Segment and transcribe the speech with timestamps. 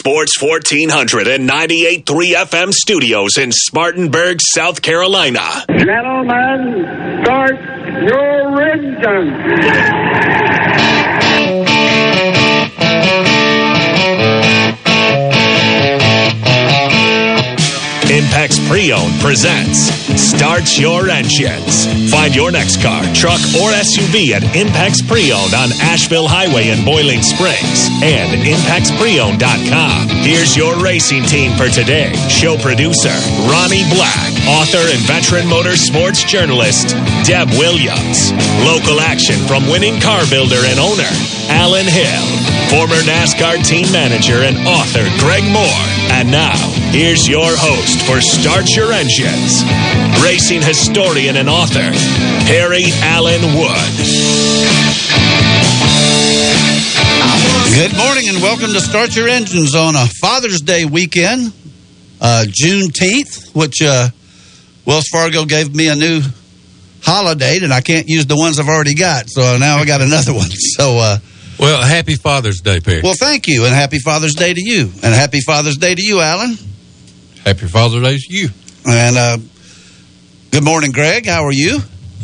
[0.00, 5.66] Sports 1400 and 98.3 FM studios in Spartanburg, South Carolina.
[5.68, 7.54] Gentlemen, start
[8.02, 9.36] your engines.
[18.08, 21.88] Impex Pre-Owned presents Start Your Engines.
[22.12, 27.24] Find your next car, truck, or SUV at Impex Pre-Owned on Asheville Highway in Boiling
[27.24, 30.08] Springs and ImpexPreowned.com.
[30.20, 32.12] Here's your racing team for today.
[32.28, 33.16] Show producer
[33.48, 36.92] Ronnie Black, author and veteran motorsports journalist
[37.24, 38.36] Deb Williams.
[38.68, 41.08] Local action from winning car builder and owner
[41.48, 42.28] Alan Hill,
[42.68, 45.84] former NASCAR team manager and author Greg Moore.
[46.12, 49.62] And now, here's your host for Start Your Engines,
[50.22, 51.90] racing historian and author,
[52.46, 53.90] Perry Allen Wood.
[57.74, 61.52] Good morning and welcome to Start Your Engines on a Father's Day weekend,
[62.20, 64.08] uh, Juneteenth, which uh,
[64.84, 66.20] Wells Fargo gave me a new
[67.02, 70.34] holiday, and I can't use the ones I've already got, so now I got another
[70.34, 70.50] one.
[70.50, 71.18] So, uh,
[71.58, 73.00] Well, happy Father's Day, Perry.
[73.02, 76.20] well, thank you, and happy Father's Day to you, and happy Father's Day to you,
[76.20, 76.58] Alan,
[77.44, 78.48] happy Father's Day to you.
[78.86, 79.38] and uh,
[80.50, 81.26] good morning, Greg.
[81.26, 81.78] How are you?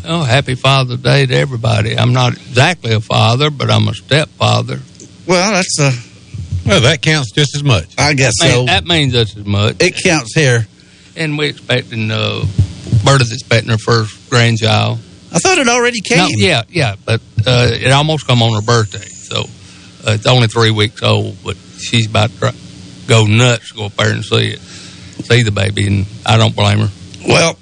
[0.05, 1.97] Oh, happy Father's Day to everybody.
[1.98, 4.81] I'm not exactly a father, but I'm a stepfather.
[5.27, 5.92] Well, that's uh,
[6.67, 7.94] Well, that counts just as much.
[7.98, 8.64] I guess Man, so.
[8.67, 9.77] that means just as much.
[9.81, 10.67] It counts here.
[11.17, 12.44] And we're expecting, uh,
[13.03, 14.98] Berta's expecting her first grandchild.
[15.33, 16.19] I thought it already came.
[16.19, 18.98] No, yeah, yeah, but uh, it almost come on her birthday.
[19.06, 19.41] So
[20.06, 22.55] uh, it's only three weeks old, but she's about to
[23.09, 24.61] go nuts to go up there and see it,
[25.29, 26.91] see the baby, and I don't blame her.
[27.27, 27.57] Well,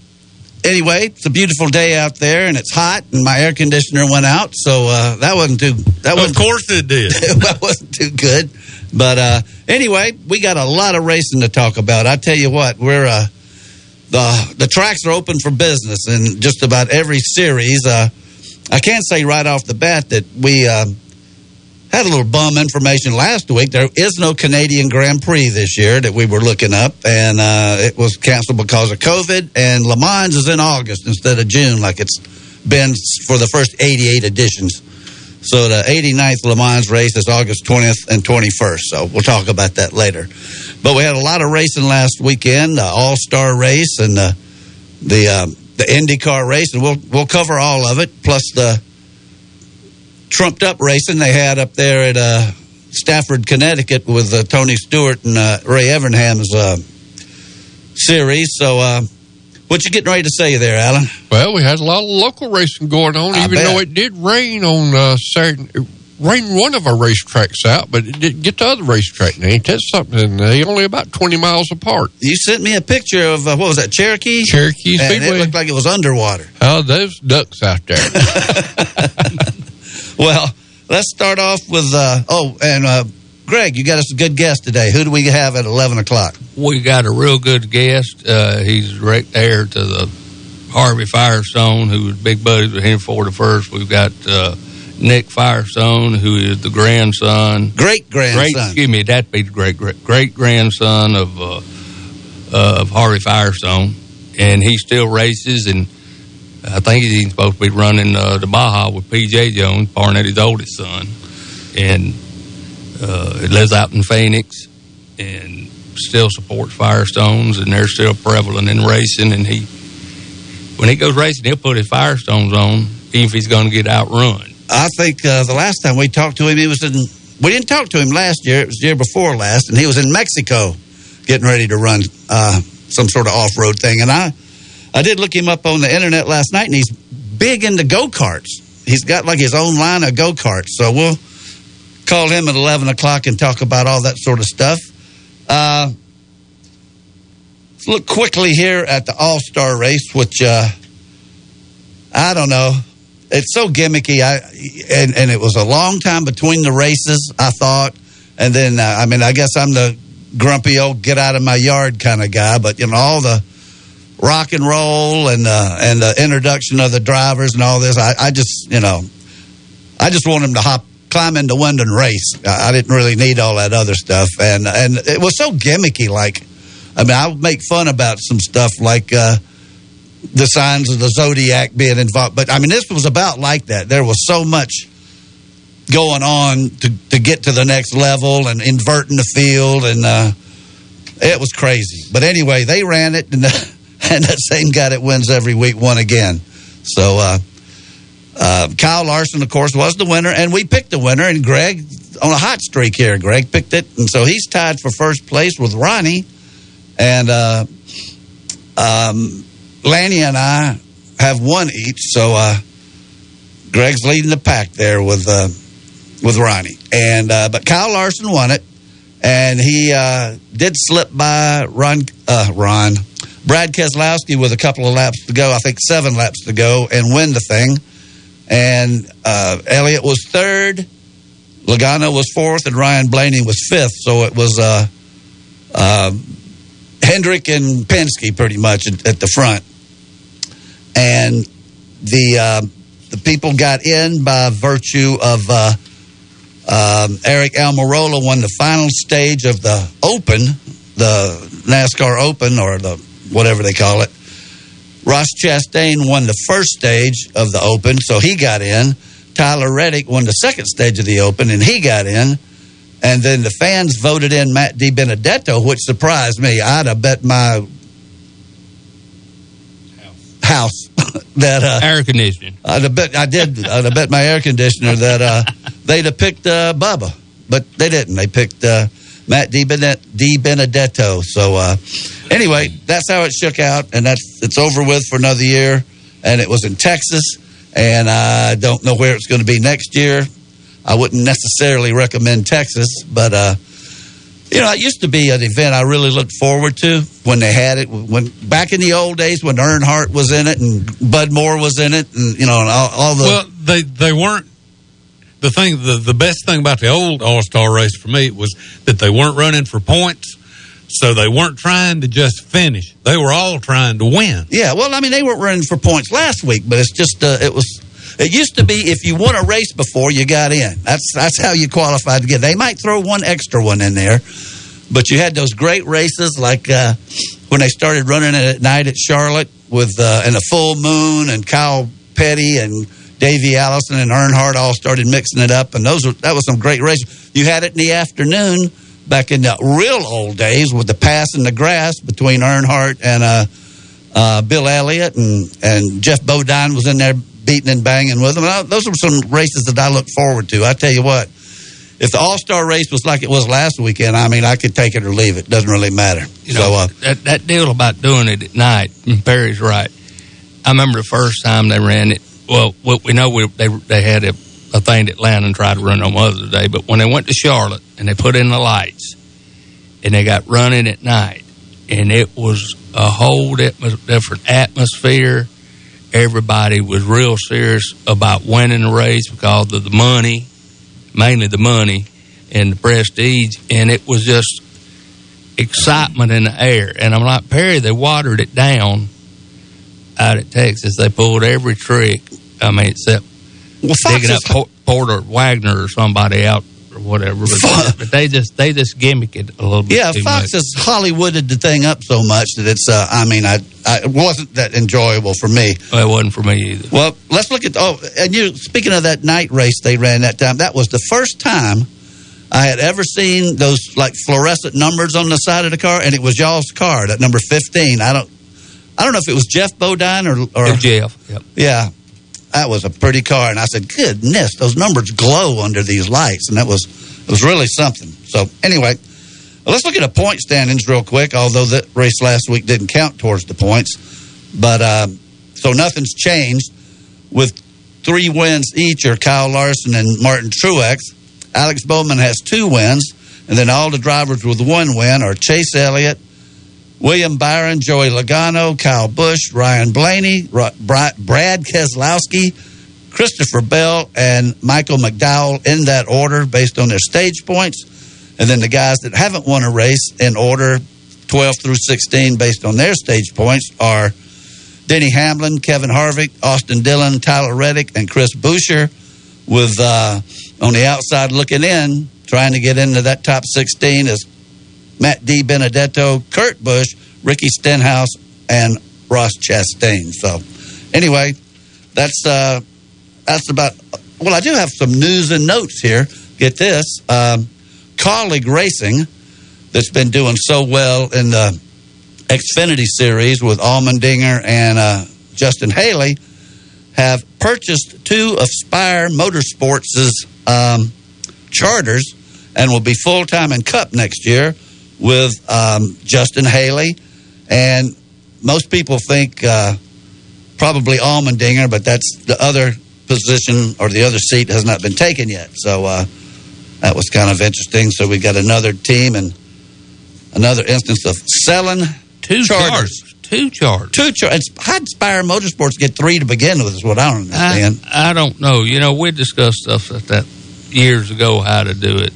[0.65, 4.27] anyway, it's a beautiful day out there, and it's hot, and my air conditioner went
[4.27, 5.73] out, so uh, that wasn't too.
[6.03, 7.12] That was of course it did.
[7.43, 8.51] that wasn't too good.
[8.93, 12.06] But uh, anyway, we got a lot of racing to talk about.
[12.06, 13.27] I tell you what, we're uh,
[14.11, 17.87] the the tracks are open for business in just about every series.
[17.87, 18.09] Uh,
[18.71, 20.87] I can't say right off the bat that we uh,
[21.94, 23.71] had a little bum information last week.
[23.71, 27.77] There is no Canadian Grand Prix this year that we were looking up, and uh,
[27.78, 29.50] it was canceled because of COVID.
[29.55, 32.19] And Le Mans is in August instead of June, like it's
[32.66, 32.94] been
[33.28, 34.82] for the first 88 editions.
[35.43, 38.81] So the 89th Le Mans race is August 20th and 21st.
[38.81, 40.26] So we'll talk about that later.
[40.82, 44.37] But we had a lot of racing last weekend, the All Star race and the
[45.00, 48.82] the um, the IndyCar race, and we'll we'll cover all of it, plus the
[50.34, 52.50] trumped up racing they had up there at uh,
[52.91, 56.77] Stafford, Connecticut, with uh, Tony Stewart and uh, Ray Evernham's uh,
[57.95, 58.49] series.
[58.56, 59.03] So, uh,
[59.69, 61.05] what you getting ready to say there, Alan?
[61.31, 63.65] Well, we had a lot of local racing going on, I even bet.
[63.65, 65.69] though it did rain on uh, Saturday.
[65.73, 65.87] It
[66.21, 69.39] rained one of our racetracks out, but it didn't get the other racetrack.
[69.39, 70.37] Now, ain't that something?
[70.37, 72.11] They only about 20 miles apart.
[72.21, 74.43] You sent me a picture of uh, what was that Cherokee?
[74.44, 76.47] Cherokee and it looked like it was underwater.
[76.61, 77.97] Oh, those ducks out there.
[80.19, 80.48] Well,
[80.88, 83.04] let's start off with uh, oh, and uh,
[83.47, 84.91] Greg, you got us a good guest today.
[84.92, 86.36] Who do we have at eleven o'clock?
[86.56, 88.25] We got a real good guest.
[88.26, 90.10] Uh, he's right heir to the
[90.70, 93.70] Harvey Firestone, who was big buddies with Henry Ford the first.
[93.72, 94.54] We've got uh,
[95.00, 97.70] Nick Firestone, who is the grandson.
[97.70, 98.64] Great Great, grandson.
[98.66, 101.60] excuse me, that'd be the great great, great grandson of uh,
[102.52, 103.94] uh, of Harvey Firestone,
[104.38, 105.86] and he still races, and
[106.66, 109.50] I think he's supposed to be running uh, the Baja with P.J.
[109.52, 111.06] Jones, Parnelli's oldest son,
[111.76, 112.14] and
[113.02, 114.66] uh, he lives out in Phoenix,
[115.19, 119.66] and still supports Firestones, and they're still prevalent in racing, and he
[120.76, 123.86] when he goes racing, he'll put his Firestones on, even if he's going to get
[123.86, 124.42] outrun.
[124.70, 126.92] I think uh, the last time we talked to him, he was in.
[127.41, 128.60] We didn't talk to him last year.
[128.62, 130.75] It was the year before last, and he was in Mexico,
[131.26, 134.00] getting ready to run uh, some sort of off road thing.
[134.00, 134.32] And I,
[134.94, 138.06] I did look him up on the internet last night, and he's big into go
[138.06, 138.62] karts.
[138.87, 140.69] He's got like his own line of go karts.
[140.69, 141.19] So we'll
[142.06, 144.78] call him at eleven o'clock and talk about all that sort of stuff.
[145.49, 145.91] Uh,
[147.73, 150.69] let's look quickly here at the All Star race, which uh,
[152.14, 152.73] I don't know.
[153.32, 154.20] It's so gimmicky.
[154.20, 154.37] I
[154.94, 157.32] and and it was a long time between the races.
[157.37, 157.96] I thought,
[158.38, 159.96] and then uh, I mean, I guess I'm the
[160.37, 162.58] grumpy old get out of my yard kind of guy.
[162.58, 163.43] But you know, all the
[164.19, 167.99] rock and roll and uh, and the introduction of the drivers and all this.
[167.99, 169.02] I, I just you know,
[170.00, 172.34] I just want them to hop climb into window and race.
[172.46, 176.08] I, I didn't really need all that other stuff, and and it was so gimmicky.
[176.08, 176.46] Like,
[176.96, 179.12] I mean, I would make fun about some stuff like.
[179.12, 179.37] Uh,
[180.32, 182.34] the signs of the zodiac being involved.
[182.34, 183.90] But I mean, this was about like that.
[183.90, 184.88] There was so much
[185.93, 189.84] going on to, to get to the next level and inverting the field.
[189.84, 190.32] And uh,
[191.17, 192.08] it was crazy.
[192.12, 193.44] But anyway, they ran it, and,
[194.11, 196.41] and that same guy that wins every week won again.
[196.83, 197.39] So uh,
[198.37, 201.25] uh, Kyle Larson, of course, was the winner, and we picked the winner.
[201.25, 201.85] And Greg,
[202.23, 203.87] on a hot streak here, Greg picked it.
[203.99, 206.25] And so he's tied for first place with Ronnie.
[206.99, 207.65] And uh,
[208.77, 209.45] um,
[209.85, 210.79] Lanny and I
[211.19, 212.01] have one each.
[212.01, 212.56] So uh,
[213.73, 215.49] Greg's leading the pack there with uh,
[216.23, 216.79] with Ronnie.
[216.93, 218.62] And uh, but Kyle Larson won it,
[219.23, 222.95] and he uh, did slip by Ron uh, Ron
[223.46, 225.52] Brad Keselowski with a couple of laps to go.
[225.52, 227.76] I think seven laps to go, and win the thing.
[228.49, 230.87] And uh, Elliott was third.
[231.64, 233.93] Logano was fourth, and Ryan Blaney was fifth.
[233.94, 234.87] So it was uh,
[235.75, 236.12] uh,
[237.02, 239.62] Hendrick and Penske pretty much at, at the front.
[240.96, 241.46] And
[242.02, 242.67] the uh,
[243.11, 245.73] the people got in by virtue of uh,
[246.67, 250.41] um, Aric Almirola won the final stage of the Open,
[250.96, 252.96] the NASCAR Open or the
[253.31, 254.11] whatever they call it.
[255.05, 258.97] Ross Chastain won the first stage of the Open, so he got in.
[259.35, 262.38] Tyler Reddick won the second stage of the Open, and he got in.
[263.03, 266.61] And then the fans voted in Matt DiBenedetto, which surprised me.
[266.61, 267.67] I'd have bet my
[270.43, 270.88] house
[271.37, 272.56] that uh, Air conditioning.
[272.65, 273.67] I'd have bet I did.
[273.67, 275.43] I'd have bet my air conditioner that uh,
[275.85, 277.15] they'd have picked uh, Bubba,
[277.49, 278.15] but they didn't.
[278.15, 278.87] They picked uh,
[279.29, 281.23] Matt DiBenedetto.
[281.25, 281.77] So uh,
[282.34, 285.84] anyway, that's how it shook out, and that's it's over with for another year.
[286.22, 287.22] And it was in Texas,
[287.75, 290.22] and I don't know where it's going to be next year.
[290.84, 293.54] I wouldn't necessarily recommend Texas, but uh,
[294.50, 297.52] you know, it used to be an event I really looked forward to when they
[297.52, 297.88] had it.
[297.88, 301.78] When back in the old days when Earnhardt was in it and Bud Moore was
[301.78, 304.46] in it, and you know, and all, all the Well, they they weren't.
[305.40, 308.54] The thing, the, the best thing about the old All Star race for me was
[308.86, 310.33] that they weren't running for points,
[310.94, 312.94] so they weren't trying to just finish.
[313.02, 314.46] They were all trying to win.
[314.49, 317.38] Yeah, well, I mean, they weren't running for points last week, but it's just uh,
[317.41, 317.81] it was.
[318.17, 320.75] It used to be if you won a race before, you got in.
[320.82, 322.41] That's that's how you qualified to get.
[322.41, 324.20] They might throw one extra one in there,
[324.93, 326.94] but you had those great races like uh,
[327.49, 331.44] when they started running it at night at Charlotte with uh, a full moon and
[331.44, 332.87] Kyle Petty and
[333.19, 336.61] Davey Allison and Earnhardt all started mixing it up, and those were that was some
[336.61, 337.32] great races.
[337.35, 338.70] You had it in the afternoon
[339.09, 343.23] back in the real old days with the pass in the grass between Earnhardt and
[343.23, 343.45] uh,
[344.15, 348.45] uh, Bill Elliott and and Jeff Bodine was in there beating and banging with them.
[348.45, 350.65] And those were some races that I look forward to.
[350.65, 351.29] I tell you what,
[352.01, 354.75] if the All Star race was like it was last weekend, I mean, I could
[354.75, 355.49] take it or leave it.
[355.49, 356.25] Doesn't really matter.
[356.45, 358.91] You know, so uh, that, that deal about doing it at night,
[359.25, 359.91] Perry's right.
[360.65, 362.23] I remember the first time they ran it.
[362.49, 364.33] Well, we, we know we, they they had a,
[364.75, 367.32] a thing that Landon tried to run on Mother's Day, but when they went to
[367.32, 369.15] Charlotte and they put in the lights
[370.03, 371.44] and they got running at night,
[371.88, 375.47] and it was a whole different atmosphere.
[376.12, 380.47] Everybody was real serious about winning the race because of the money,
[381.15, 382.06] mainly the money
[382.53, 384.62] and the prestige, and it was just
[385.59, 386.93] excitement in the air.
[386.99, 389.09] And I'm like, Perry, they watered it down
[390.19, 390.97] out at Texas.
[390.97, 392.23] They pulled every trick.
[392.62, 393.25] I mean, except
[393.86, 396.64] well, Fox digging up Porter Wagoner or somebody out
[396.94, 397.44] or whatever.
[397.62, 399.96] But, but they just they just gimmick it a little bit.
[399.98, 400.52] Yeah, Fox much.
[400.52, 402.88] has Hollywooded the thing up so much that it's.
[402.88, 405.76] Uh, I mean, I, I it wasn't that enjoyable for me.
[405.93, 406.88] Well, it wasn't for me either.
[406.91, 407.76] Well, let's look at.
[407.76, 410.58] Oh, and you speaking of that night race they ran that time.
[410.58, 411.79] That was the first time
[412.53, 416.14] I had ever seen those like fluorescent numbers on the side of the car, and
[416.14, 418.00] it was y'all's car, that number fifteen.
[418.00, 418.31] I don't.
[418.96, 421.19] I don't know if it was Jeff Bodine or, or Jeff.
[421.29, 421.43] Yep.
[421.56, 421.88] yeah,
[422.55, 423.51] that was a pretty car.
[423.51, 426.49] And I said, goodness, those numbers glow under these lights.
[426.49, 426.84] And that was,
[427.25, 428.08] it was really something.
[428.08, 428.94] So anyway,
[429.67, 433.19] let's look at the point standings real quick, although the race last week didn't count
[433.19, 434.53] towards the points.
[434.58, 435.19] But, um,
[435.55, 436.73] so nothing's changed
[437.32, 437.58] with
[438.05, 440.99] three wins each are Kyle Larson and Martin Truex.
[441.55, 443.13] Alex Bowman has two wins.
[443.49, 446.19] And then all the drivers with one win are Chase Elliott,
[447.05, 452.55] William Byron, Joey Logano, Kyle Busch, Ryan Blaney, Ra- Bra- Brad Keselowski,
[453.11, 458.34] Christopher Bell, and Michael McDowell in that order based on their stage points.
[458.39, 460.79] And then the guys that haven't won a race in order
[461.29, 464.08] 12 through 16 based on their stage points are
[464.87, 468.91] Denny Hamlin, Kevin Harvick, Austin Dillon, Tyler Reddick, and Chris Buescher
[469.46, 470.23] with uh,
[470.63, 474.27] on the outside looking in, trying to get into that top 16 is
[475.01, 478.10] Matt DiBenedetto, Kurt Busch, Ricky Stenhouse,
[478.48, 480.13] and Ross Chastain.
[480.13, 480.39] So,
[480.93, 481.32] anyway,
[481.94, 482.60] that's uh,
[483.24, 483.72] that's about
[484.20, 486.06] well, I do have some news and notes here.
[486.39, 487.01] Get this.
[487.08, 487.48] Um,
[487.96, 489.06] Kaulig Racing,
[489.72, 491.58] that's been doing so well in the
[492.27, 496.17] Xfinity series with Allmendinger and uh, Justin Haley,
[496.96, 500.93] have purchased two of Spire Motorsports' um,
[501.51, 502.15] charters
[502.56, 504.55] and will be full time in Cup next year
[505.01, 506.96] with um, Justin Haley.
[507.48, 507.94] And
[508.43, 509.74] most people think uh,
[510.58, 512.72] probably Allmendinger, but that's the other
[513.07, 515.51] position or the other seat has not been taken yet.
[515.55, 516.05] So uh,
[516.81, 517.90] that was kind of interesting.
[517.90, 519.35] So we got another team and
[520.35, 521.81] another instance of selling
[522.22, 523.01] Two charters.
[523.01, 523.14] charters.
[523.22, 523.90] Two charters.
[523.90, 524.48] Two charters.
[524.59, 526.74] How'd Spire Motorsports get three to begin with?
[526.74, 527.81] Is what I don't understand.
[527.92, 528.62] I, I don't know.
[528.62, 530.27] You know, we discussed stuff like that
[530.70, 532.12] years ago how to do it,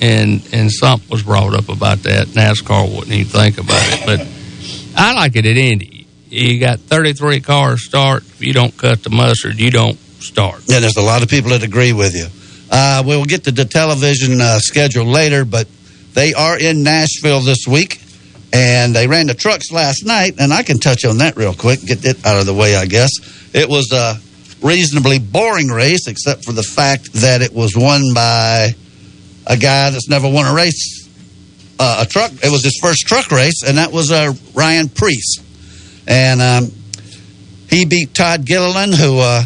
[0.00, 2.28] and and something was brought up about that.
[2.28, 4.26] NASCAR wouldn't even think about it, but
[4.96, 6.06] I like it at Indy.
[6.28, 8.22] You got 33 cars start.
[8.22, 10.62] If you don't cut the mustard, you don't start.
[10.66, 12.26] Yeah, there's a lot of people that agree with you.
[12.70, 15.66] Uh, we will get to the television uh, schedule later, but
[16.12, 18.02] they are in Nashville this week,
[18.52, 21.80] and they ran the trucks last night, and I can touch on that real quick,
[21.84, 23.10] get it out of the way, I guess.
[23.54, 24.16] It was a
[24.60, 28.74] reasonably boring race, except for the fact that it was won by
[29.48, 31.08] a guy that's never won a race,
[31.78, 32.32] uh, a truck.
[32.32, 35.38] It was his first truck race, and that was uh, Ryan Preece,
[36.06, 36.72] and um,
[37.68, 39.18] he beat Todd Gilliland, who.
[39.18, 39.44] Uh,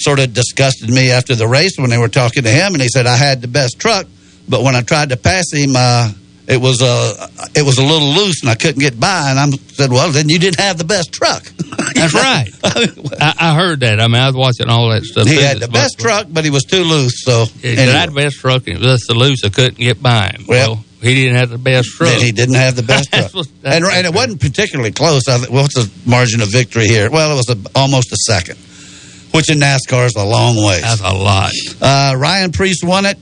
[0.00, 2.88] sort of disgusted me after the race when they were talking to him, and he
[2.88, 4.06] said I had the best truck,
[4.48, 6.12] but when I tried to pass him, uh,
[6.48, 9.30] it was uh, it was a little loose and I couldn't get by.
[9.30, 11.44] And I said, "Well, then you didn't have the best truck."
[11.94, 12.48] That's right.
[12.64, 14.00] I, I heard that.
[14.00, 15.26] I mean, I was watching all that stuff.
[15.26, 15.40] he too.
[15.42, 17.22] had the best what- truck, but he was too loose.
[17.24, 19.44] So Yeah, anyway, had the best truck, and it was the loose.
[19.44, 20.44] I couldn't get by him.
[20.48, 22.10] Well, Well, he didn't have the best truck.
[22.10, 25.28] then he didn't have the best truck, what- and, and it wasn't particularly close.
[25.28, 27.10] I, what's the margin of victory here?
[27.10, 28.56] Well, it was a, almost a second,
[29.32, 30.80] which in NASCAR is a long way.
[30.80, 31.52] That's a lot.
[31.80, 33.18] Uh, Ryan Preece won it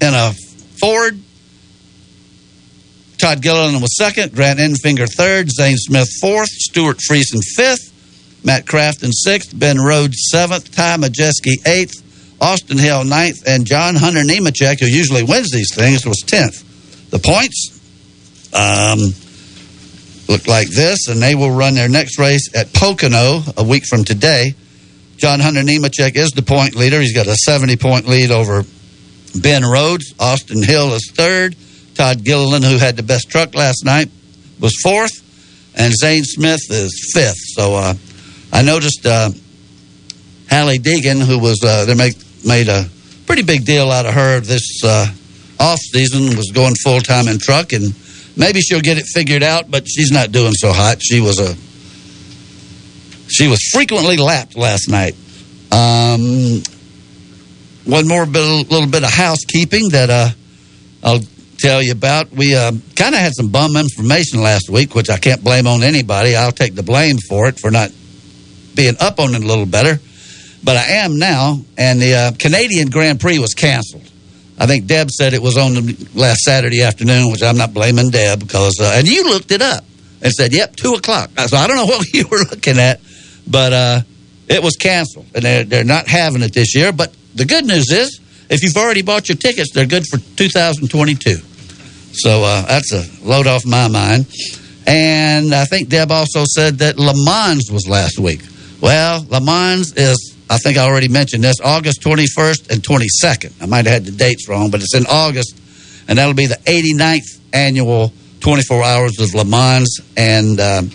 [0.00, 0.32] in a
[0.80, 1.20] Ford.
[3.18, 4.34] Todd Gilliland was second.
[4.34, 5.50] Grant Enfinger third.
[5.50, 6.48] Zane Smith fourth.
[6.48, 7.92] Stewart Friesen fifth.
[8.44, 9.58] Matt Crafton sixth.
[9.58, 10.74] Ben Rhodes seventh.
[10.74, 12.02] Ty Majeski eighth.
[12.40, 13.42] Austin Hill ninth.
[13.46, 16.62] And John Hunter Nemechek, who usually wins these things, was tenth.
[17.10, 17.80] The points
[18.52, 18.98] um,
[20.28, 24.04] look like this, and they will run their next race at Pocono a week from
[24.04, 24.54] today.
[25.16, 27.00] John Hunter Nemechek is the point leader.
[27.00, 28.64] He's got a 70 point lead over
[29.40, 30.14] Ben Rhodes.
[30.18, 31.56] Austin Hill is third.
[31.94, 34.10] Todd Gilliland, who had the best truck last night,
[34.60, 35.22] was fourth.
[35.76, 37.40] And Zane Smith is fifth.
[37.54, 37.94] So uh,
[38.52, 39.30] I noticed uh,
[40.48, 42.14] Hailie Deegan, who was, uh, they make,
[42.46, 42.88] made a
[43.26, 45.06] pretty big deal out of her this uh,
[45.58, 47.72] off season, was going full time in truck.
[47.72, 47.94] And
[48.36, 51.02] maybe she'll get it figured out, but she's not doing so hot.
[51.02, 51.56] She was a
[53.28, 55.14] she was frequently lapped last night.
[55.72, 56.62] Um,
[57.84, 60.28] one more bit, little bit of housekeeping that uh,
[61.02, 61.20] I'll
[61.64, 62.30] tell you about.
[62.30, 65.82] We uh, kind of had some bum information last week, which I can't blame on
[65.82, 66.36] anybody.
[66.36, 67.90] I'll take the blame for it for not
[68.74, 69.98] being up on it a little better.
[70.62, 74.10] But I am now, and the uh, Canadian Grand Prix was canceled.
[74.58, 78.10] I think Deb said it was on the last Saturday afternoon, which I'm not blaming
[78.10, 79.84] Deb because, uh, and you looked it up
[80.22, 83.00] and said, "Yep, two o'clock." So I don't know what you were looking at,
[83.46, 84.00] but uh,
[84.48, 86.92] it was canceled, and they're, they're not having it this year.
[86.92, 91.53] But the good news is, if you've already bought your tickets, they're good for 2022.
[92.14, 94.26] So uh, that's a load off my mind.
[94.86, 98.40] And I think Deb also said that Le Mans was last week.
[98.80, 103.62] Well, Le Mans is, I think I already mentioned this, August 21st and 22nd.
[103.62, 105.56] I might have had the dates wrong, but it's in August,
[106.06, 110.00] and that'll be the 89th annual 24 Hours of Le Mans.
[110.18, 110.90] And um,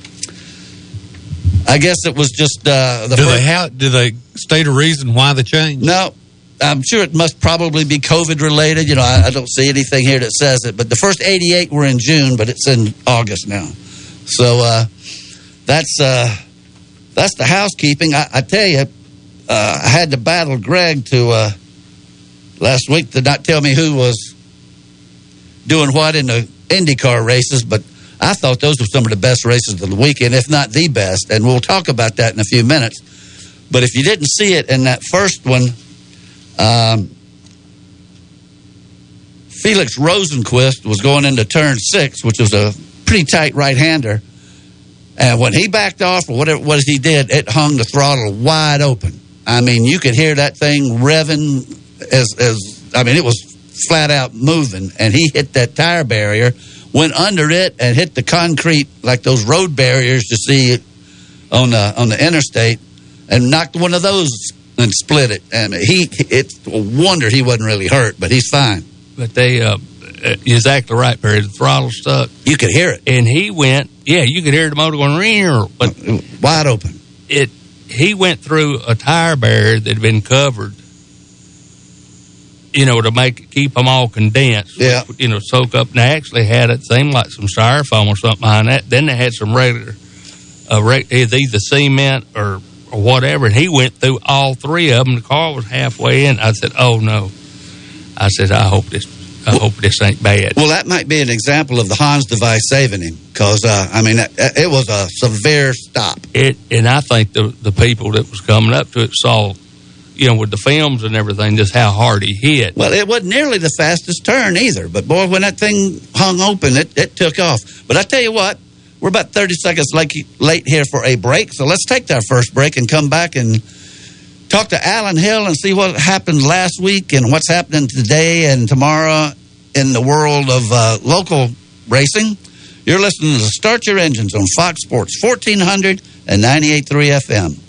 [1.67, 3.77] I guess it was just uh, the Do first- they have?
[3.77, 5.83] Do they state a reason why the change?
[5.83, 6.13] no,
[6.61, 8.87] I'm sure it must probably be COVID related.
[8.87, 10.75] You know, I, I don't see anything here that says it.
[10.75, 13.67] But the first 88 were in June, but it's in August now.
[14.25, 14.85] So uh,
[15.65, 16.35] that's uh,
[17.13, 18.13] that's the housekeeping.
[18.13, 18.85] I, I tell you,
[19.49, 21.51] uh, I had to battle Greg to uh,
[22.59, 24.35] last week to not tell me who was
[25.67, 27.83] doing what in the IndyCar races, but
[28.21, 30.87] I thought those were some of the best races of the weekend, if not the
[30.89, 31.31] best.
[31.31, 32.99] And we'll talk about that in a few minutes.
[33.71, 35.69] But if you didn't see it in that first one,
[36.59, 37.09] um,
[39.49, 42.73] Felix Rosenqvist was going into turn six, which was a
[43.05, 44.21] pretty tight right hander.
[45.17, 48.31] And when he backed off or whatever it was he did, it hung the throttle
[48.31, 49.19] wide open.
[49.45, 51.69] I mean, you could hear that thing revving
[52.13, 54.91] as, as I mean, it was flat out moving.
[54.97, 56.51] And he hit that tire barrier,
[56.93, 60.83] went under it, and hit the concrete like those road barriers you see
[61.51, 62.79] on the on the interstate,
[63.27, 64.29] and knocked one of those
[64.79, 65.43] and split it.
[65.53, 66.71] And he, it's a
[67.05, 68.83] wonder he wasn't really hurt, but he's fine.
[69.17, 71.41] But they, uh, uh, exactly right, Perry.
[71.41, 73.89] The throttle stuck, You could hear it and he went.
[74.05, 75.95] Yeah, you could hear the motor going, "Rear," but
[76.41, 76.99] wide open.
[77.29, 77.49] it
[77.87, 80.73] he went through a tire barrier that had been covered
[82.73, 85.03] you know to make keep them all condensed Yeah.
[85.17, 88.41] you know soak up and they actually had it seemed like some styrofoam or something
[88.41, 89.93] behind that then they had some regular
[90.71, 95.15] uh, re- either cement or, or whatever and he went through all three of them
[95.15, 97.29] the car was halfway in i said oh no
[98.17, 99.05] i said i hope this
[99.47, 102.61] i hope this ain't bad Well, that might be an example of the HANS device
[102.67, 106.17] saving him because, uh, I mean, it, it was a severe stop.
[106.33, 109.53] it and I think the the people that was coming up to it saw,
[110.13, 112.75] you know, with the films and everything, just how hard he hit.
[112.75, 116.75] Well, it wasn't nearly the fastest turn either, but boy, when that thing hung open,
[116.75, 117.61] it, it took off.
[117.87, 118.59] But I tell you what,
[118.99, 122.77] we're about 30 seconds late, here for a break, so let's take that first break
[122.77, 123.61] and come back and
[124.49, 128.67] talk to Alan Hill and see what happened last week and what's happening today and
[128.67, 129.31] tomorrow
[129.75, 131.49] in the world of uh, local
[131.87, 132.35] racing.
[132.85, 137.68] You're listening to Start Your Engines on Fox Sports 1400 and 98.3 FM.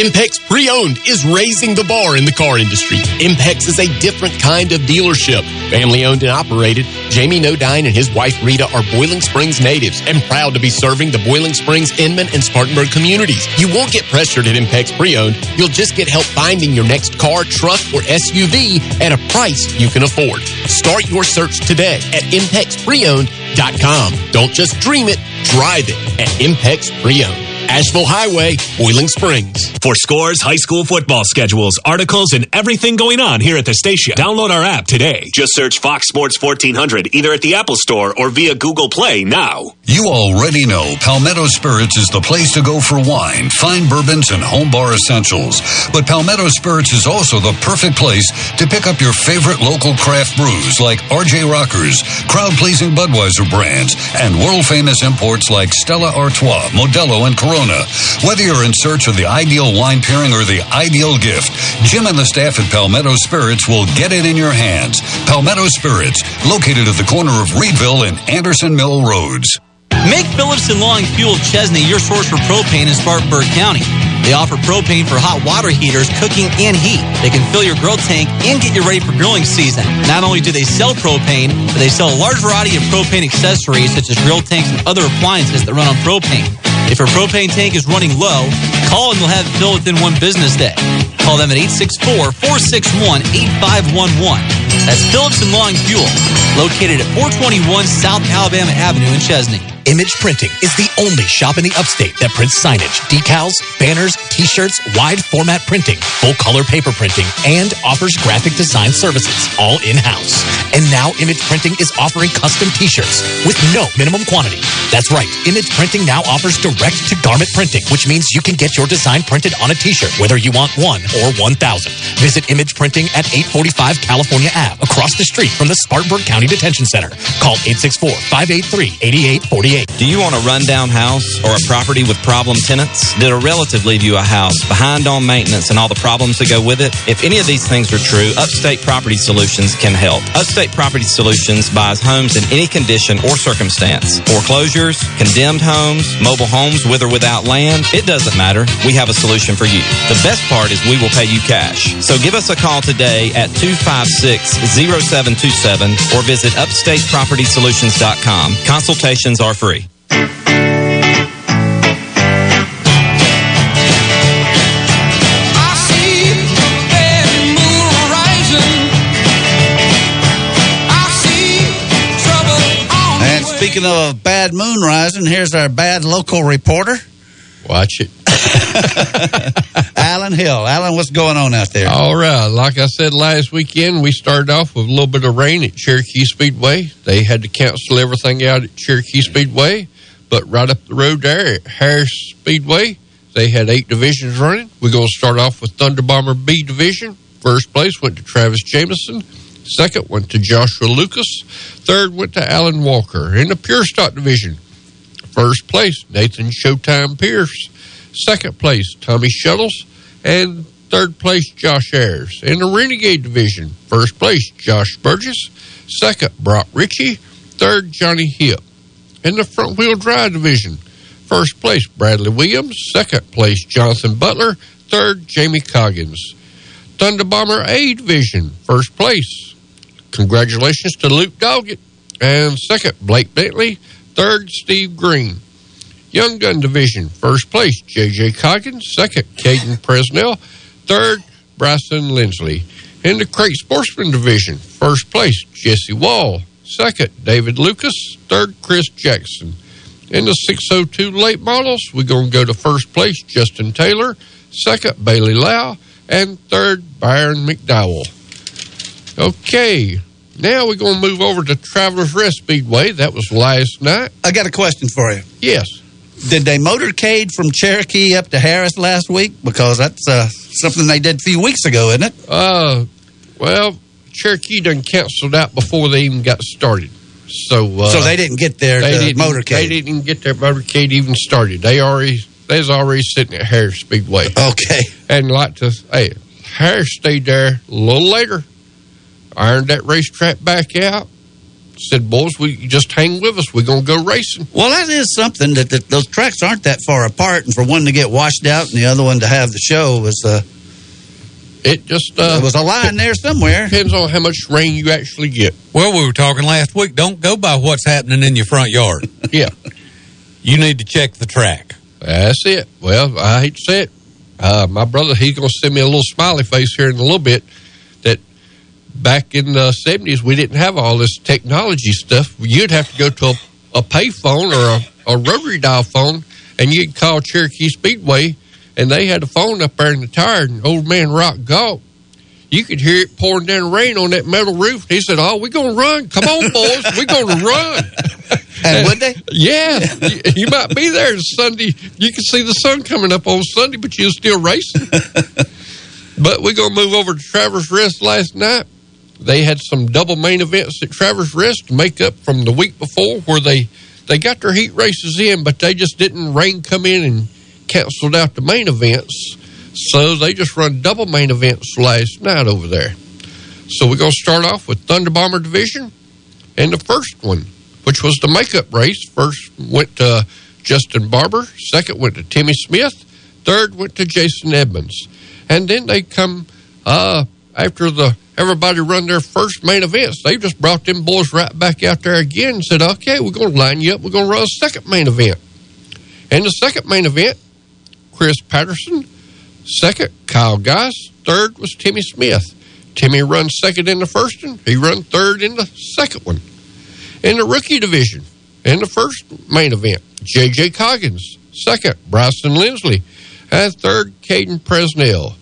[0.00, 2.96] Impex Pre-Owned is raising the bar in the car industry.
[3.20, 5.44] Impex is a different kind of dealership.
[5.68, 10.22] Family owned and operated, Jamie Nodine and his wife Rita are Boiling Springs natives and
[10.22, 13.46] proud to be serving the Boiling Springs, Inman, and Spartanburg communities.
[13.60, 15.36] You won't get pressured at Impex Pre-Owned.
[15.58, 19.90] You'll just get help finding your next car, truck, or SUV at a price you
[19.90, 20.40] can afford.
[20.64, 24.32] Start your search today at ImpexPreowned.com.
[24.32, 27.49] Don't just dream it, drive it at Impex Pre-Owned.
[27.70, 29.70] Asheville Highway, Boiling Springs.
[29.78, 34.14] For scores, high school football schedules, articles, and everything going on here at the station,
[34.14, 35.30] download our app today.
[35.32, 39.70] Just search Fox Sports 1400 either at the Apple Store or via Google Play now.
[39.84, 44.42] You already know Palmetto Spirits is the place to go for wine, fine bourbons, and
[44.42, 45.62] home bar essentials.
[45.92, 48.26] But Palmetto Spirits is also the perfect place
[48.58, 53.94] to pick up your favorite local craft brews like RJ Rockers, crowd pleasing Budweiser brands,
[54.18, 57.59] and world famous imports like Stella Artois, Modelo, and Corona.
[58.24, 61.52] Whether you're in search of the ideal wine pairing or the ideal gift,
[61.84, 65.00] Jim and the staff at Palmetto Spirits will get it in your hands.
[65.26, 69.60] Palmetto Spirits, located at the corner of Reedville and Anderson Mill Roads.
[70.08, 73.84] Make Phillips and Long Fuel Chesnee your source for propane in Spartanburg County.
[74.24, 77.04] They offer propane for hot water heaters, cooking, and heat.
[77.20, 79.84] They can fill your grill tank and get you ready for grilling season.
[80.08, 83.92] Not only do they sell propane, but they sell a large variety of propane accessories
[83.92, 86.48] such as grill tanks and other appliances that run on propane.
[86.90, 88.50] If your propane tank is running low,
[88.90, 90.74] call and they'll have it filled within one business day.
[91.22, 94.42] Call them at 864-461-8511.
[94.90, 96.10] That's Phillips and Long Fuel,
[96.58, 99.62] located at 421 South Alabama Avenue in Chesnee.
[99.90, 104.78] Image Printing is the only shop in the upstate that prints signage, decals, banners, t-shirts,
[104.94, 110.46] wide format printing, full color paper printing, and offers graphic design services, all in-house.
[110.78, 114.62] And now Image Printing is offering custom t-shirts with no minimum quantity.
[114.94, 118.78] That's right, Image Printing now offers direct to garment printing, which means you can get
[118.78, 121.58] your design printed on a t-shirt, whether you want one or 1,000.
[122.22, 126.86] Visit Image Printing at 845 California Ave, across the street from the Spartanburg County Detention
[126.86, 127.10] Center.
[127.42, 127.58] Call
[129.80, 129.98] 864-583-8848.
[129.98, 133.14] Do you own a rundown house or a property with problem tenants?
[133.18, 136.48] Did a relative leave you a house behind on maintenance and all the problems that
[136.48, 136.94] go with it?
[137.08, 140.22] If any of these things are true, Upstate Property Solutions can help.
[140.34, 144.18] Upstate Property Solutions buys homes in any condition or circumstance.
[144.20, 148.64] Foreclosures, condemned homes, mobile homes with or without land, it doesn't matter.
[148.86, 149.80] We have a solution for you.
[150.08, 151.94] The best part is we will pay you cash.
[152.00, 158.56] So give us a call today at 256-0727 or visit upstatepropertysolutions.com.
[158.66, 159.86] Consultations are free.
[173.22, 176.96] And speaking of a bad moon rising, here's our bad local reporter,
[177.68, 178.10] Watch it.
[179.96, 180.66] Alan Hill.
[180.66, 181.88] Alan, what's going on out there?
[181.88, 182.46] All right.
[182.46, 185.74] Like I said last weekend, we started off with a little bit of rain at
[185.74, 186.82] Cherokee Speedway.
[187.04, 189.88] They had to cancel everything out at Cherokee Speedway.
[190.28, 192.98] But right up the road there at Harris Speedway,
[193.34, 194.70] they had eight divisions running.
[194.80, 197.16] We're going to start off with Thunder Bomber B division.
[197.40, 199.22] First place went to Travis Jameson.
[199.64, 201.42] Second went to Joshua Lucas.
[201.44, 203.34] Third went to Alan Walker.
[203.34, 204.56] In the Pure Stock division,
[205.32, 207.68] first place Nathan Showtime Pierce.
[208.12, 209.84] Second place Tommy Shuttles.
[210.24, 212.42] And third place, Josh Ayers.
[212.42, 215.50] In the Renegade Division, first place, Josh Burgess.
[215.88, 217.14] Second, Brock Ritchie.
[217.14, 218.58] Third, Johnny Hill.
[219.24, 220.76] In the front wheel drive division,
[221.26, 222.76] first place, Bradley Williams.
[222.92, 224.54] Second place, Jonathan Butler.
[224.88, 226.34] Third, Jamie Coggins.
[226.98, 229.54] Thunder Bomber A division, first place.
[230.10, 231.78] Congratulations to Luke Doggett.
[232.20, 233.76] And second, Blake Bentley.
[234.14, 235.36] Third, Steve Green.
[236.10, 238.32] Young Gun Division, first place, J.J.
[238.32, 238.92] Coggins.
[238.94, 240.38] Second, Caden Presnell.
[240.86, 241.22] Third,
[241.56, 242.64] Bryson Lindsley.
[243.04, 246.40] In the Crate Sportsman Division, first place, Jesse Wall.
[246.64, 248.16] Second, David Lucas.
[248.28, 249.54] Third, Chris Jackson.
[250.10, 254.16] In the 602 late models, we're going to go to first place, Justin Taylor.
[254.50, 255.76] Second, Bailey Lau.
[256.08, 258.08] And third, Byron McDowell.
[259.16, 260.00] Okay,
[260.40, 262.90] now we're going to move over to Travelers Rest Speedway.
[262.90, 264.10] That was last night.
[264.24, 265.22] I got a question for you.
[265.40, 265.79] Yes.
[266.28, 269.32] Did they motorcade from Cherokee up to Harris last week?
[269.42, 272.14] Because that's uh, something they did a few weeks ago, isn't it?
[272.28, 272.84] Uh,
[273.38, 273.78] well,
[274.12, 276.90] Cherokee done canceled out before they even got started.
[277.26, 279.68] So, uh, so they didn't get their they the didn't, motorcade.
[279.68, 281.62] They didn't get their motorcade even started.
[281.62, 284.26] They already they was already sitting at Harris Speedway.
[284.36, 284.80] Okay.
[285.08, 288.44] And like to hey, Harris stayed there a little later,
[289.36, 291.08] ironed that racetrack back out.
[291.80, 293.52] Said, boys, we just hang with us.
[293.54, 294.46] We're gonna go racing.
[294.52, 297.84] Well, that is something that, that those tracks aren't that far apart, and for one
[297.86, 300.42] to get washed out and the other one to have the show was uh,
[301.64, 303.66] It just uh, there was a line there somewhere.
[303.68, 305.54] depends on how much rain you actually get.
[305.72, 306.94] Well, we were talking last week.
[306.94, 309.08] Don't go by what's happening in your front yard.
[309.32, 309.50] Yeah.
[310.42, 311.74] You need to check the track.
[312.00, 312.66] That's it.
[312.80, 313.90] Well, I hate to say it.
[314.40, 317.02] Uh, my brother, he's going to send me a little smiley face here in a
[317.02, 317.44] little bit.
[319.02, 322.34] Back in the seventies, we didn't have all this technology stuff.
[322.38, 326.24] You'd have to go to a, a pay phone or a, a rotary dial phone,
[326.58, 328.36] and you'd call Cherokee Speedway,
[328.76, 330.42] and they had a phone up there in the tire.
[330.42, 331.80] And old man Rock Galt,
[332.50, 334.86] you could hear it pouring down rain on that metal roof.
[334.88, 336.08] He said, "Oh, we're going to run.
[336.08, 337.84] Come on, boys, we're going to run."
[338.62, 339.14] And would they?
[339.32, 341.72] Yeah, you, you might be there Sunday.
[341.96, 344.86] You can see the sun coming up on Sunday, but you're still racing.
[346.18, 348.64] but we're going to move over to Travers Rest last night.
[349.20, 352.78] They had some double main events at Travers Rest to make up from the week
[352.78, 353.68] before where they,
[354.06, 357.28] they got their heat races in, but they just didn't rain come in and
[357.68, 359.36] canceled out the main events.
[359.74, 362.94] So they just run double main events last night over there.
[363.68, 365.92] So we're going to start off with Thunder Bomber Division.
[366.56, 367.44] And the first one,
[367.84, 370.26] which was the makeup race, first went to
[370.62, 372.94] Justin Barber, second went to Timmy Smith,
[373.44, 375.06] third went to Jason Edmonds.
[375.48, 376.46] And then they come
[376.84, 380.22] uh, after the everybody run their first main events.
[380.24, 383.52] They just brought them boys right back out there again and said, okay, we're going
[383.52, 384.00] to line you up.
[384.00, 385.36] We're going to run a second main event.
[386.30, 387.38] And the second main event,
[388.12, 389.06] Chris Patterson,
[389.64, 392.44] second, Kyle Goss, third was Timmy Smith.
[392.94, 394.58] Timmy run second in the first one.
[394.64, 396.40] He run third in the second one.
[397.22, 398.22] In the rookie division,
[398.64, 400.70] in the first main event, J.J.
[400.70, 401.38] Coggins.
[401.52, 403.02] Second, Bryson Lindsley.
[403.50, 405.34] And third, Caden Presnell.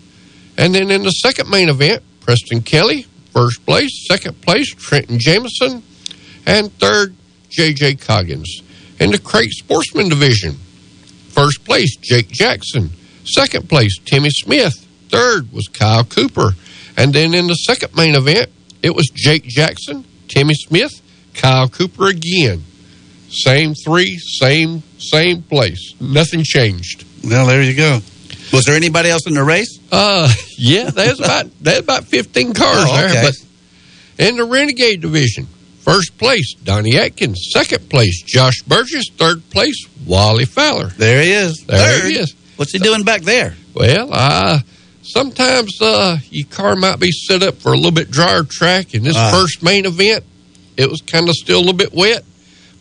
[0.57, 4.05] And then in the second main event, Preston Kelly, first place.
[4.07, 5.81] Second place, Trenton Jameson.
[6.45, 7.15] And third,
[7.49, 7.95] J.J.
[7.95, 8.61] Coggins.
[8.99, 10.53] In the crate sportsman division,
[11.29, 12.91] first place, Jake Jackson.
[13.23, 14.75] Second place, Timmy Smith.
[15.09, 16.51] Third was Kyle Cooper.
[16.95, 18.51] And then in the second main event,
[18.83, 21.01] it was Jake Jackson, Timmy Smith,
[21.33, 22.63] Kyle Cooper again.
[23.29, 25.95] Same three, same same place.
[25.99, 27.05] Nothing changed.
[27.23, 28.01] Well, there you go.
[28.51, 29.79] Was there anybody else in the race?
[29.91, 33.13] Uh, yeah, there's about there's about fifteen cars Oh, okay.
[33.13, 33.23] there.
[33.23, 35.47] But in the Renegade division,
[35.81, 40.87] first place Donnie Atkins, second place Josh Burgess, third place Wally Fowler.
[40.87, 41.63] There he is.
[41.67, 42.09] There Third.
[42.09, 42.35] he is.
[42.55, 43.55] What's he doing back there?
[43.73, 44.59] Well, uh,
[45.03, 48.93] sometimes uh, your car might be set up for a little bit drier track.
[48.93, 49.31] In this Ah.
[49.31, 50.25] first main event,
[50.75, 52.23] it was kind of still a little bit wet.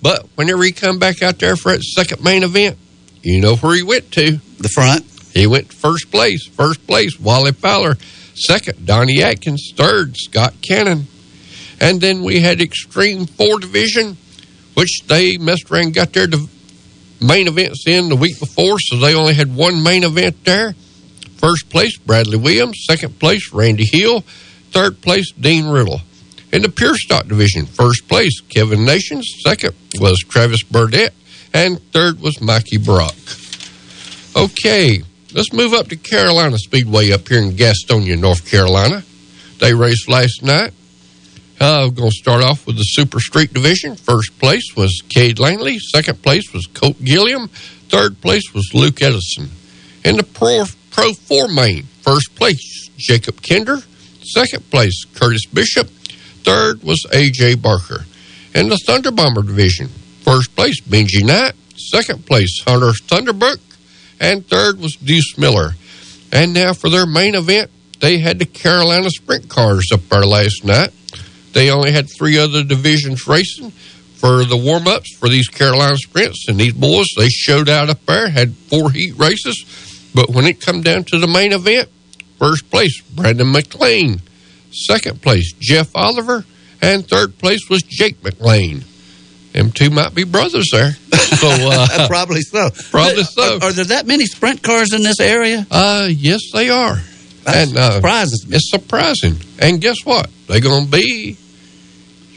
[0.02, 2.76] But whenever he come back out there for that second main event,
[3.22, 4.38] you know where he went to.
[4.58, 5.04] The front.
[5.32, 6.46] He went first place.
[6.46, 7.96] First place, Wally Fowler.
[8.34, 9.72] Second, Donnie Atkins.
[9.74, 11.06] Third, Scott Cannon.
[11.80, 14.16] And then we had Extreme 4 Division,
[14.74, 16.28] which they messed around got their
[17.20, 20.74] main events in the week before, so they only had one main event there.
[21.36, 22.84] First place, Bradley Williams.
[22.88, 24.22] Second place, Randy Hill.
[24.70, 26.00] Third place, Dean Riddle.
[26.52, 29.36] In the Pure Stock Division, first place, Kevin Nations.
[29.44, 31.14] Second was Travis Burdett.
[31.54, 33.14] And third was Mikey Brock.
[34.36, 35.02] Okay,
[35.38, 39.04] let's move up to Carolina Speedway up here in Gastonia, North Carolina.
[39.60, 40.72] They raced last night.
[41.60, 43.94] Uh, we're going to start off with the Super Street Division.
[43.94, 45.78] First place was Cade Langley.
[45.78, 47.46] Second place was Colt Gilliam.
[47.88, 49.48] Third place was Luke Edison.
[50.04, 51.84] In the Pro, Pro 4 main.
[52.02, 53.76] First place, Jacob Kinder.
[54.24, 55.86] Second place, Curtis Bishop.
[56.42, 57.54] Third was A.J.
[57.56, 58.06] Barker.
[58.56, 59.86] In the Thunder Bomber division,
[60.22, 61.52] first place, Benji Knight.
[61.76, 63.67] Second place, Hunter Thunderbrook.
[64.20, 65.70] And third was Deuce Miller.
[66.32, 70.64] And now for their main event, they had the Carolina Sprint Cars up there last
[70.64, 70.90] night.
[71.52, 76.48] They only had three other divisions racing for the warm ups for these Carolina Sprints.
[76.48, 80.10] And these boys, they showed out up there, had four heat races.
[80.14, 81.88] But when it come down to the main event,
[82.38, 84.20] first place, Brandon McLean.
[84.70, 86.44] Second place, Jeff Oliver.
[86.80, 88.84] And third place was Jake McLean.
[89.58, 90.92] Them two might be brothers there.
[90.92, 92.70] So uh, probably so.
[92.92, 93.56] Probably so.
[93.56, 95.66] Are, are there that many sprint cars in this area?
[95.68, 96.94] Uh, yes, they are.
[97.42, 98.54] That and uh, surprises me.
[98.54, 99.34] it's surprising.
[99.58, 100.30] And guess what?
[100.46, 101.36] They're going to be.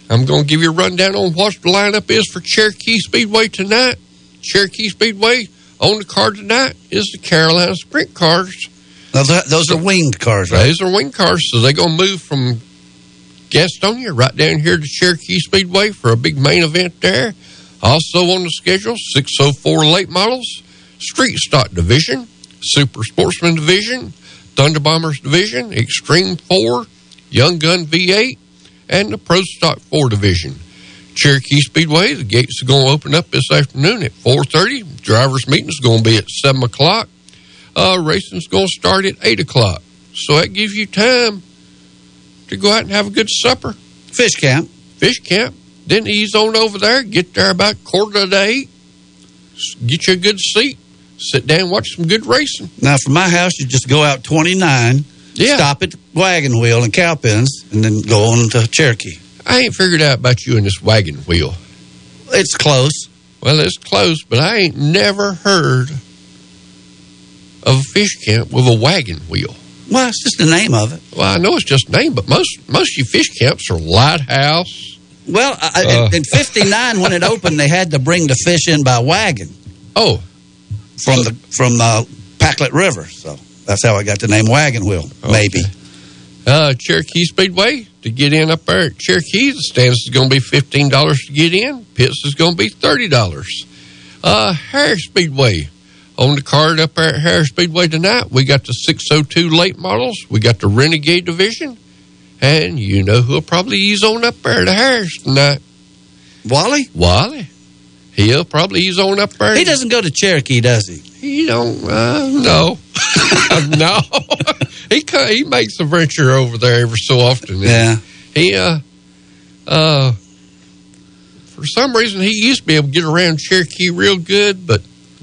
[0.10, 3.50] I'm going to give you a rundown on what the lineup is for Cherokee Speedway
[3.50, 3.98] tonight.
[4.42, 5.48] Cherokee Speedway
[5.80, 8.68] on the card tonight is the Carolina Sprint Cars.
[9.12, 10.64] Those are, those are winged cars, right?
[10.64, 12.62] Those are wing cars, so they're going to move from
[13.52, 17.34] Gastonia right down here to Cherokee Speedway for a big main event there.
[17.84, 20.64] Also on the schedule, 604 late models,
[21.00, 22.28] Street Stock Division,
[22.62, 24.12] Super Sportsman Division,
[24.56, 26.86] Thunder Bombers Division, Extreme 4,
[27.30, 28.38] Young Gun V8,
[28.90, 30.56] and the Pro Stock 4 Division.
[31.16, 35.02] Cherokee Speedway, the gates are going to open up this afternoon at 4.30.
[35.02, 37.10] Drivers' meeting is going to be at 7 o'clock.
[37.76, 39.82] Uh, racing's going to start at 8 o'clock.
[40.14, 41.42] So that gives you time
[42.52, 43.74] to go out and have a good supper.
[43.74, 44.70] Fish camp.
[44.98, 45.56] Fish camp.
[45.88, 48.70] Then ease on over there, get there about quarter to eight,
[49.86, 50.78] get you a good seat,
[51.18, 52.70] sit down, watch some good racing.
[52.82, 55.56] Now, from my house, you just go out 29, Yeah.
[55.56, 59.18] stop at Wagon Wheel and Cowpens, and then go on to Cherokee.
[59.46, 61.56] I ain't figured out about you and this wagon wheel.
[62.32, 63.08] It's close.
[63.42, 65.90] Well, it's close, but I ain't never heard
[67.64, 69.56] of a fish camp with a wagon wheel.
[69.92, 71.02] Well, it's just the name of it.
[71.16, 74.98] Well, I know it's just name, but most most of you fish camps are lighthouse.
[75.28, 76.06] Well, I, Uh.
[76.08, 79.50] in, in 59, when it opened, they had to bring the fish in by wagon
[79.96, 80.22] Oh,
[81.04, 82.08] from the from the
[82.40, 83.06] Pacolet River.
[83.06, 85.62] So that's how I got the name Wagon Wheel, maybe.
[86.48, 89.52] uh, Cherokee Speedway to get in up there at Cherokee.
[89.52, 91.86] The stands is going to be fifteen dollars to get in.
[91.94, 93.66] Pits is going to be thirty dollars.
[94.24, 95.68] Uh, Harris Speedway
[96.22, 98.32] on the card up there at Harris Speedway tonight.
[98.32, 100.18] We got the six hundred two late models.
[100.30, 101.78] We got the Renegade division,
[102.40, 105.62] and you know who'll probably ease on up there to Harris tonight.
[106.48, 106.88] Wally?
[106.94, 107.48] Wally.
[108.14, 109.56] He'll probably ease on up there.
[109.56, 110.98] He doesn't go to Cherokee, does he?
[110.98, 111.84] He don't.
[111.84, 112.78] Uh, no,
[113.78, 114.00] no.
[114.90, 115.04] he
[115.34, 117.60] he makes a venture over there every so often.
[117.60, 117.96] Yeah.
[118.36, 118.80] He uh
[119.68, 120.12] uh
[121.46, 124.82] for some reason he used to be able to get around Cherokee real good, but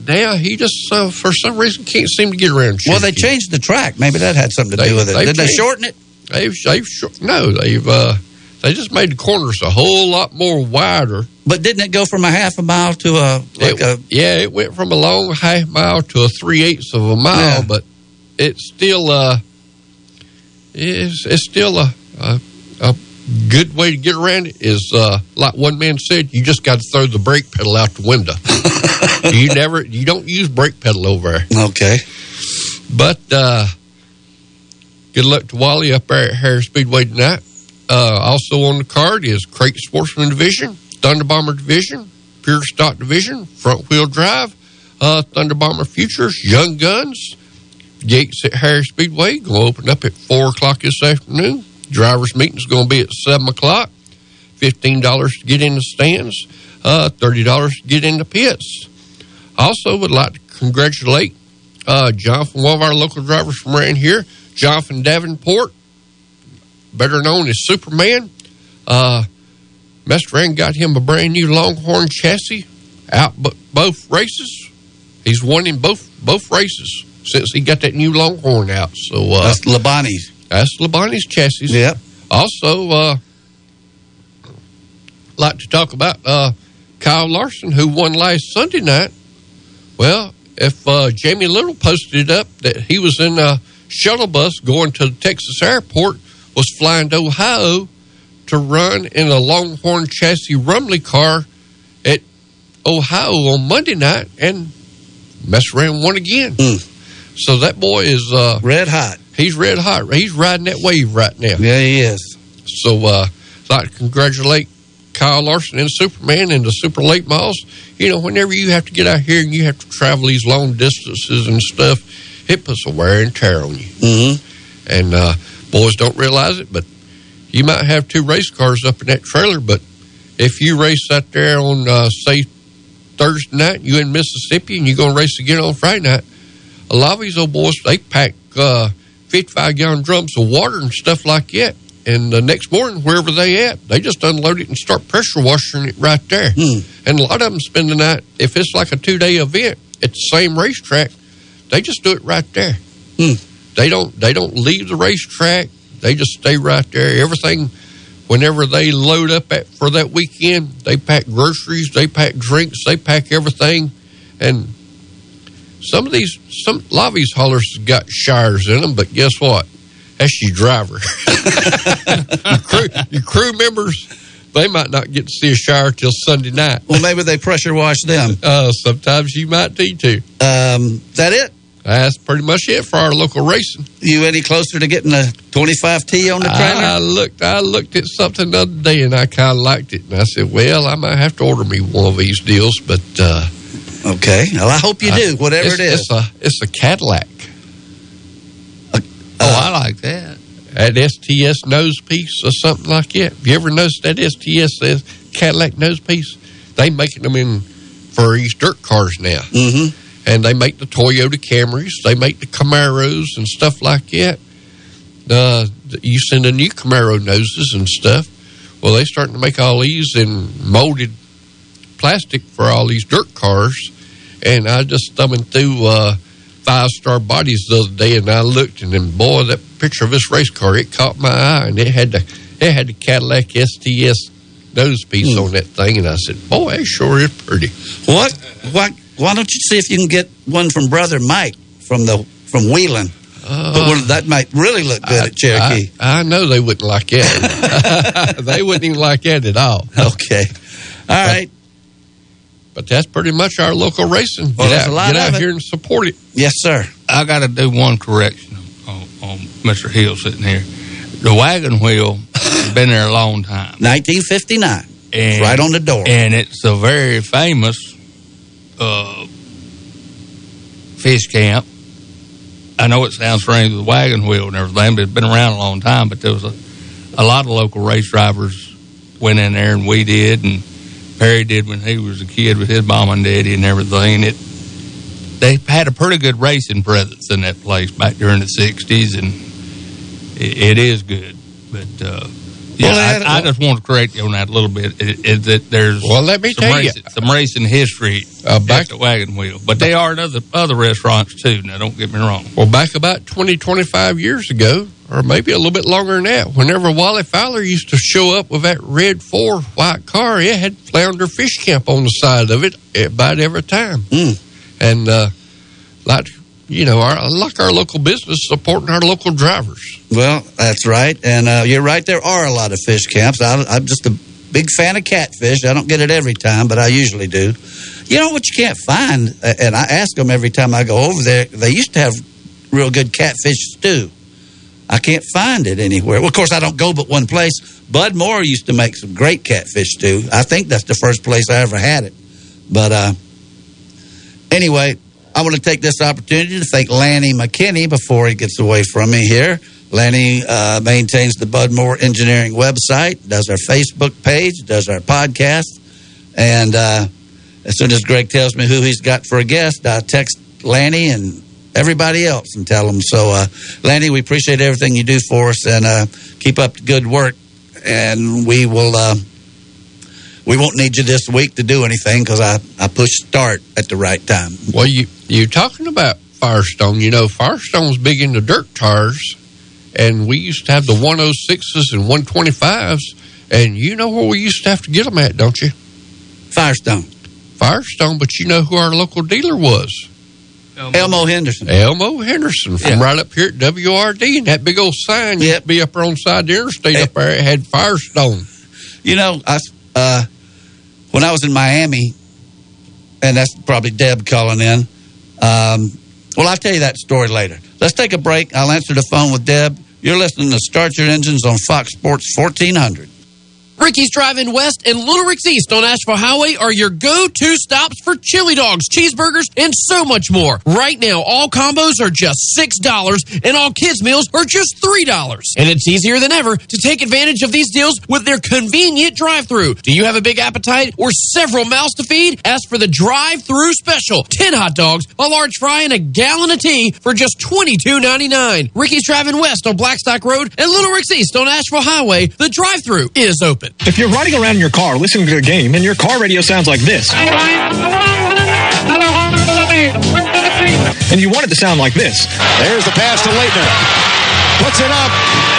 [0.08, 2.80] now he just uh, for some reason can't seem to get around.
[2.88, 3.98] Well, they changed the track.
[3.98, 5.24] Maybe that had something to They- do with it.
[5.26, 5.94] Did they shorten it?
[6.30, 8.14] They've they've short- no they've uh
[8.62, 11.26] they just made the corners a whole lot more wider.
[11.46, 14.00] But didn't it go from a half a mile to a like It- a?
[14.10, 17.60] yeah, it went from a long half mile to a three eighths of a mile,
[17.60, 17.64] Yeah.
[17.66, 17.84] but
[18.36, 19.38] it's still uh,
[20.74, 22.40] it's, it's still a, a a
[23.48, 24.56] good way to get around it.
[24.60, 27.90] Is uh, like one man said, you just got to throw the brake pedal out
[27.90, 28.34] the window.
[29.36, 31.66] you never, you don't use brake pedal over there.
[31.68, 31.96] Okay.
[32.94, 33.66] But uh,
[35.12, 37.42] good luck to Wally up there at Harris Speedway tonight.
[37.88, 42.10] Uh, also on the card is Crate Sportsman Division, Thunder Bomber Division,
[42.42, 44.54] Pure Stock Division, Front Wheel Drive,
[45.00, 47.36] uh, Thunder Bomber Futures, Young Guns.
[48.00, 51.64] Gates at Harris Speedway going to open up at 4 o'clock this afternoon.
[51.90, 53.90] Drivers' meeting is going to be at 7 o'clock.
[54.58, 56.46] $15 to get in the stands,
[56.84, 58.88] uh, $30 to get in the pits.
[59.56, 61.34] Also, would like to congratulate
[61.86, 64.24] uh, Jonathan, one of our local drivers from around here,
[64.54, 65.72] Jonathan Davenport,
[66.92, 68.30] better known as Superman.
[68.86, 69.24] Uh,
[70.06, 72.66] messed around got him a brand new Longhorn chassis
[73.12, 74.70] out b- both races.
[75.24, 78.90] He's won in both both races since he got that new Longhorn out.
[78.94, 80.32] So uh, That's Labani's.
[80.48, 81.66] That's Labani's chassis.
[81.66, 81.98] Yep.
[82.30, 83.16] Also, uh,
[85.36, 86.52] like to talk about uh,
[87.00, 89.12] Kyle Larson, who won last Sunday night.
[89.96, 94.92] Well, if uh, Jamie Little posted up that he was in a shuttle bus going
[94.92, 96.16] to the Texas airport,
[96.56, 97.88] was flying to Ohio
[98.46, 101.44] to run in a Longhorn chassis Rumley car
[102.04, 102.20] at
[102.86, 104.72] Ohio on Monday night and
[105.46, 106.56] messed around won again.
[107.36, 109.18] So that boy is uh, Red hot.
[109.38, 110.12] He's red hot.
[110.12, 111.56] He's riding that wave right now.
[111.58, 112.36] Yeah, he is.
[112.66, 113.26] So uh
[113.64, 114.68] I'd like to congratulate
[115.14, 117.58] Kyle Larson and Superman and the Super Late Miles.
[117.96, 120.46] You know, whenever you have to get out here and you have to travel these
[120.46, 121.98] long distances and stuff,
[122.48, 123.86] it puts a wear and tear on you.
[123.86, 124.90] Mm-hmm.
[124.90, 125.34] And uh,
[125.70, 126.84] boys don't realize it, but
[127.50, 129.80] you might have two race cars up in that trailer, but
[130.38, 132.42] if you race out there on, uh, say,
[133.16, 136.24] Thursday night, you in Mississippi, and you're going to race again on Friday night,
[136.90, 138.88] a lot of these old boys, they pack uh,
[139.28, 141.76] 55 gallon drums of water and stuff like that.
[142.06, 145.84] And the next morning, wherever they at, they just unload it and start pressure washing
[145.84, 146.50] it right there.
[146.56, 146.80] Hmm.
[147.06, 149.78] And a lot of them spend the night, if it's like a two day event
[150.02, 151.10] at the same racetrack,
[151.70, 152.74] they just do it right there.
[153.18, 153.34] Hmm.
[153.74, 155.68] They don't they don't leave the racetrack.
[156.00, 157.22] They just stay right there.
[157.22, 157.68] Everything
[158.28, 162.96] whenever they load up at, for that weekend, they pack groceries, they pack drinks, they
[162.96, 163.90] pack everything.
[164.38, 164.68] And
[165.80, 169.40] some of these some a lot of these haulers got shires in them, but guess
[169.40, 169.66] what?
[170.18, 170.98] That's your driver.
[172.44, 174.08] your, crew, your crew members,
[174.52, 176.82] they might not get to see a shower till Sunday night.
[176.88, 178.36] Well, maybe they pressure wash them.
[178.42, 180.16] Uh, sometimes you might need to.
[180.40, 181.52] Um, that it?
[181.84, 183.86] That's pretty much it for our local racing.
[184.00, 186.82] You any closer to getting a 25T on the trailer?
[186.82, 187.40] I looked.
[187.40, 190.02] I looked at something the other day, and I kind of liked it.
[190.04, 193.00] And I said, "Well, I might have to order me one of these deals." But
[193.18, 193.46] uh,
[194.16, 195.36] okay, well, I hope you do.
[195.36, 197.28] Whatever it's, it is, it's a it's a Cadillac.
[198.94, 199.00] oh,
[199.40, 200.38] I like that.
[200.74, 203.32] That STS nose piece or something like that.
[203.32, 206.36] Have you ever noticed that STS says Cadillac nose piece?
[206.76, 209.40] They making them in for these dirt cars now.
[209.40, 210.30] Mm-hmm.
[210.30, 214.38] and they make the Toyota Camrys, they make the Camaros and stuff like that.
[215.30, 215.66] Uh,
[216.02, 218.26] you send the new Camaro noses and stuff.
[218.82, 221.10] Well, they starting to make all these in molded
[221.98, 223.90] plastic for all these dirt cars.
[224.44, 226.14] And I just thumbing through uh,
[226.62, 230.10] five star bodies the other day, and I looked, and then boy, that picture of
[230.10, 232.18] this race car it caught my eye, and it had the
[232.60, 234.30] it had the Cadillac STS
[234.74, 237.68] nose piece on that thing, and I said, "Boy, it sure is pretty."
[238.10, 238.32] What?
[238.72, 238.90] Why?
[239.16, 242.70] Why don't you see if you can get one from Brother Mike from the from
[242.70, 243.10] Wheeling?
[243.48, 245.90] but one, that might really look good at Cherokee.
[245.98, 248.36] I, I know they wouldn't like that.
[248.42, 249.86] they wouldn't even like that at all.
[249.98, 250.44] Okay.
[251.08, 251.50] All right.
[252.78, 254.54] But that's pretty much our local racing.
[254.56, 255.42] Well, get out, a lot get of out it.
[255.42, 256.14] here and support it.
[256.32, 256.84] Yes, sir.
[257.08, 259.90] I got to do one correction on, on Mr.
[259.90, 260.60] Hill sitting here.
[260.60, 263.74] The wagon wheel has been there a long time.
[263.80, 264.84] 1959.
[265.12, 266.04] And, right on the door.
[266.06, 267.96] And it's a very famous
[268.78, 269.26] uh,
[270.98, 271.66] fish camp.
[272.78, 275.54] I know it sounds strange with the wagon wheel and everything, but it's been around
[275.54, 276.08] a long time.
[276.08, 276.54] But there was a,
[277.20, 278.72] a lot of local race drivers
[279.18, 280.62] went in there, and we did, and
[281.18, 284.22] Perry did when he was a kid with his mom and daddy and everything.
[284.22, 284.36] It
[285.40, 289.32] they had a pretty good racing presence in that place back during the '60s, and
[290.40, 291.36] it, it is good.
[291.72, 292.28] But uh,
[292.78, 294.68] yeah, Well, they had- I, I just want to correct you on that a little
[294.70, 295.00] bit.
[295.00, 296.88] It, it, that there's Well, let me some tell you.
[296.88, 300.40] racing, some racing history Uh, back- at the wagon wheel, but they are in other
[300.54, 301.62] other restaurants too.
[301.62, 302.46] Now, don't get me wrong.
[302.56, 306.48] Well, back about 20, 25 years ago, or maybe a little bit longer than that,
[306.54, 310.76] whenever Wally Fowler used to show up with that red four white car, it had
[310.76, 314.00] Flounder Fish Camp on the side of it about every time.
[314.02, 314.40] Mm.
[314.80, 315.30] And, uh,
[316.04, 316.26] like,
[316.68, 320.00] you know, our, like our local business supporting our local drivers.
[320.10, 321.18] Well, that's right.
[321.24, 322.04] And uh, you're right.
[322.04, 323.40] There are a lot of fish camps.
[323.40, 324.10] I, I'm just a
[324.52, 325.64] big fan of catfish.
[325.64, 327.54] I don't get it every time, but I usually do.
[328.04, 329.34] You know what you can't find?
[329.42, 331.44] And I ask them every time I go over there.
[331.46, 332.14] They used to have
[332.70, 334.10] real good catfish stew.
[334.90, 336.20] I can't find it anywhere.
[336.20, 337.80] Well, of course, I don't go but one place.
[337.90, 340.22] Bud Moore used to make some great catfish stew.
[340.32, 342.14] I think that's the first place I ever had it.
[342.70, 343.12] But uh,
[344.50, 344.96] anyway,
[345.34, 349.10] I want to take this opportunity to thank Lanny McKinney before he gets away from
[349.10, 349.60] me here.
[349.90, 355.80] Lanny uh, maintains the Bud Moore Engineering website, does our Facebook page, does our podcast,
[356.36, 357.06] and uh,
[357.64, 361.10] as soon as Greg tells me who he's got for a guest, I text Lanny
[361.10, 361.42] and
[361.74, 363.00] everybody else and tell them.
[363.00, 363.46] So, uh,
[363.82, 366.06] Lanny, we appreciate everything you do for us, and uh,
[366.40, 367.34] keep up the good work.
[367.84, 368.96] And we will.
[368.96, 369.14] Uh,
[370.44, 373.88] we won't need you this week to do anything because I, I pushed start at
[373.88, 374.52] the right time.
[374.72, 377.00] Well, you you talking about Firestone?
[377.00, 379.34] You know, Firestone's big into dirt tires,
[379.96, 383.00] and we used to have the 106s and 125s,
[383.50, 385.70] and you know where we used to have to get them at, don't you?
[386.50, 387.02] Firestone.
[387.02, 390.08] Firestone, but you know who our local dealer was?
[390.76, 391.68] Elmo Henderson.
[391.68, 393.02] Elmo Henderson from Yeah.
[393.02, 396.10] right up here at WRD, and that big old sign used to be up on
[396.10, 397.30] the side of the interstate up there.
[397.30, 398.46] It had Firestone.
[399.02, 399.58] You know, I
[399.96, 400.24] uh,
[401.10, 402.12] when I was in Miami,
[403.22, 404.86] and that's probably Deb calling in.
[405.42, 405.92] Um,
[406.36, 407.58] well, I'll tell you that story later.
[407.80, 408.54] Let's take a break.
[408.54, 409.78] I'll answer the phone with Deb.
[410.00, 413.08] You're listening to Start Your Engines on Fox Sports 1400.
[413.80, 418.16] Ricky's Drive-In West and Little Rick's East on Asheville Highway are your go-to stops for
[418.16, 420.60] chili dogs, cheeseburgers, and so much more.
[420.66, 425.40] Right now, all combos are just $6 and all kids meals are just $3.
[425.56, 429.74] And it's easier than ever to take advantage of these deals with their convenient drive-through.
[429.74, 432.40] Do you have a big appetite or several mouths to feed?
[432.44, 434.24] Ask for the drive-through special.
[434.24, 438.70] 10 hot dogs, a large fry, and a gallon of tea for just $22.99.
[438.74, 442.26] Ricky's Drive-In West on Blackstock Road and Little Rick's East on Asheville Highway.
[442.26, 443.67] The drive-through is open.
[443.80, 446.40] If you're riding around in your car listening to a game and your car radio
[446.40, 447.12] sounds like this,
[451.10, 452.26] and you want it to sound like this,
[452.58, 453.68] There's the pass to Leitner.
[454.64, 455.57] Puts it up.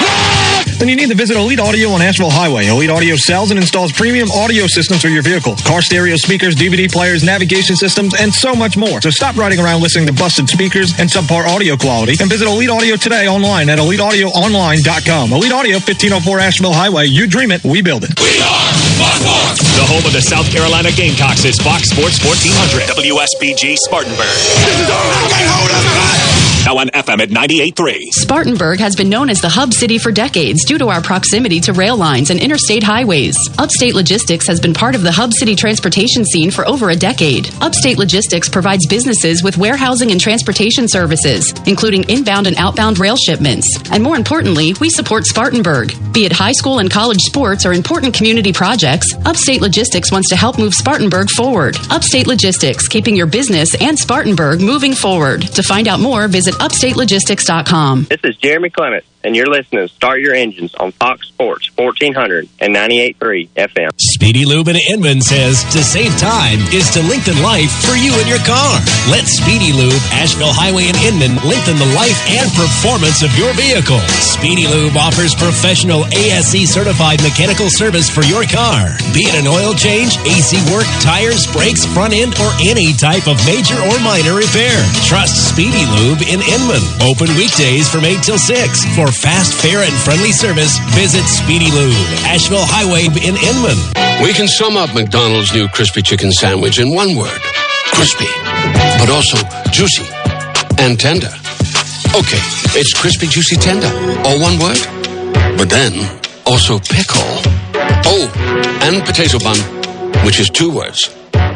[0.80, 2.68] Then you need to visit Elite Audio on Asheville Highway.
[2.68, 6.90] Elite Audio sells and installs premium audio systems for your vehicle, car stereo speakers, DVD
[6.90, 9.02] players, navigation systems, and so much more.
[9.02, 12.70] So stop riding around listening to busted speakers and subpar audio quality and visit Elite
[12.70, 15.34] Audio today online at eliteaudioonline.com.
[15.34, 17.06] Elite Audio, 1504 Asheville Highway.
[17.06, 18.18] You dream it, we build it.
[18.20, 19.60] We are Buckhorns!
[19.76, 24.28] The home of the South Carolina Gamecocks is Fox Sports 1400 WSBG Spartanburg.
[26.66, 27.98] Now on FM at 98.3.
[28.12, 31.74] Spartanburg has been known as the hub city for decades due to our proximity to
[31.74, 33.36] rail lines and interstate highways.
[33.58, 37.50] Upstate Logistics has been part of the hub city transportation scene for over a decade.
[37.62, 43.66] Upstate Logistics provides businesses with warehousing and transportation services, including inbound and outbound rail shipments.
[43.90, 45.94] And more importantly, we support Spartanburg.
[46.14, 50.36] Be it high school and college sports or important community projects, Upstate Logistics wants to
[50.36, 51.78] help move Spartanburg forward.
[51.90, 55.42] Upstate Logistics, keeping your business and Spartanburg moving forward.
[55.42, 58.08] To find out more, visit upstatelogistics.com.
[58.10, 62.48] This is Jeremy Clement, and you're listening to Start Your Engines on Fox Sports 1400
[62.60, 63.90] and 98.3 FM.
[64.00, 68.28] Speedy Lube in Inman says to save time is to lengthen life for you and
[68.32, 68.80] your car.
[69.12, 74.00] Let Speedy Lube, Asheville Highway and Inman lengthen the life and performance of your vehicle.
[74.24, 78.96] Speedy Lube offers professional ASE certified mechanical service for your car.
[79.12, 83.36] Be it an oil change, AC work, tires, brakes, front end, or any type of
[83.44, 84.80] major or minor repair.
[85.04, 86.84] Trust Speedy Lube in Inman.
[87.04, 88.96] Open weekdays from 8 till 6.
[88.96, 91.96] For fast, fair, and friendly service, visit Speedy Lube,
[92.26, 93.78] Asheville Highway in Inman.
[94.24, 97.40] We can sum up McDonald's new crispy chicken sandwich in one word
[97.92, 98.28] crispy,
[99.00, 99.38] but also
[99.72, 100.08] juicy
[100.80, 101.32] and tender.
[102.16, 102.40] Okay,
[102.80, 103.92] it's crispy, juicy, tender,
[104.24, 104.80] all one word.
[105.58, 105.94] But then
[106.46, 107.22] also pickle.
[108.08, 108.26] Oh,
[108.82, 109.60] and potato bun,
[110.26, 111.10] which is two words.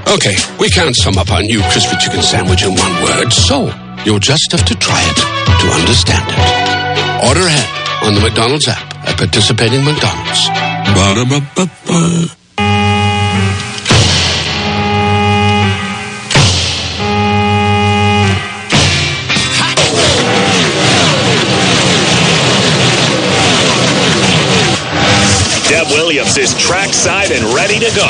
[0.08, 3.72] Okay, we can't sum up our new crispy chicken sandwich in one word, so
[4.06, 5.18] you'll just have to try it
[5.62, 6.93] to understand it.
[7.28, 10.48] Order ahead on the McDonald's app at participating McDonald's.
[10.94, 12.36] Ba-da-ba-ba-ba.
[25.70, 28.08] Deb Williams is trackside and ready to go.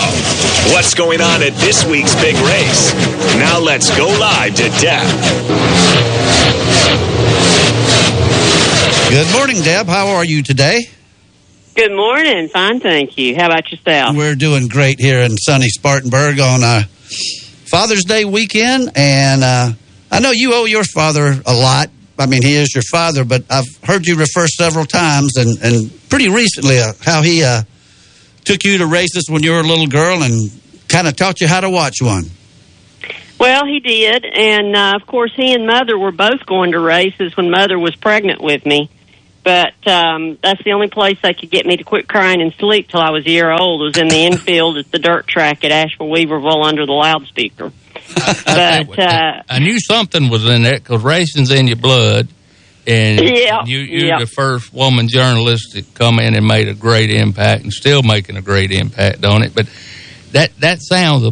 [0.74, 2.92] What's going on at this week's big race?
[3.38, 5.06] Now let's go live to Deb.
[9.14, 9.86] Good morning, Deb.
[9.86, 10.90] How are you today?
[11.76, 12.48] Good morning.
[12.48, 13.36] Fine, thank you.
[13.36, 14.16] How about yourself?
[14.16, 16.82] We're doing great here in sunny Spartanburg on uh,
[17.68, 19.70] Father's Day weekend, and uh,
[20.12, 21.92] I know you owe your father a lot.
[22.18, 26.10] I mean, he is your father, but I've heard you refer several times, and, and
[26.10, 27.62] pretty recently, uh, how he uh,
[28.46, 30.50] took you to races when you were a little girl and
[30.88, 32.32] kind of taught you how to watch one.
[33.40, 37.38] Well, he did, and uh, of course, he and Mother were both going to races
[37.38, 38.90] when Mother was pregnant with me.
[39.44, 42.88] But um, that's the only place they could get me to quit crying and sleep
[42.88, 43.82] till I was a year old.
[43.82, 47.72] Was in the infield at the dirt track at Asheville Weaverville under the loudspeaker.
[48.16, 52.28] But uh, I knew something was in there because racing's in your blood.
[52.86, 54.20] And Yeah, you, you're yeah.
[54.20, 58.38] the first woman journalist that come in and made a great impact, and still making
[58.38, 59.56] a great impact on it.
[59.56, 59.68] But
[60.32, 61.24] that that sounds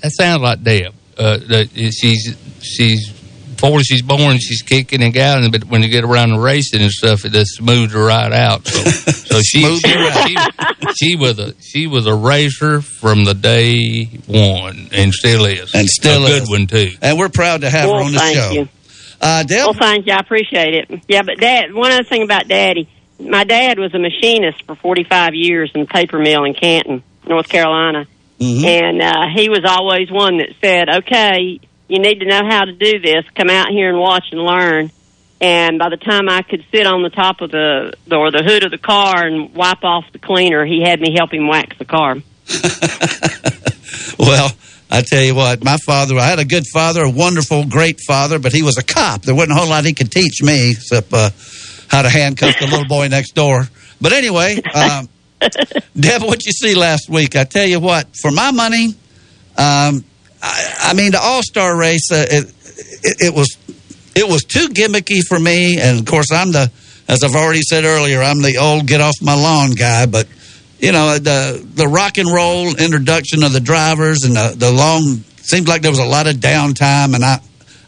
[0.00, 0.94] that sounds like Deb.
[1.18, 3.19] Uh, that she's she's
[3.60, 6.90] before she's born, she's kicking and galloping, but when you get around the racing and
[6.90, 8.66] stuff, it just smooths her right out.
[8.66, 10.36] So, so she, she, her she,
[10.96, 15.86] she was a she was a racer from the day one, and still is, And
[15.88, 16.92] still a good one too.
[17.02, 18.50] And we're proud to have well, her on the thank show.
[18.52, 18.68] you.
[19.20, 19.66] Uh, Deb?
[19.66, 20.14] Well, thank you.
[20.14, 21.02] I appreciate it.
[21.06, 22.88] Yeah, but Dad, one other thing about Daddy,
[23.18, 27.48] my dad was a machinist for 45 years in a paper mill in Canton, North
[27.48, 28.06] Carolina.
[28.38, 28.64] Mm-hmm.
[28.64, 32.72] And uh, he was always one that said, okay, you need to know how to
[32.72, 33.24] do this.
[33.34, 34.90] Come out here and watch and learn.
[35.40, 38.62] And by the time I could sit on the top of the, or the hood
[38.64, 41.84] of the car and wipe off the cleaner, he had me help him wax the
[41.84, 42.16] car.
[44.20, 44.50] Well,
[44.90, 48.38] I tell you what, my father, I had a good father, a wonderful, great father,
[48.38, 49.22] but he was a cop.
[49.22, 51.30] There wasn't a whole lot he could teach me except uh,
[51.88, 53.64] how to handcuff the little boy next door.
[53.98, 55.08] But anyway, um,
[55.98, 57.34] Deb, what you see last week?
[57.34, 58.94] I tell you what, for my money,
[59.56, 60.04] um,
[60.42, 62.54] I, I mean the All Star race, uh, it,
[63.02, 63.56] it, it was
[64.14, 66.70] it was too gimmicky for me, and of course I'm the,
[67.08, 70.26] as I've already said earlier, I'm the old get off my lawn guy, but.
[70.82, 75.22] You know the the rock and roll introduction of the drivers and the, the long
[75.42, 77.14] seems like there was a lot of downtime.
[77.14, 77.40] And I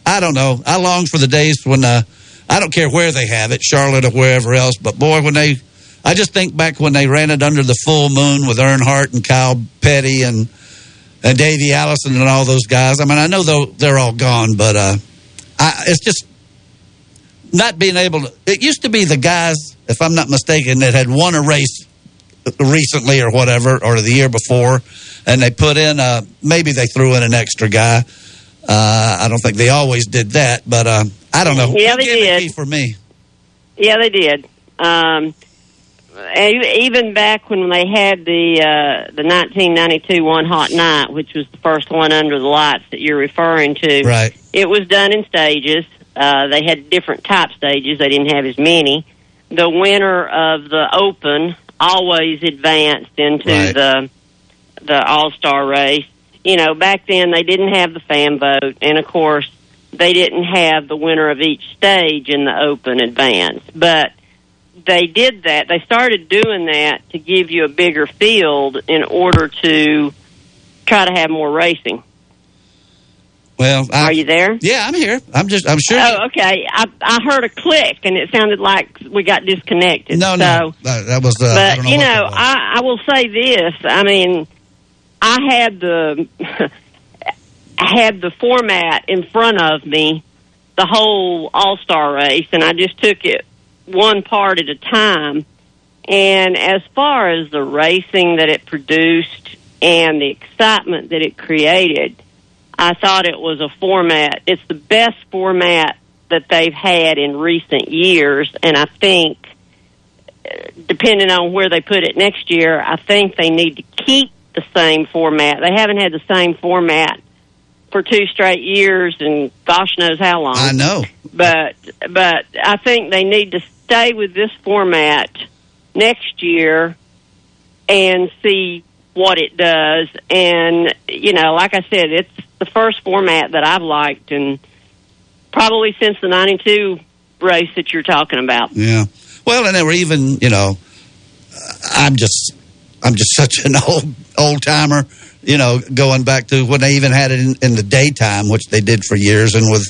[0.04, 0.60] I don't know.
[0.66, 2.02] I long for the days when uh,
[2.48, 4.76] I don't care where they have it Charlotte or wherever else.
[4.76, 5.56] But boy when they
[6.04, 9.26] I just think back when they ran it under the full moon with Earnhardt and
[9.26, 10.48] Kyle Petty and
[11.22, 13.00] and Davey Allison and all those guys.
[13.00, 14.96] I mean, I know they're all gone, but uh,
[15.58, 16.26] I, it's just
[17.52, 18.32] not being able to.
[18.46, 19.56] It used to be the guys,
[19.88, 21.86] if I'm not mistaken, that had won a race
[22.58, 24.82] recently or whatever, or the year before,
[25.26, 28.04] and they put in uh, maybe they threw in an extra guy.
[28.68, 31.74] Uh, I don't think they always did that, but uh, I don't know.
[31.76, 32.54] Yeah, they did.
[32.54, 32.96] For me,
[33.76, 34.48] Yeah, they did.
[34.78, 35.34] Um,
[36.36, 41.58] even back when they had the uh, the 1992 One Hot Night, which was the
[41.58, 44.36] first one under the lights that you're referring to, right?
[44.52, 45.84] It was done in stages.
[46.14, 47.98] Uh, they had different type stages.
[47.98, 49.06] They didn't have as many.
[49.50, 53.74] The winner of the Open always advanced into Right.
[53.74, 54.10] the
[54.82, 56.06] the All Star race.
[56.44, 59.50] You know, back then they didn't have the fan vote, and of course
[59.92, 63.62] they didn't have the winner of each stage in the Open advance.
[63.74, 64.12] But
[64.86, 65.68] they did that.
[65.68, 70.12] They started doing that to give you a bigger field in order to
[70.86, 72.02] try to have more racing.
[73.58, 74.58] Well, I, Are you there?
[74.60, 75.20] Yeah, I'm here.
[75.32, 75.68] I'm just.
[75.68, 76.00] I'm sure.
[76.00, 76.66] Oh, okay.
[76.68, 80.18] I I heard a click, and it sounded like we got disconnected.
[80.18, 81.40] no, so, no, that, that was.
[81.40, 82.24] Uh, but know you know.
[82.28, 83.74] I, I will say this.
[83.84, 84.48] I mean,
[85.20, 86.28] I had the
[87.78, 90.24] I had the format in front of me,
[90.76, 93.44] the whole All Star race, and I just took it
[93.86, 95.44] one part at a time.
[96.08, 102.20] And as far as the racing that it produced and the excitement that it created,
[102.76, 104.42] I thought it was a format.
[104.46, 105.98] It's the best format
[106.30, 109.38] that they've had in recent years, and I think
[110.44, 114.30] uh, depending on where they put it next year, I think they need to keep
[114.54, 115.58] the same format.
[115.60, 117.20] They haven't had the same format
[117.92, 120.56] for two straight years, and gosh knows how long.
[120.56, 121.04] I know.
[121.32, 121.76] But
[122.10, 125.30] but I think they need to stay with this format
[125.94, 126.96] next year
[127.88, 128.84] and see
[129.14, 130.08] what it does.
[130.30, 134.58] And you know, like I said, it's the first format that I've liked, and
[135.52, 136.98] probably since the '92
[137.40, 138.72] race that you're talking about.
[138.72, 139.04] Yeah.
[139.44, 140.78] Well, and they were even, you know,
[141.90, 142.52] I'm just,
[143.02, 145.06] I'm just such an old old timer.
[145.42, 148.66] You know, going back to when they even had it in, in the daytime, which
[148.70, 149.84] they did for years, and with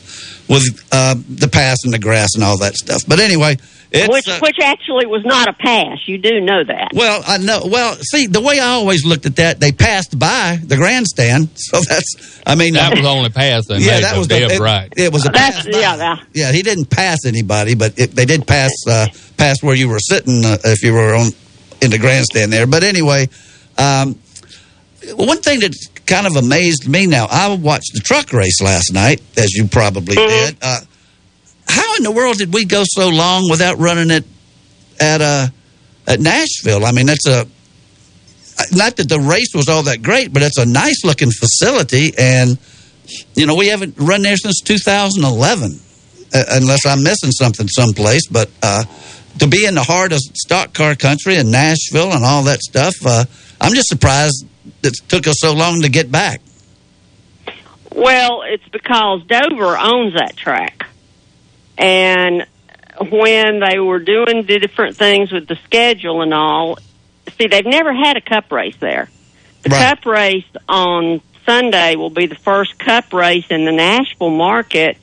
[0.49, 3.03] with uh, the pass and the grass and all that stuff.
[3.07, 3.59] But anyway,
[3.91, 5.99] it's which uh, which actually was not a pass.
[6.09, 6.89] You do know that.
[6.95, 7.63] well, I know.
[7.67, 11.81] Well, see, the way I always looked at that, they passed by the grandstand, so
[11.87, 12.41] that's.
[12.47, 14.05] I mean, That was the only pass they yeah, made.
[14.05, 14.91] that was the, it, right.
[14.97, 15.79] It was a That's pass by.
[15.79, 16.17] yeah, yeah.
[16.33, 20.01] Yeah, he didn't pass anybody, but it, they did pass uh, past where you were
[20.01, 21.27] sitting uh, if you were on
[21.83, 22.67] in the grandstand there.
[22.67, 23.29] But anyway,
[23.77, 24.19] um,
[25.15, 25.75] one thing that
[26.07, 30.15] kind of amazed me now, I watched the truck race last night, as you probably
[30.15, 30.57] did.
[30.61, 30.81] Uh,
[31.69, 34.25] how in the world did we go so long without running it
[35.01, 35.47] at uh,
[36.07, 36.85] at Nashville?
[36.85, 37.47] I mean, that's a
[38.73, 42.59] not that the race was all that great, but it's a nice looking facility, and
[43.35, 45.81] you know we haven't run there since 2011,
[46.35, 48.27] uh, unless I'm missing something someplace.
[48.29, 48.85] But uh,
[49.39, 52.95] to be in the heart of stock car country and Nashville and all that stuff,
[53.05, 53.25] uh,
[53.61, 54.47] I'm just surprised
[54.83, 56.41] it took us so long to get back.
[57.95, 60.87] Well, it's because Dover owns that track.
[61.77, 62.47] And
[63.11, 66.79] when they were doing the different things with the schedule and all,
[67.39, 69.09] see, they've never had a cup race there.
[69.63, 74.97] The cup race on Sunday will be the first cup race in the Nashville market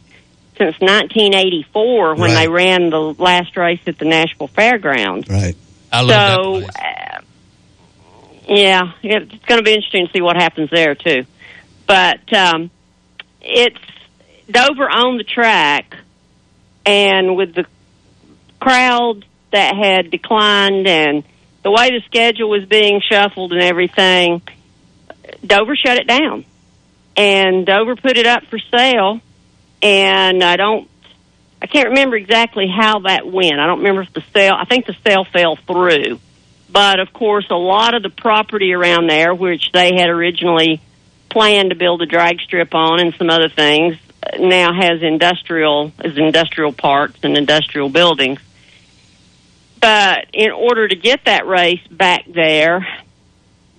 [0.57, 2.41] since 1984 when Right.
[2.41, 5.30] they ran the last race at the Nashville Fairgrounds.
[5.30, 5.55] Right.
[5.91, 7.09] I love so, that place.
[8.50, 11.26] Yeah, it's going to be interesting to see what happens there too.
[11.86, 12.72] But um,
[13.41, 13.80] it's
[14.50, 15.95] Dover owned the track,
[16.86, 17.66] and with the
[18.60, 21.24] crowd that had declined and
[21.64, 24.41] the way the schedule was being shuffled and everything,
[25.45, 26.45] Dover shut it down.
[27.16, 29.20] And Dover put it up for sale,
[29.82, 30.89] and I don't
[31.62, 33.60] I can't remember exactly how that went.
[33.60, 36.20] I don't remember if the sale, I think the sale fell through.
[36.72, 40.82] But of course, a lot of the property around there, which they had originally
[41.30, 43.98] planned to build a drag strip on and some other things,
[44.38, 48.40] now has industrial, as industrial parks and industrial buildings.
[49.80, 52.86] But in order to get that race back there,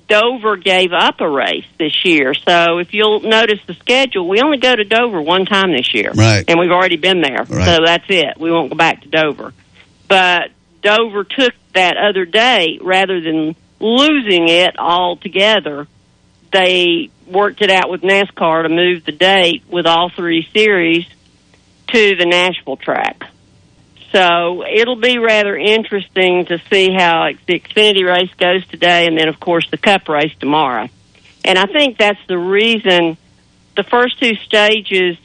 [0.09, 2.35] Dover gave up a race this year.
[2.35, 6.11] So if you'll notice the schedule, we only go to Dover one time this year.
[6.13, 6.45] Right.
[6.49, 7.45] And we've already been there.
[7.45, 7.65] Right.
[7.67, 8.39] So that's it.
[8.39, 9.53] We won't go back to Dover.
[10.09, 10.51] But
[10.83, 15.87] Dover took that other day rather than losing it altogether.
[16.53, 21.07] They worked it out with NASCAR to move the date with all three series
[21.89, 23.25] to the Nashville track.
[24.13, 29.29] So it'll be rather interesting to see how the Xfinity race goes today, and then
[29.29, 30.89] of course the Cup race tomorrow.
[31.45, 33.17] And I think that's the reason
[33.77, 35.17] the first two stages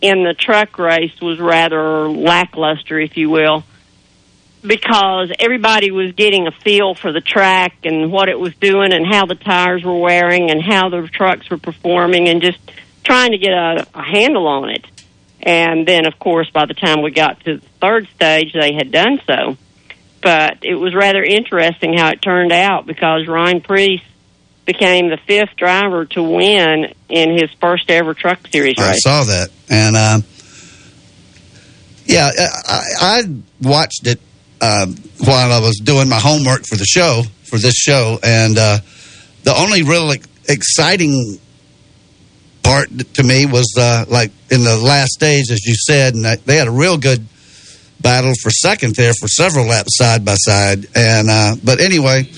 [0.00, 3.64] in the truck race was rather lackluster, if you will,
[4.62, 9.06] because everybody was getting a feel for the track and what it was doing and
[9.06, 12.58] how the tires were wearing and how the trucks were performing and just
[13.04, 14.84] trying to get a, a handle on it.
[15.40, 18.90] And then, of course, by the time we got to the third stage, they had
[18.90, 19.56] done so.
[20.20, 24.02] But it was rather interesting how it turned out because Ryan Preece
[24.64, 28.88] became the fifth driver to win in his first ever Truck Series race.
[28.88, 30.24] I saw that, and um,
[32.04, 32.30] yeah,
[32.66, 33.22] I, I
[33.62, 34.20] watched it
[34.60, 38.78] um, while I was doing my homework for the show for this show, and uh,
[39.44, 40.12] the only real
[40.48, 41.38] exciting
[42.62, 46.56] part to me was uh, like in the last stage, as you said, and they
[46.56, 47.24] had a real good
[48.00, 52.28] battle for second there for several laps side by side, and uh, but anyway.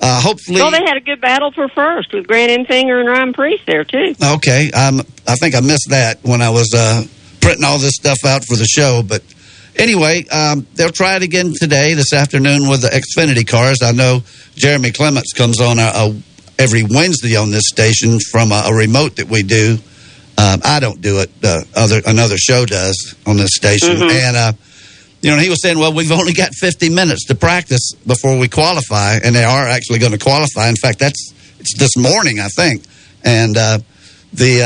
[0.00, 3.32] Uh, hopefully, Well, they had a good battle for first with Grant Enfinger and Ryan
[3.32, 4.14] Preece there too.
[4.22, 7.02] Okay, um, I think I missed that when I was uh,
[7.40, 9.02] printing all this stuff out for the show.
[9.02, 9.24] But
[9.78, 13.82] anyway, um, they'll try it again today, this afternoon, with the Xfinity cars.
[13.82, 14.22] I know
[14.56, 16.16] Jeremy Clements comes on a, a,
[16.58, 19.78] every Wednesday on this station from a, a remote that we do.
[20.36, 24.10] Um, I don't do it; uh, other another show does on this station, Mhm.
[24.10, 24.36] and.
[24.36, 24.52] Uh,
[25.20, 28.46] you know, he was saying, well, we've only got 50 minutes to practice before we
[28.46, 30.68] qualify, and they are actually going to qualify.
[30.68, 32.84] In fact, that's it's this morning, I think.
[33.24, 33.78] And uh,
[34.32, 34.62] the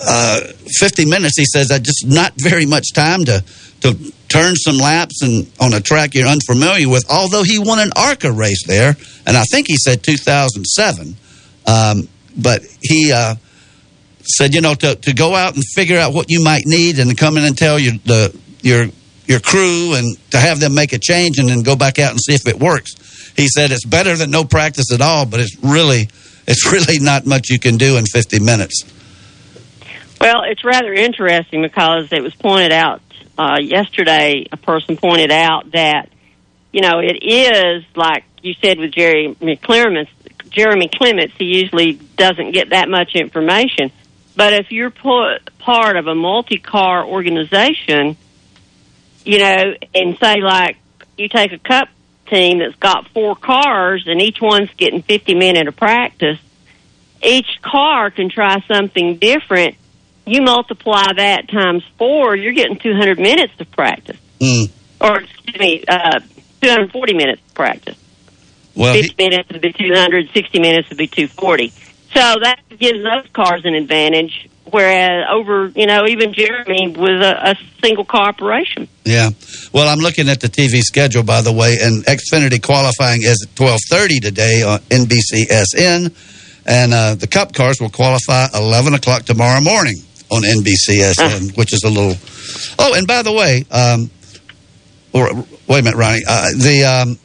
[0.00, 0.40] uh, uh,
[0.78, 3.44] 50 minutes, he says, that just not very much time to
[3.80, 7.04] to turn some laps and on a track you're unfamiliar with.
[7.10, 11.14] Although he won an ARCA race there, and I think he said 2007.
[11.66, 13.34] Um, but he uh,
[14.22, 17.16] said, you know, to, to go out and figure out what you might need and
[17.16, 18.86] come in and tell your the your
[19.26, 22.20] your crew and to have them make a change and then go back out and
[22.20, 22.94] see if it works.
[23.36, 26.08] He said it's better than no practice at all, but it's really
[26.46, 28.82] it's really not much you can do in 50 minutes.
[30.24, 33.02] Well, it's rather interesting because it was pointed out
[33.36, 34.46] uh, yesterday.
[34.50, 36.08] A person pointed out that
[36.72, 40.10] you know it is like you said with Jerry Clements.
[40.48, 43.92] Jeremy Clements, he usually doesn't get that much information.
[44.34, 48.16] But if you're put part of a multi-car organization,
[49.26, 50.78] you know, and say like
[51.18, 51.88] you take a cup
[52.28, 56.38] team that's got four cars and each one's getting 50 minutes of practice,
[57.22, 59.76] each car can try something different.
[60.26, 64.18] You multiply that times four, you're getting 200 minutes of practice.
[64.40, 64.70] Mm.
[65.00, 66.20] Or, excuse me, uh,
[66.62, 67.96] 240 minutes of practice.
[68.74, 71.68] Well, 50 minutes would be 200, 60 minutes would be 240.
[72.14, 77.50] So that gives those cars an advantage, whereas over, you know, even Jeremy with a,
[77.50, 78.88] a single car operation.
[79.04, 79.30] Yeah.
[79.72, 83.54] Well, I'm looking at the TV schedule, by the way, and Xfinity qualifying is at
[83.56, 86.14] 12:30 today on NBCSN,
[86.66, 89.96] and uh, the Cup cars will qualify 11 o'clock tomorrow morning
[90.34, 92.14] on NBCSN, which is a little.
[92.78, 94.10] Oh, and by the way, um,
[95.12, 95.32] or
[95.68, 97.18] wait a minute, Ronnie, uh, the um,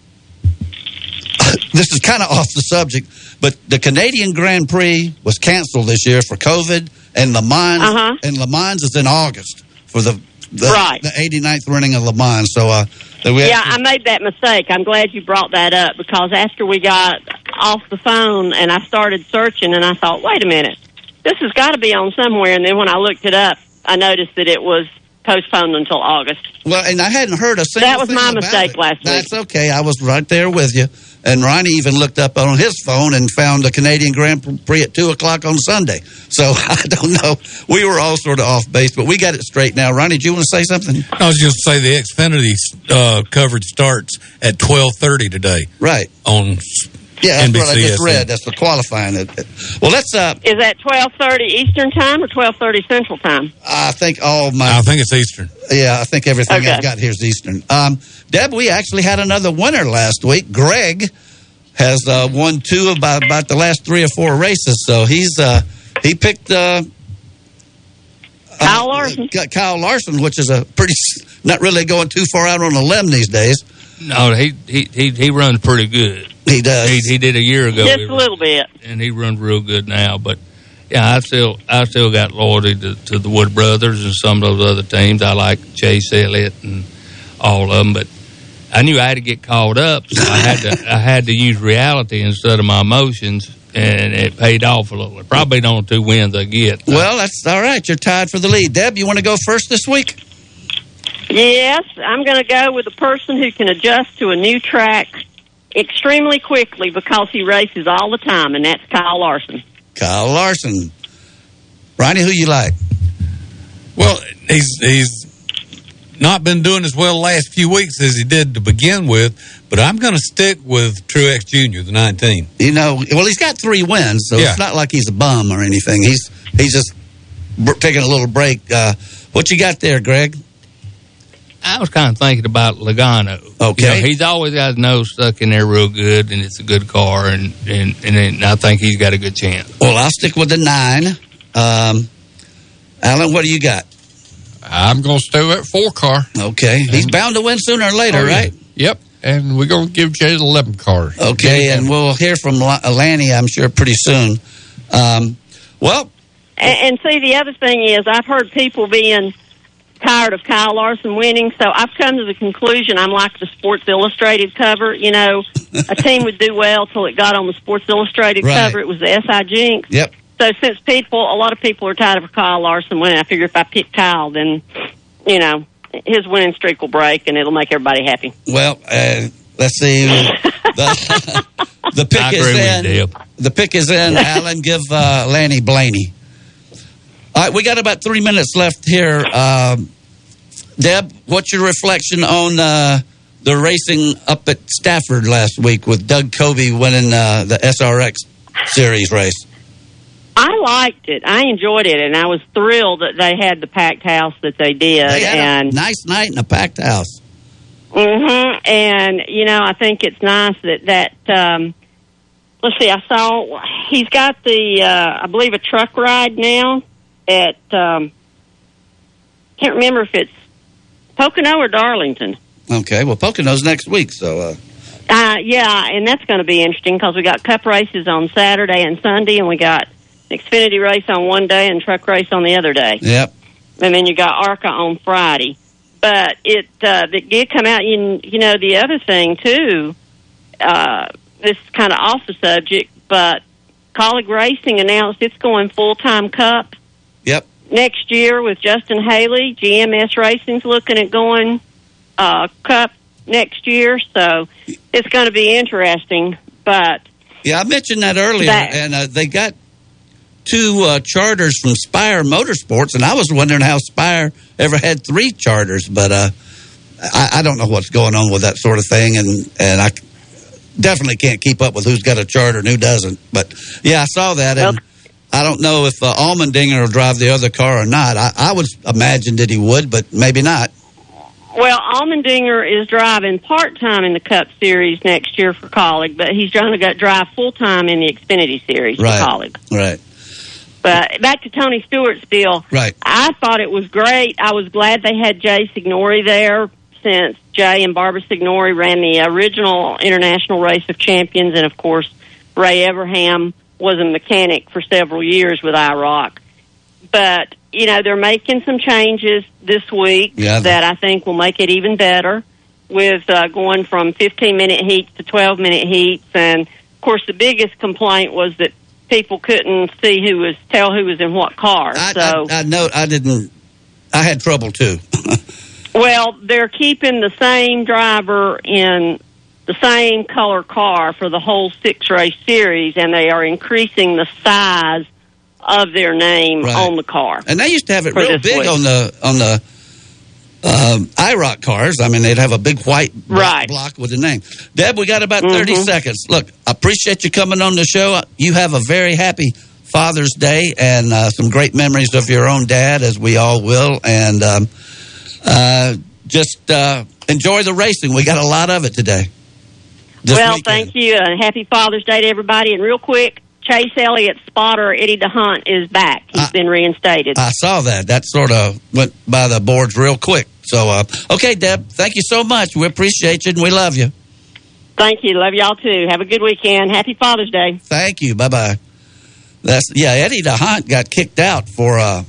[1.73, 3.07] this is kind of off the subject,
[3.41, 8.15] but the Canadian Grand Prix was canceled this year for COVID, and Le Mans Uh-huh.
[8.23, 10.19] and Le Mans is in August for the
[10.51, 10.99] the, Right.
[11.03, 12.47] the 89th running of Le Mans.
[12.51, 12.85] So uh,
[13.23, 14.65] that we yeah, I made that mistake.
[14.69, 17.17] I'm glad you brought that up because after we got
[17.59, 20.77] off the phone and I started searching and I thought, wait a minute,
[21.23, 22.53] this has got to be on somewhere.
[22.55, 24.87] And then when I looked it up, I noticed that it was
[25.23, 26.41] postponed until August.
[26.65, 28.77] Well, and I hadn't heard a single That was thing my about mistake it.
[28.77, 29.03] last week.
[29.03, 29.69] That's okay.
[29.69, 30.87] I was right there with you.
[31.23, 34.93] And Ronnie even looked up on his phone and found the Canadian Grand Prix at
[34.93, 35.99] 2 o'clock on Sunday.
[36.29, 37.35] So I don't know.
[37.67, 39.91] We were all sort of off base, but we got it straight now.
[39.91, 40.95] Ronnie, do you want to say something?
[41.11, 42.53] I was just gonna say the Xfinity
[42.89, 45.65] uh, coverage starts at twelve thirty today.
[45.81, 46.57] Right on
[47.21, 48.05] Yeah, that's what I just NBCSN.
[48.05, 48.27] read.
[48.27, 49.15] That's the qualifying.
[49.81, 50.13] Well, let's.
[50.15, 53.51] Uh, Is that 12:30 Eastern time or 12:30 Central time?
[53.67, 54.77] I think all my.
[54.77, 55.49] I think it's Eastern.
[55.71, 56.71] Yeah, I think everything Okay.
[56.71, 57.63] I've got here is Eastern.
[57.69, 57.99] Um,
[58.29, 60.51] Deb, we actually had another winner last week.
[60.51, 61.05] Greg
[61.73, 64.83] has uh, won two about about the last three or four races.
[64.85, 65.61] So he's uh,
[66.03, 66.83] he picked uh,
[68.59, 69.29] Kyle Larson.
[69.37, 70.93] uh, Kyle Larson, which is a pretty
[71.43, 73.63] not really going too far out on a limb these days.
[74.01, 76.28] No, he he he, he runs pretty good.
[76.45, 76.89] He does.
[76.89, 78.67] He, he did a year ago, Just a little bit.
[78.83, 80.17] and he runs real good now.
[80.17, 80.39] But
[80.89, 84.57] yeah, I still I still got loyalty to, to the Wood Brothers and some of
[84.57, 85.21] those other teams.
[85.21, 86.83] I like Chase Elliott and
[87.39, 88.07] all of them, but
[88.73, 91.33] I knew I had to get caught up, so I had to I had to
[91.33, 95.23] use reality instead of my emotions, and it paid off a little.
[95.25, 96.87] Probably the only two wins I get.
[96.87, 97.87] Well, that's all right.
[97.87, 98.73] You're tied for the lead.
[98.73, 100.23] Deb, you want to go first this week?
[101.29, 105.07] Yes, I'm going to go with a person who can adjust to a new track
[105.75, 109.63] extremely quickly because he races all the time, and that's Kyle Larson.
[109.95, 110.91] Kyle Larson.
[111.97, 112.73] Ronnie, who you like?
[113.95, 114.17] Well,
[114.47, 115.25] he's he's
[116.19, 119.37] not been doing as well the last few weeks as he did to begin with,
[119.69, 121.81] but I'm going to stick with Truex Jr.
[121.83, 122.47] the 19.
[122.59, 124.49] You know, well, he's got three wins, so Yeah.
[124.51, 126.01] it's not like he's a bum or anything.
[126.01, 126.93] He's he's just
[127.81, 128.61] taking a little break.
[128.71, 128.93] Uh,
[129.33, 130.35] what you got there, Greg?
[131.63, 133.39] I was kind of thinking about Logano.
[133.61, 133.95] Okay.
[133.95, 136.63] You know, he's always got his nose stuck in there real good, and it's a
[136.63, 139.77] good car, and and and, and I think he's got a good chance.
[139.79, 141.05] Well, I'll stick with the nine.
[141.55, 142.07] Um,
[143.01, 143.85] Alan, what do you got?
[144.63, 146.19] I'm going to stay at four car.
[146.37, 148.35] Okay, he's bound to win sooner or later, Oh, yeah.
[148.39, 148.53] right?
[148.75, 148.99] Yep.
[149.23, 151.11] And we're going to give Jay the 11 car.
[151.19, 154.37] Okay, and we'll hear from La- Lanny, I'm sure, pretty soon.
[154.91, 155.37] Um,
[155.79, 156.09] well,
[156.57, 159.33] And, and see, the other thing is, I've heard people being
[160.05, 163.83] tired of Kyle Larson winning, so I've come to the conclusion I'm like the Sports
[163.87, 164.93] Illustrated cover.
[164.93, 165.43] You know,
[165.89, 168.53] a team would do well till it got on the Sports Illustrated Right.
[168.55, 168.79] cover.
[168.79, 169.89] It was the SI Jinx.
[169.91, 170.13] Yep.
[170.41, 173.45] So since people, a lot of people are tired of Kyle Larson winning, I figure
[173.45, 174.61] if I pick Kyle, then
[175.27, 175.65] you know
[176.05, 178.31] his winning streak will break and it'll make everybody happy.
[178.47, 179.27] well, uh,
[179.57, 180.05] let's see.
[180.75, 181.45] the,
[181.95, 182.95] the pick I is agree with in.
[182.95, 184.15] you, The pick is in.
[184.15, 186.13] Alan, give uh, Lanny Blaney.
[187.39, 189.23] All right, we got about three minutes left here.
[189.33, 189.89] Um,
[190.77, 192.99] Deb, what's your reflection on uh,
[193.43, 198.25] the racing up at Stafford last week with Doug Coby winning uh, the SRX
[198.65, 199.45] series race?
[200.35, 201.23] I liked it.
[201.25, 204.73] I enjoyed it, and I was thrilled that they had the packed house that they
[204.73, 205.09] did.
[205.09, 207.21] They and a nice night in a packed house.
[207.89, 211.29] hmm And you know, I think it's nice that that.
[211.33, 211.73] Um,
[212.61, 212.89] let's see.
[212.89, 216.83] I saw he's got the, uh, I believe, a truck ride now
[217.29, 217.55] at.
[217.73, 218.11] Um,
[219.57, 220.31] can't remember if it's
[221.15, 222.37] Pocono or Darlington.
[222.71, 224.55] Okay, well, Pocono's next week, so uh,
[225.09, 228.83] Uh, yeah, and that's going to be interesting because we got cup races on Saturday
[228.83, 229.87] and Sunday, and we got
[230.31, 232.99] Xfinity race on one day and truck race on the other day.
[233.01, 233.33] yep.
[233.81, 235.57] and then you got ARCA on Friday.
[235.99, 237.83] But it uh, it did come out.
[237.83, 239.95] You, you know, the other thing too.
[240.61, 241.07] Uh,
[241.41, 243.41] this is kind of off the subject, but
[243.93, 246.75] Kaulig Racing announced it's going full time Cup
[247.25, 247.45] Yep.
[247.71, 249.55] next year with Justin Haley.
[249.61, 251.59] GMS Racing's looking at going
[252.17, 252.91] uh, Cup
[253.27, 254.47] next year, so
[254.93, 256.37] it's going to be interesting.
[256.65, 257.01] But
[257.43, 259.53] Yeah, I mentioned that earlier, That- and uh, they got
[260.45, 265.31] two uh, charters from Spire Motorsports, and I was wondering how Spire ever had three
[265.31, 266.29] charters, but uh,
[267.01, 269.91] I, I don't know what's going on with that sort of thing, and and I
[270.79, 273.19] definitely can't keep up with who's got a charter and who doesn't.
[273.31, 273.53] But
[273.83, 274.79] yeah, I saw that, and
[275.31, 278.17] I don't know if uh, Allmendinger will drive the other car or not.
[278.17, 280.71] I, I would imagine that he would, but maybe not.
[281.55, 286.29] Well, Allmendinger is driving part time in the Cup Series next year for Kaulig, but
[286.29, 289.19] he's going to go drive full time in the Xfinity Series Right.
[289.19, 289.55] for Kaulig.
[289.71, 289.99] Right.
[290.81, 292.65] But back to Tony Stewart's deal.
[292.71, 292.93] Right.
[293.01, 294.35] I thought it was great.
[294.39, 296.69] I was glad they had Jay Signore there
[297.03, 302.09] since Jay and Barbara Signore ran the original International Race of Champions, and of course,
[302.55, 306.37] Ray Evernham was a mechanic for several years with IROC.
[307.11, 310.59] But, you know, they're making some changes this week Yeah.
[310.59, 312.43] that I think will make it even better
[312.89, 316.25] with uh, going from 15 minute heats to 12 minute heats.
[316.33, 318.73] And, of course, the biggest complaint was that
[319.09, 321.93] people couldn't see who was, tell who was in what car.
[321.95, 322.47] I, so.
[322.49, 323.51] I, I know I didn't.
[324.13, 324.97] I had trouble too.
[325.91, 329.19] Well, they're keeping the same driver in
[329.69, 334.25] the same color car for the whole six race series, and they are increasing the
[334.43, 335.05] size
[335.61, 336.75] of their name Right.
[336.75, 337.43] on the car.
[337.45, 338.67] And they used to have it real big week.
[338.67, 339.61] on the on the
[340.63, 341.97] um, IROC cars.
[342.01, 343.67] I mean, they'd have a big white Right.
[343.67, 344.41] block with the name.
[344.75, 345.85] Deb, we got about 30 Mhm.
[345.85, 346.25] seconds.
[346.29, 348.19] Look, I appreciate you coming on the show.
[348.37, 349.53] You have a very happy
[349.93, 353.99] Father's Day and uh, some great memories of your own dad, as we all will.
[354.03, 354.67] And um,
[355.45, 355.93] uh,
[356.27, 358.13] just uh, enjoy the racing.
[358.13, 359.29] We got a lot of it today.
[360.25, 360.65] Well, weekend.
[360.65, 362.73] thank you, and happy Father's Day to everybody.
[362.73, 366.23] And real quick, Chase Elliott's spotter Eddie D'Hondt is back.
[366.33, 367.37] He's been reinstated.
[367.37, 368.07] I saw that.
[368.07, 370.47] That sort of went by the boards real quick.
[370.63, 372.75] So, uh, okay, Deb, thank you so much.
[372.75, 374.11] We appreciate you and we love you.
[374.97, 375.37] Thank you.
[375.37, 376.07] Love y'all too.
[376.09, 376.91] Have a good weekend.
[376.91, 377.79] Happy Father's Day.
[377.81, 378.35] Thank you.
[378.35, 378.79] Bye bye.
[379.63, 380.11] That's yeah.
[380.11, 382.23] Eddie D'Hondt got kicked out for uh,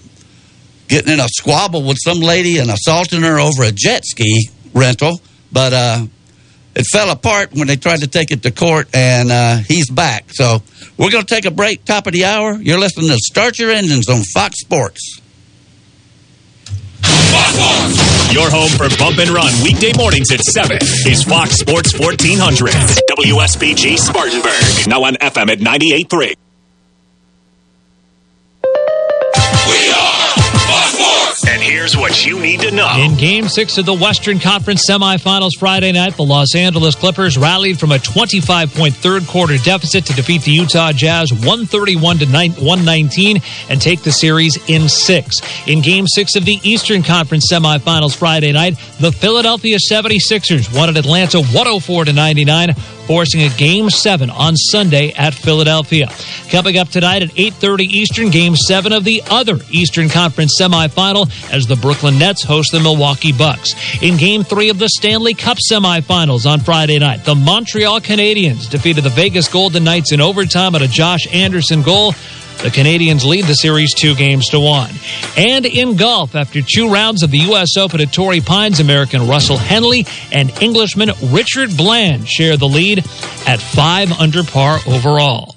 [0.89, 5.21] getting in a squabble with some lady and assaulting her over a jet ski rental,
[5.53, 6.07] but uh,
[6.81, 10.25] it fell apart when they tried to take it to court, and uh, he's back.
[10.31, 10.63] So
[10.97, 11.85] we're going to take a break.
[11.85, 12.55] Top of the hour.
[12.55, 15.21] You're listening to Start Your Engines on Fox Sports.
[18.33, 22.71] Your home for bump and run weekday mornings at 7 is Fox Sports 1400.
[22.71, 24.89] WSBG Spartanburg.
[24.89, 26.37] Now on FM at 98.3.
[29.73, 30.00] And
[31.71, 32.93] here's what you need to know.
[32.99, 37.79] In Game Six of the Western Conference semifinals Friday night, the Los Angeles Clippers rallied
[37.79, 43.81] from a 25-point third quarter deficit to defeat the Utah Jazz 131 to 119 and
[43.81, 45.37] take the series in six.
[45.69, 50.97] In Game Six of the Eastern Conference semifinals Friday night, the Philadelphia 76ers won at
[50.97, 52.75] Atlanta 104 to 99
[53.11, 56.09] forcing a game seven on Sunday at Philadelphia.
[56.49, 61.67] Coming up tonight at 8:30 Eastern, game seven of the other Eastern Conference semifinal as
[61.67, 63.75] the Brooklyn Nets host the Milwaukee Bucks.
[64.01, 69.03] In game three of the Stanley Cup semifinals on Friday night, the Montreal Canadiens defeated
[69.03, 72.15] the Vegas Golden Knights in overtime at a Josh Anderson goal.
[72.59, 74.91] The Canadiens lead the series two games to one.
[75.37, 77.77] And in golf, after two rounds of the U.S.
[77.79, 82.99] Open at Torrey Pines, American Russell Henley and Englishman Richard Bland share the lead
[83.47, 85.57] at five under par overall.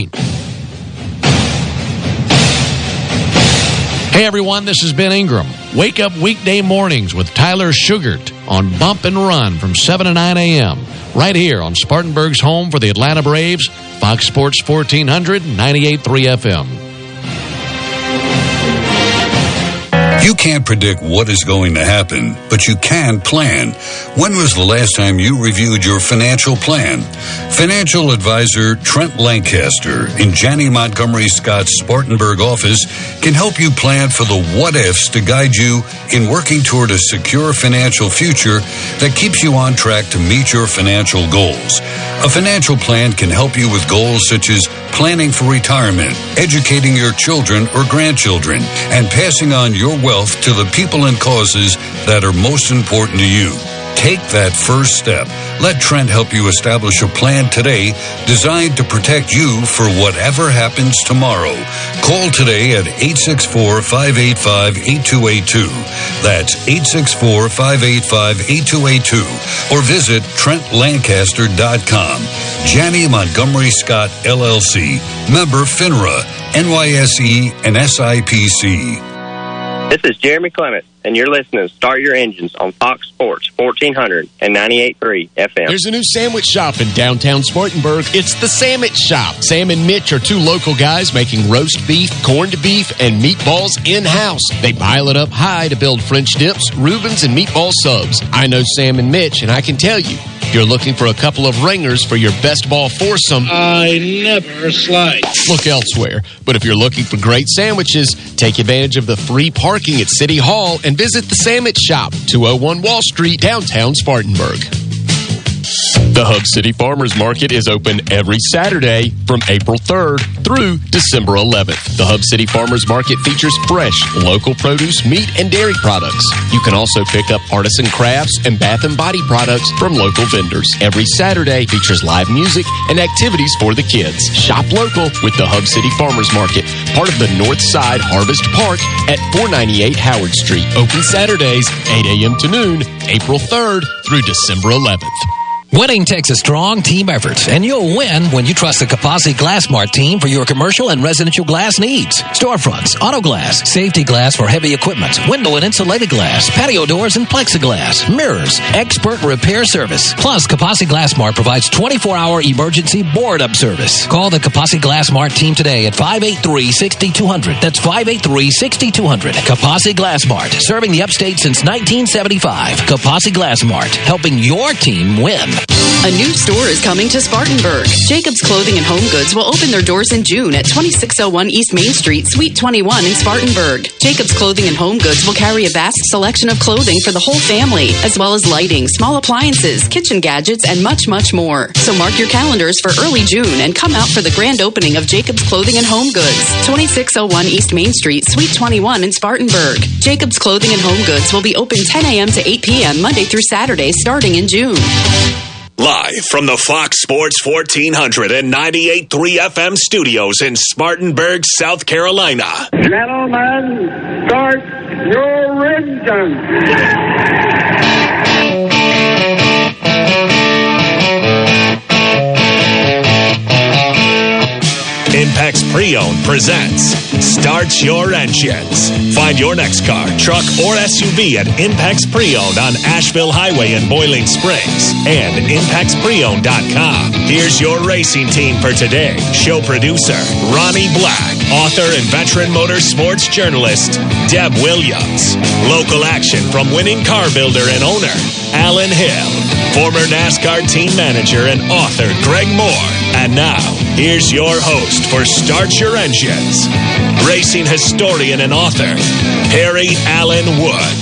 [4.11, 5.47] Hey everyone, this is Ben Ingram.
[5.75, 10.37] Wake up weekday mornings with Tyler Sugart on Bump and Run from 7 to 9
[10.37, 10.79] a.m.
[11.15, 13.67] right here on Spartanburg's home for the Atlanta Braves,
[13.99, 15.97] Fox Sports 1400, 98.3
[16.35, 16.90] FM.
[20.23, 23.71] You can't predict what is going to happen, but you can plan.
[24.15, 27.01] When was the last time you reviewed your financial plan?
[27.51, 32.85] Financial advisor Trent Lancaster in Janney Montgomery Scott's Spartanburg office
[33.21, 35.81] can help you plan for the what ifs to guide you
[36.13, 38.59] in working toward a secure financial future
[39.01, 41.79] that keeps you on track to meet your financial goals.
[42.23, 44.61] A financial plan can help you with goals such as
[44.91, 48.61] planning for retirement, educating your children or grandchildren,
[48.91, 51.75] and passing on your wealth to the people and causes
[52.05, 53.80] that are most important to you.
[53.95, 55.27] Take that first step.
[55.61, 57.93] Let Trent help you establish a plan today
[58.25, 61.53] designed to protect you for whatever happens tomorrow.
[62.01, 65.69] Call today at 864 585 8282.
[66.25, 69.21] That's 864 585 8282.
[69.69, 72.17] Or visit TrentLancaster.com.
[72.65, 74.97] Janney Montgomery Scott LLC.
[75.31, 76.25] Member FINRA,
[76.57, 78.97] NYSE, and SIPC.
[79.91, 84.29] This is Jeremy Clement, and you're listening to Start Your Engines on Fox Sports 1400
[84.39, 85.67] and 98.3 FM.
[85.67, 88.05] There's a new sandwich shop in downtown Spartanburg.
[88.13, 89.35] It's the Sandwich Shop.
[89.35, 94.03] Sam and Mitch are two local guys making roast beef, corned beef, and meatballs in
[94.05, 94.41] house.
[94.61, 98.21] They pile it up high to build French dips, Reubens, and meatball subs.
[98.31, 100.17] I know Sam and Mitch, and I can tell you,
[100.53, 103.45] you're looking for a couple of ringers for your best ball foursome.
[103.49, 105.21] I never slide.
[105.47, 106.23] Look elsewhere.
[106.45, 110.35] But if you're looking for great sandwiches, take advantage of the free parking at City
[110.35, 114.80] Hall and visit the Sandwich Shop, 201 Wall Street, downtown Spartanburg.
[116.11, 121.95] The Hub City Farmers Market is open every Saturday from April 3rd through December 11th.
[121.95, 126.27] The Hub City Farmers Market features fresh, local produce, meat, and dairy products.
[126.51, 130.67] You can also pick up artisan crafts and bath and body products from local vendors.
[130.83, 134.19] Every Saturday features live music and activities for the kids.
[134.35, 138.83] Shop local with the Hub City Farmers Market, part of the North Side Harvest Park
[139.07, 140.67] at 498 Howard Street.
[140.75, 142.35] Open Saturdays, 8 a.m.
[142.43, 145.40] to noon, April 3rd through December 11th.
[145.73, 149.91] Winning takes a strong team effort, and you'll win when you trust the Kapasi Glassmart
[149.91, 152.21] team for your commercial and residential glass needs.
[152.21, 157.25] Storefronts, auto glass, safety glass for heavy equipment, window and insulated glass, patio doors and
[157.25, 160.13] plexiglass, mirrors, expert repair service.
[160.15, 164.05] Plus, Kapasi Glassmart provides 24-hour emergency board-up service.
[164.07, 167.61] Call the Kapasi Glassmart team today at 583-6200.
[167.61, 169.31] That's 583-6200.
[169.47, 172.77] Kapasi Glassmart, serving the upstate since 1975.
[172.79, 175.60] Kapasi Glassmart, helping your team win.
[176.03, 177.85] A new store is coming to Spartanburg.
[178.09, 181.93] Jacob's Clothing and Home Goods will open their doors in June at 2601 East Main
[181.93, 183.85] Street, Suite 21 in Spartanburg.
[184.01, 187.37] Jacob's Clothing and Home Goods will carry a vast selection of clothing for the whole
[187.37, 191.69] family, as well as lighting, small appliances, kitchen gadgets, and much, much more.
[191.75, 195.05] So mark your calendars for early June and come out for the grand opening of
[195.05, 199.77] Jacob's Clothing and Home Goods, 2601 East Main Street, Suite 21 in Spartanburg.
[200.01, 202.27] Jacob's Clothing and Home Goods will be open 10 a.m.
[202.29, 203.01] to 8 p.m.
[203.03, 204.81] Monday through Saturday starting in June.
[205.81, 212.69] Live from the Fox Sports 1400 and 98.3 FM studios in Spartanburg, South Carolina.
[212.71, 213.89] Gentlemen,
[214.27, 214.59] start
[215.07, 216.37] your engines.
[225.51, 228.87] Impex Pre-Owned presents Start Your Engines.
[229.13, 234.25] Find your next car, truck, or SUV at Impex Pre-Owned on Asheville Highway in Boiling
[234.27, 237.27] Springs and ImpexPreowned.com.
[237.27, 239.17] Here's your racing team for today.
[239.35, 240.15] Show producer
[240.55, 243.99] Ronnie Black, author and veteran motorsports journalist
[244.31, 245.35] Deb Williams.
[245.67, 248.15] Local action from winning car builder and owner
[248.55, 249.31] Alan Hill,
[249.75, 253.00] former NASCAR team manager and author Greg Moore.
[253.15, 253.59] And now,
[253.95, 256.67] here's your host for Start Your Engines,
[257.27, 258.95] racing historian and author,
[259.51, 260.97] Harry Allen Wood.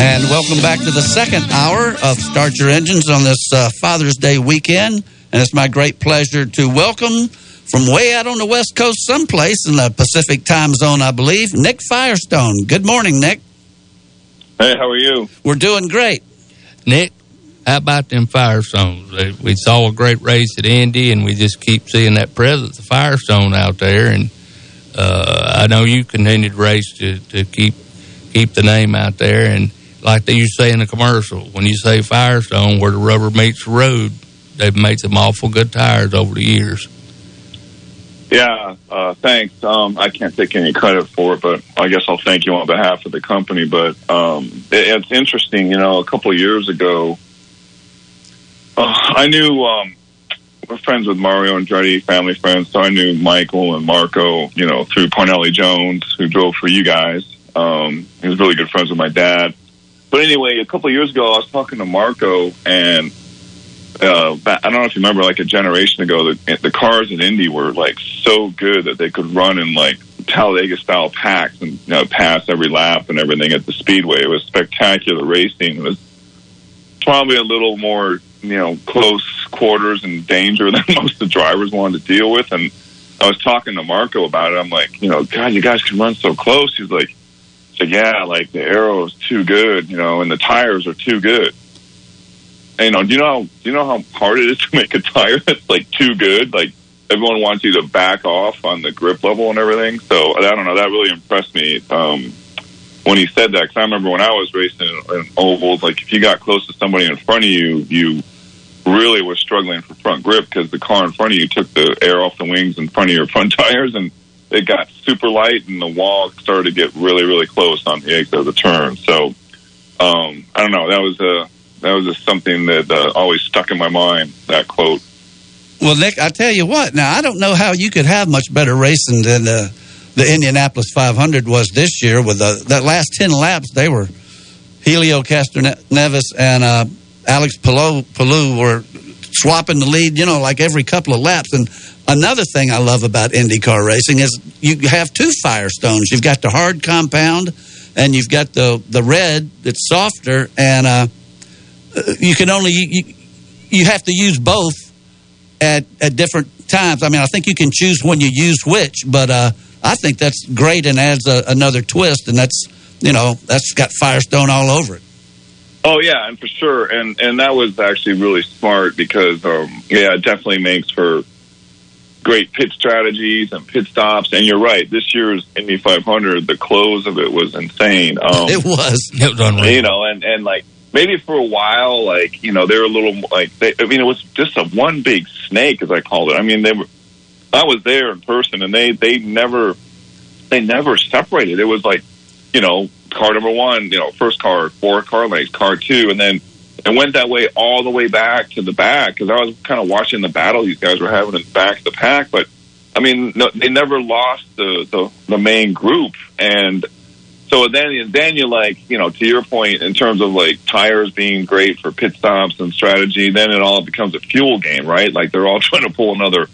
[0.00, 4.16] And welcome back to the second hour of Start Your Engines on this uh, Father's
[4.16, 5.02] Day weekend.
[5.32, 7.28] And it's my great pleasure to welcome
[7.70, 11.54] from way out on the West Coast, someplace in the Pacific time zone, I believe,
[11.54, 12.64] Nick Firestone.
[12.66, 13.40] Good morning, Nick.
[14.58, 15.28] Hey, how are you?
[15.44, 16.22] We're doing great.
[16.86, 17.12] Nick,
[17.68, 19.38] how about them Firestones?
[19.42, 22.86] We saw a great race at Indy, and we just keep seeing that presence of
[22.86, 24.06] Firestone out there.
[24.06, 24.30] And
[24.96, 27.74] uh, I know you continue to race to, to keep
[28.32, 29.50] keep the name out there.
[29.50, 29.70] And
[30.02, 33.30] like they used to say in the commercial, when you say Firestone, where the rubber
[33.30, 34.12] meets the road,
[34.56, 36.88] they've made some awful good tires over the years.
[38.30, 39.62] Yeah, uh, thanks.
[39.62, 42.66] Um, I can't take any credit for it, but I guess I'll thank you on
[42.66, 43.66] behalf of the company.
[43.66, 47.18] But um, it, it's interesting, you know, a couple of years ago,
[48.78, 49.94] uh, I knew um,
[50.68, 54.84] we're friends with Mario Andretti, family friends, so I knew Michael and Marco, you know,
[54.84, 57.36] through Parnelli Jones, who drove for you guys.
[57.56, 59.54] Um, he was really good friends with my dad.
[60.10, 63.12] But anyway, a couple of years ago, I was talking to Marco, and
[64.00, 67.20] uh, I don't know if you remember, like a generation ago, the, the cars in
[67.20, 71.72] Indy were like so good that they could run in like Talladega style packs and
[71.72, 74.22] you know, pass every lap and everything at the speedway.
[74.22, 75.78] It was spectacular racing.
[75.78, 75.98] It was
[77.02, 81.72] probably a little more, you know, close quarters and danger than most of the drivers
[81.72, 82.52] wanted to deal with.
[82.52, 82.70] And
[83.20, 84.58] I was talking to Marco about it.
[84.58, 86.76] I'm like, you know, God, you guys can run so close.
[86.76, 87.14] He's like,
[87.74, 91.20] so yeah, like the aero is too good, you know, and the tires are too
[91.20, 91.54] good.
[92.78, 94.76] And, you know, do you know how do you know how hard it is to
[94.76, 96.52] make a tire that's like too good?
[96.52, 96.72] Like
[97.10, 100.00] everyone wants you to back off on the grip level and everything.
[100.00, 100.76] So I don't know.
[100.76, 102.32] That really impressed me um,
[103.08, 103.62] when he said that.
[103.62, 106.74] Because I remember when I was racing in, ovals, like if you got close to
[106.74, 108.22] somebody in front of you, you
[108.84, 111.96] really were struggling for front grip because the car in front of you took the
[112.02, 114.10] air off the wings in front of your front tires and
[114.50, 118.14] it got super light and the wall started to get really, really close on the
[118.14, 118.96] exit of the turn.
[118.96, 119.34] So
[120.00, 120.90] um, I don't know.
[120.90, 121.48] That was a
[121.80, 124.30] that was just something that uh, always stuck in my mind.
[124.46, 125.02] That quote.
[125.80, 126.94] Well, Nick, I tell you what.
[126.94, 129.72] Now, I don't know how you could have much better racing than the
[130.18, 132.20] the Indianapolis 500 was this year.
[132.20, 134.08] With the that last 10 laps, they were
[134.82, 136.84] Helio Castroneves and uh,
[137.26, 138.82] Alex Palou, Palou were
[139.30, 140.18] swapping the lead.
[140.18, 141.52] You know, like every couple of laps.
[141.52, 141.70] And
[142.08, 146.10] another thing I love about IndyCar racing is you have two Firestones.
[146.10, 147.52] You've got the hard compound,
[147.94, 151.06] and you've got the the red that's softer, and uh,
[152.18, 153.14] you can only you,
[153.70, 154.74] you have to use both
[155.60, 157.04] at at different times.
[157.04, 159.52] I mean, I think you can choose when you use which, but uh,
[159.82, 162.64] I think that's great and adds a, another twist, and that's
[163.00, 165.02] you know that's got Firestone all over it.
[165.84, 170.14] Oh yeah, and for sure, and and that was actually really smart because um, yeah,
[170.14, 171.22] it definitely makes for
[172.22, 174.32] great pit strategies and pit stops.
[174.32, 178.18] And you're right, this year's Indy 500, the close of it was insane.
[178.18, 179.10] Um, it was.
[179.14, 179.72] It was unreal.
[179.72, 182.88] You know, and and like maybe for a while, like you know, they were a
[182.88, 186.32] little like they, I mean, it was just a one big snake, as I called
[186.32, 186.34] it.
[186.34, 186.86] I mean, they were.
[187.52, 189.74] I was there in person, and they they never
[190.48, 191.60] they never separated.
[191.60, 192.02] It was like
[192.52, 196.18] you know, car number one, you know, first car, four car lengths, car two, and
[196.18, 196.40] then
[196.84, 199.80] it went that way all the way back to the back because I was kind
[199.80, 202.30] of watching the battle these guys were having in the back of the pack.
[202.30, 202.46] But
[202.94, 206.84] I mean, no, they never lost the, the the main group, and
[207.48, 211.10] so then then you like you know to your point in terms of like tires
[211.10, 213.30] being great for pit stops and strategy.
[213.30, 215.12] Then it all becomes a fuel game, right?
[215.12, 216.48] Like they're all trying to pull another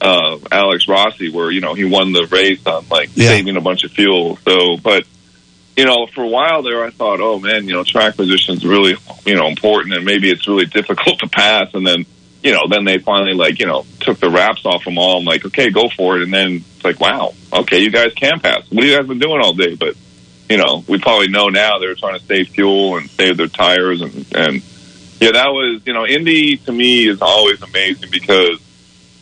[0.00, 3.28] uh, Alex Rossi, where you know he won the race on like Yeah.
[3.28, 4.36] saving a bunch of fuel.
[4.46, 5.04] So, but
[5.76, 8.96] you know, for a while there, I thought, oh man, you know, track position's really,
[9.24, 11.74] you know, important, and maybe it's really difficult to pass.
[11.74, 12.06] And then,
[12.42, 15.18] you know, then they finally like, you know, took the wraps off them all.
[15.18, 16.22] I'm like, okay, go for it.
[16.22, 18.70] And then it's like, wow, okay, you guys can pass.
[18.70, 19.74] What have you guys been doing all day?
[19.74, 19.96] But
[20.48, 24.02] you know, we probably know now they're trying to save fuel and save their tires,
[24.02, 24.62] and and
[25.20, 28.60] yeah, that was, you know, Indy to me is always amazing because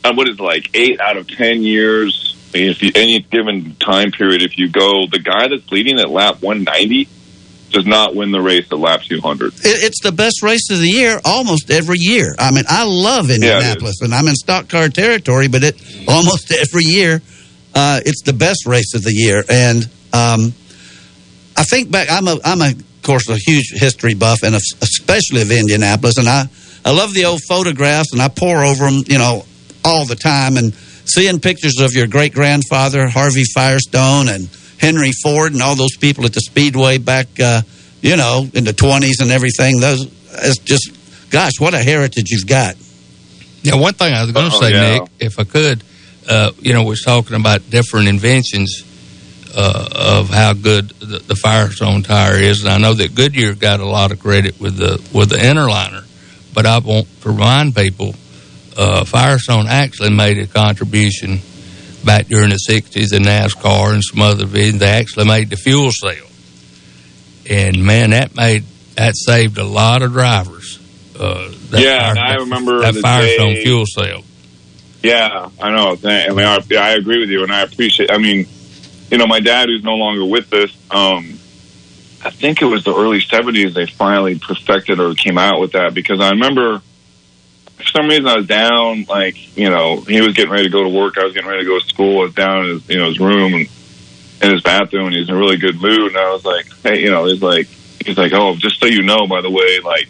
[0.05, 3.77] what is it, like eight out of ten years I mean, if you, any given
[3.77, 7.09] time period, if you go, the guy that's leading at lap 190
[7.71, 9.55] does not win the race at lap 200.
[9.55, 12.35] It, it's the best race of the year almost every year.
[12.39, 16.85] I mean, I love Indianapolis, and I'm in stock car territory, but it almost every
[16.85, 17.23] year,
[17.75, 19.43] uh, it's the best race of the year.
[19.49, 20.53] And um,
[21.57, 25.41] I think back, I'm a, I'm a, of course, a huge history buff, and especially
[25.41, 26.45] of Indianapolis, and I,
[26.85, 29.47] I love the old photographs, and I pour over them, you know,
[29.85, 35.53] all the time, and seeing pictures of your great grandfather Harvey Firestone and Henry Ford
[35.53, 37.63] and all those people at the Speedway back, uh,
[38.01, 39.81] you know, in the twenties and everything.
[39.81, 42.75] Those, it's just, gosh, what a heritage you've got.
[43.63, 44.99] Yeah, one thing I was going to Oh, say, yeah.
[44.99, 45.85] Nick, if I could,
[46.29, 48.83] uh, you know, we're talking about different inventions
[49.55, 53.81] uh, of how good the, the Firestone tire is, and I know that Goodyear got
[53.81, 56.05] a lot of credit with the with the interliner,
[56.55, 58.15] but I want to remind people,
[58.77, 61.39] uh, Firestone actually made a contribution
[62.05, 64.81] back during the '60s in NASCAR and some other divisions.
[64.81, 66.27] They actually made the fuel cell,
[67.49, 68.65] and man, that made
[68.97, 70.79] that saved a lot of drivers.
[71.19, 74.25] Uh, that Yeah, and Fire- I remember that the Firestone day- fuel cell.
[75.03, 75.97] Yeah, I know.
[76.05, 78.11] I mean, I, I agree with you, and I appreciate.
[78.13, 78.47] I mean,
[79.11, 81.39] you know, my dad, who's no longer with us, um,
[82.25, 85.93] I think it was the early '70s they finally perfected or came out with that
[85.93, 86.83] because I remember
[87.83, 90.83] for some reason I was down, like you know, he was getting ready to go
[90.83, 92.89] to work, I was getting ready to go to school, I was down in his,
[92.89, 93.69] you know his room and
[94.43, 97.01] in his bathroom, and he's in a really good mood, and I was like, hey,
[97.01, 97.67] you know, he's like,
[98.05, 100.09] he's like, oh, just so you know, by the way, like.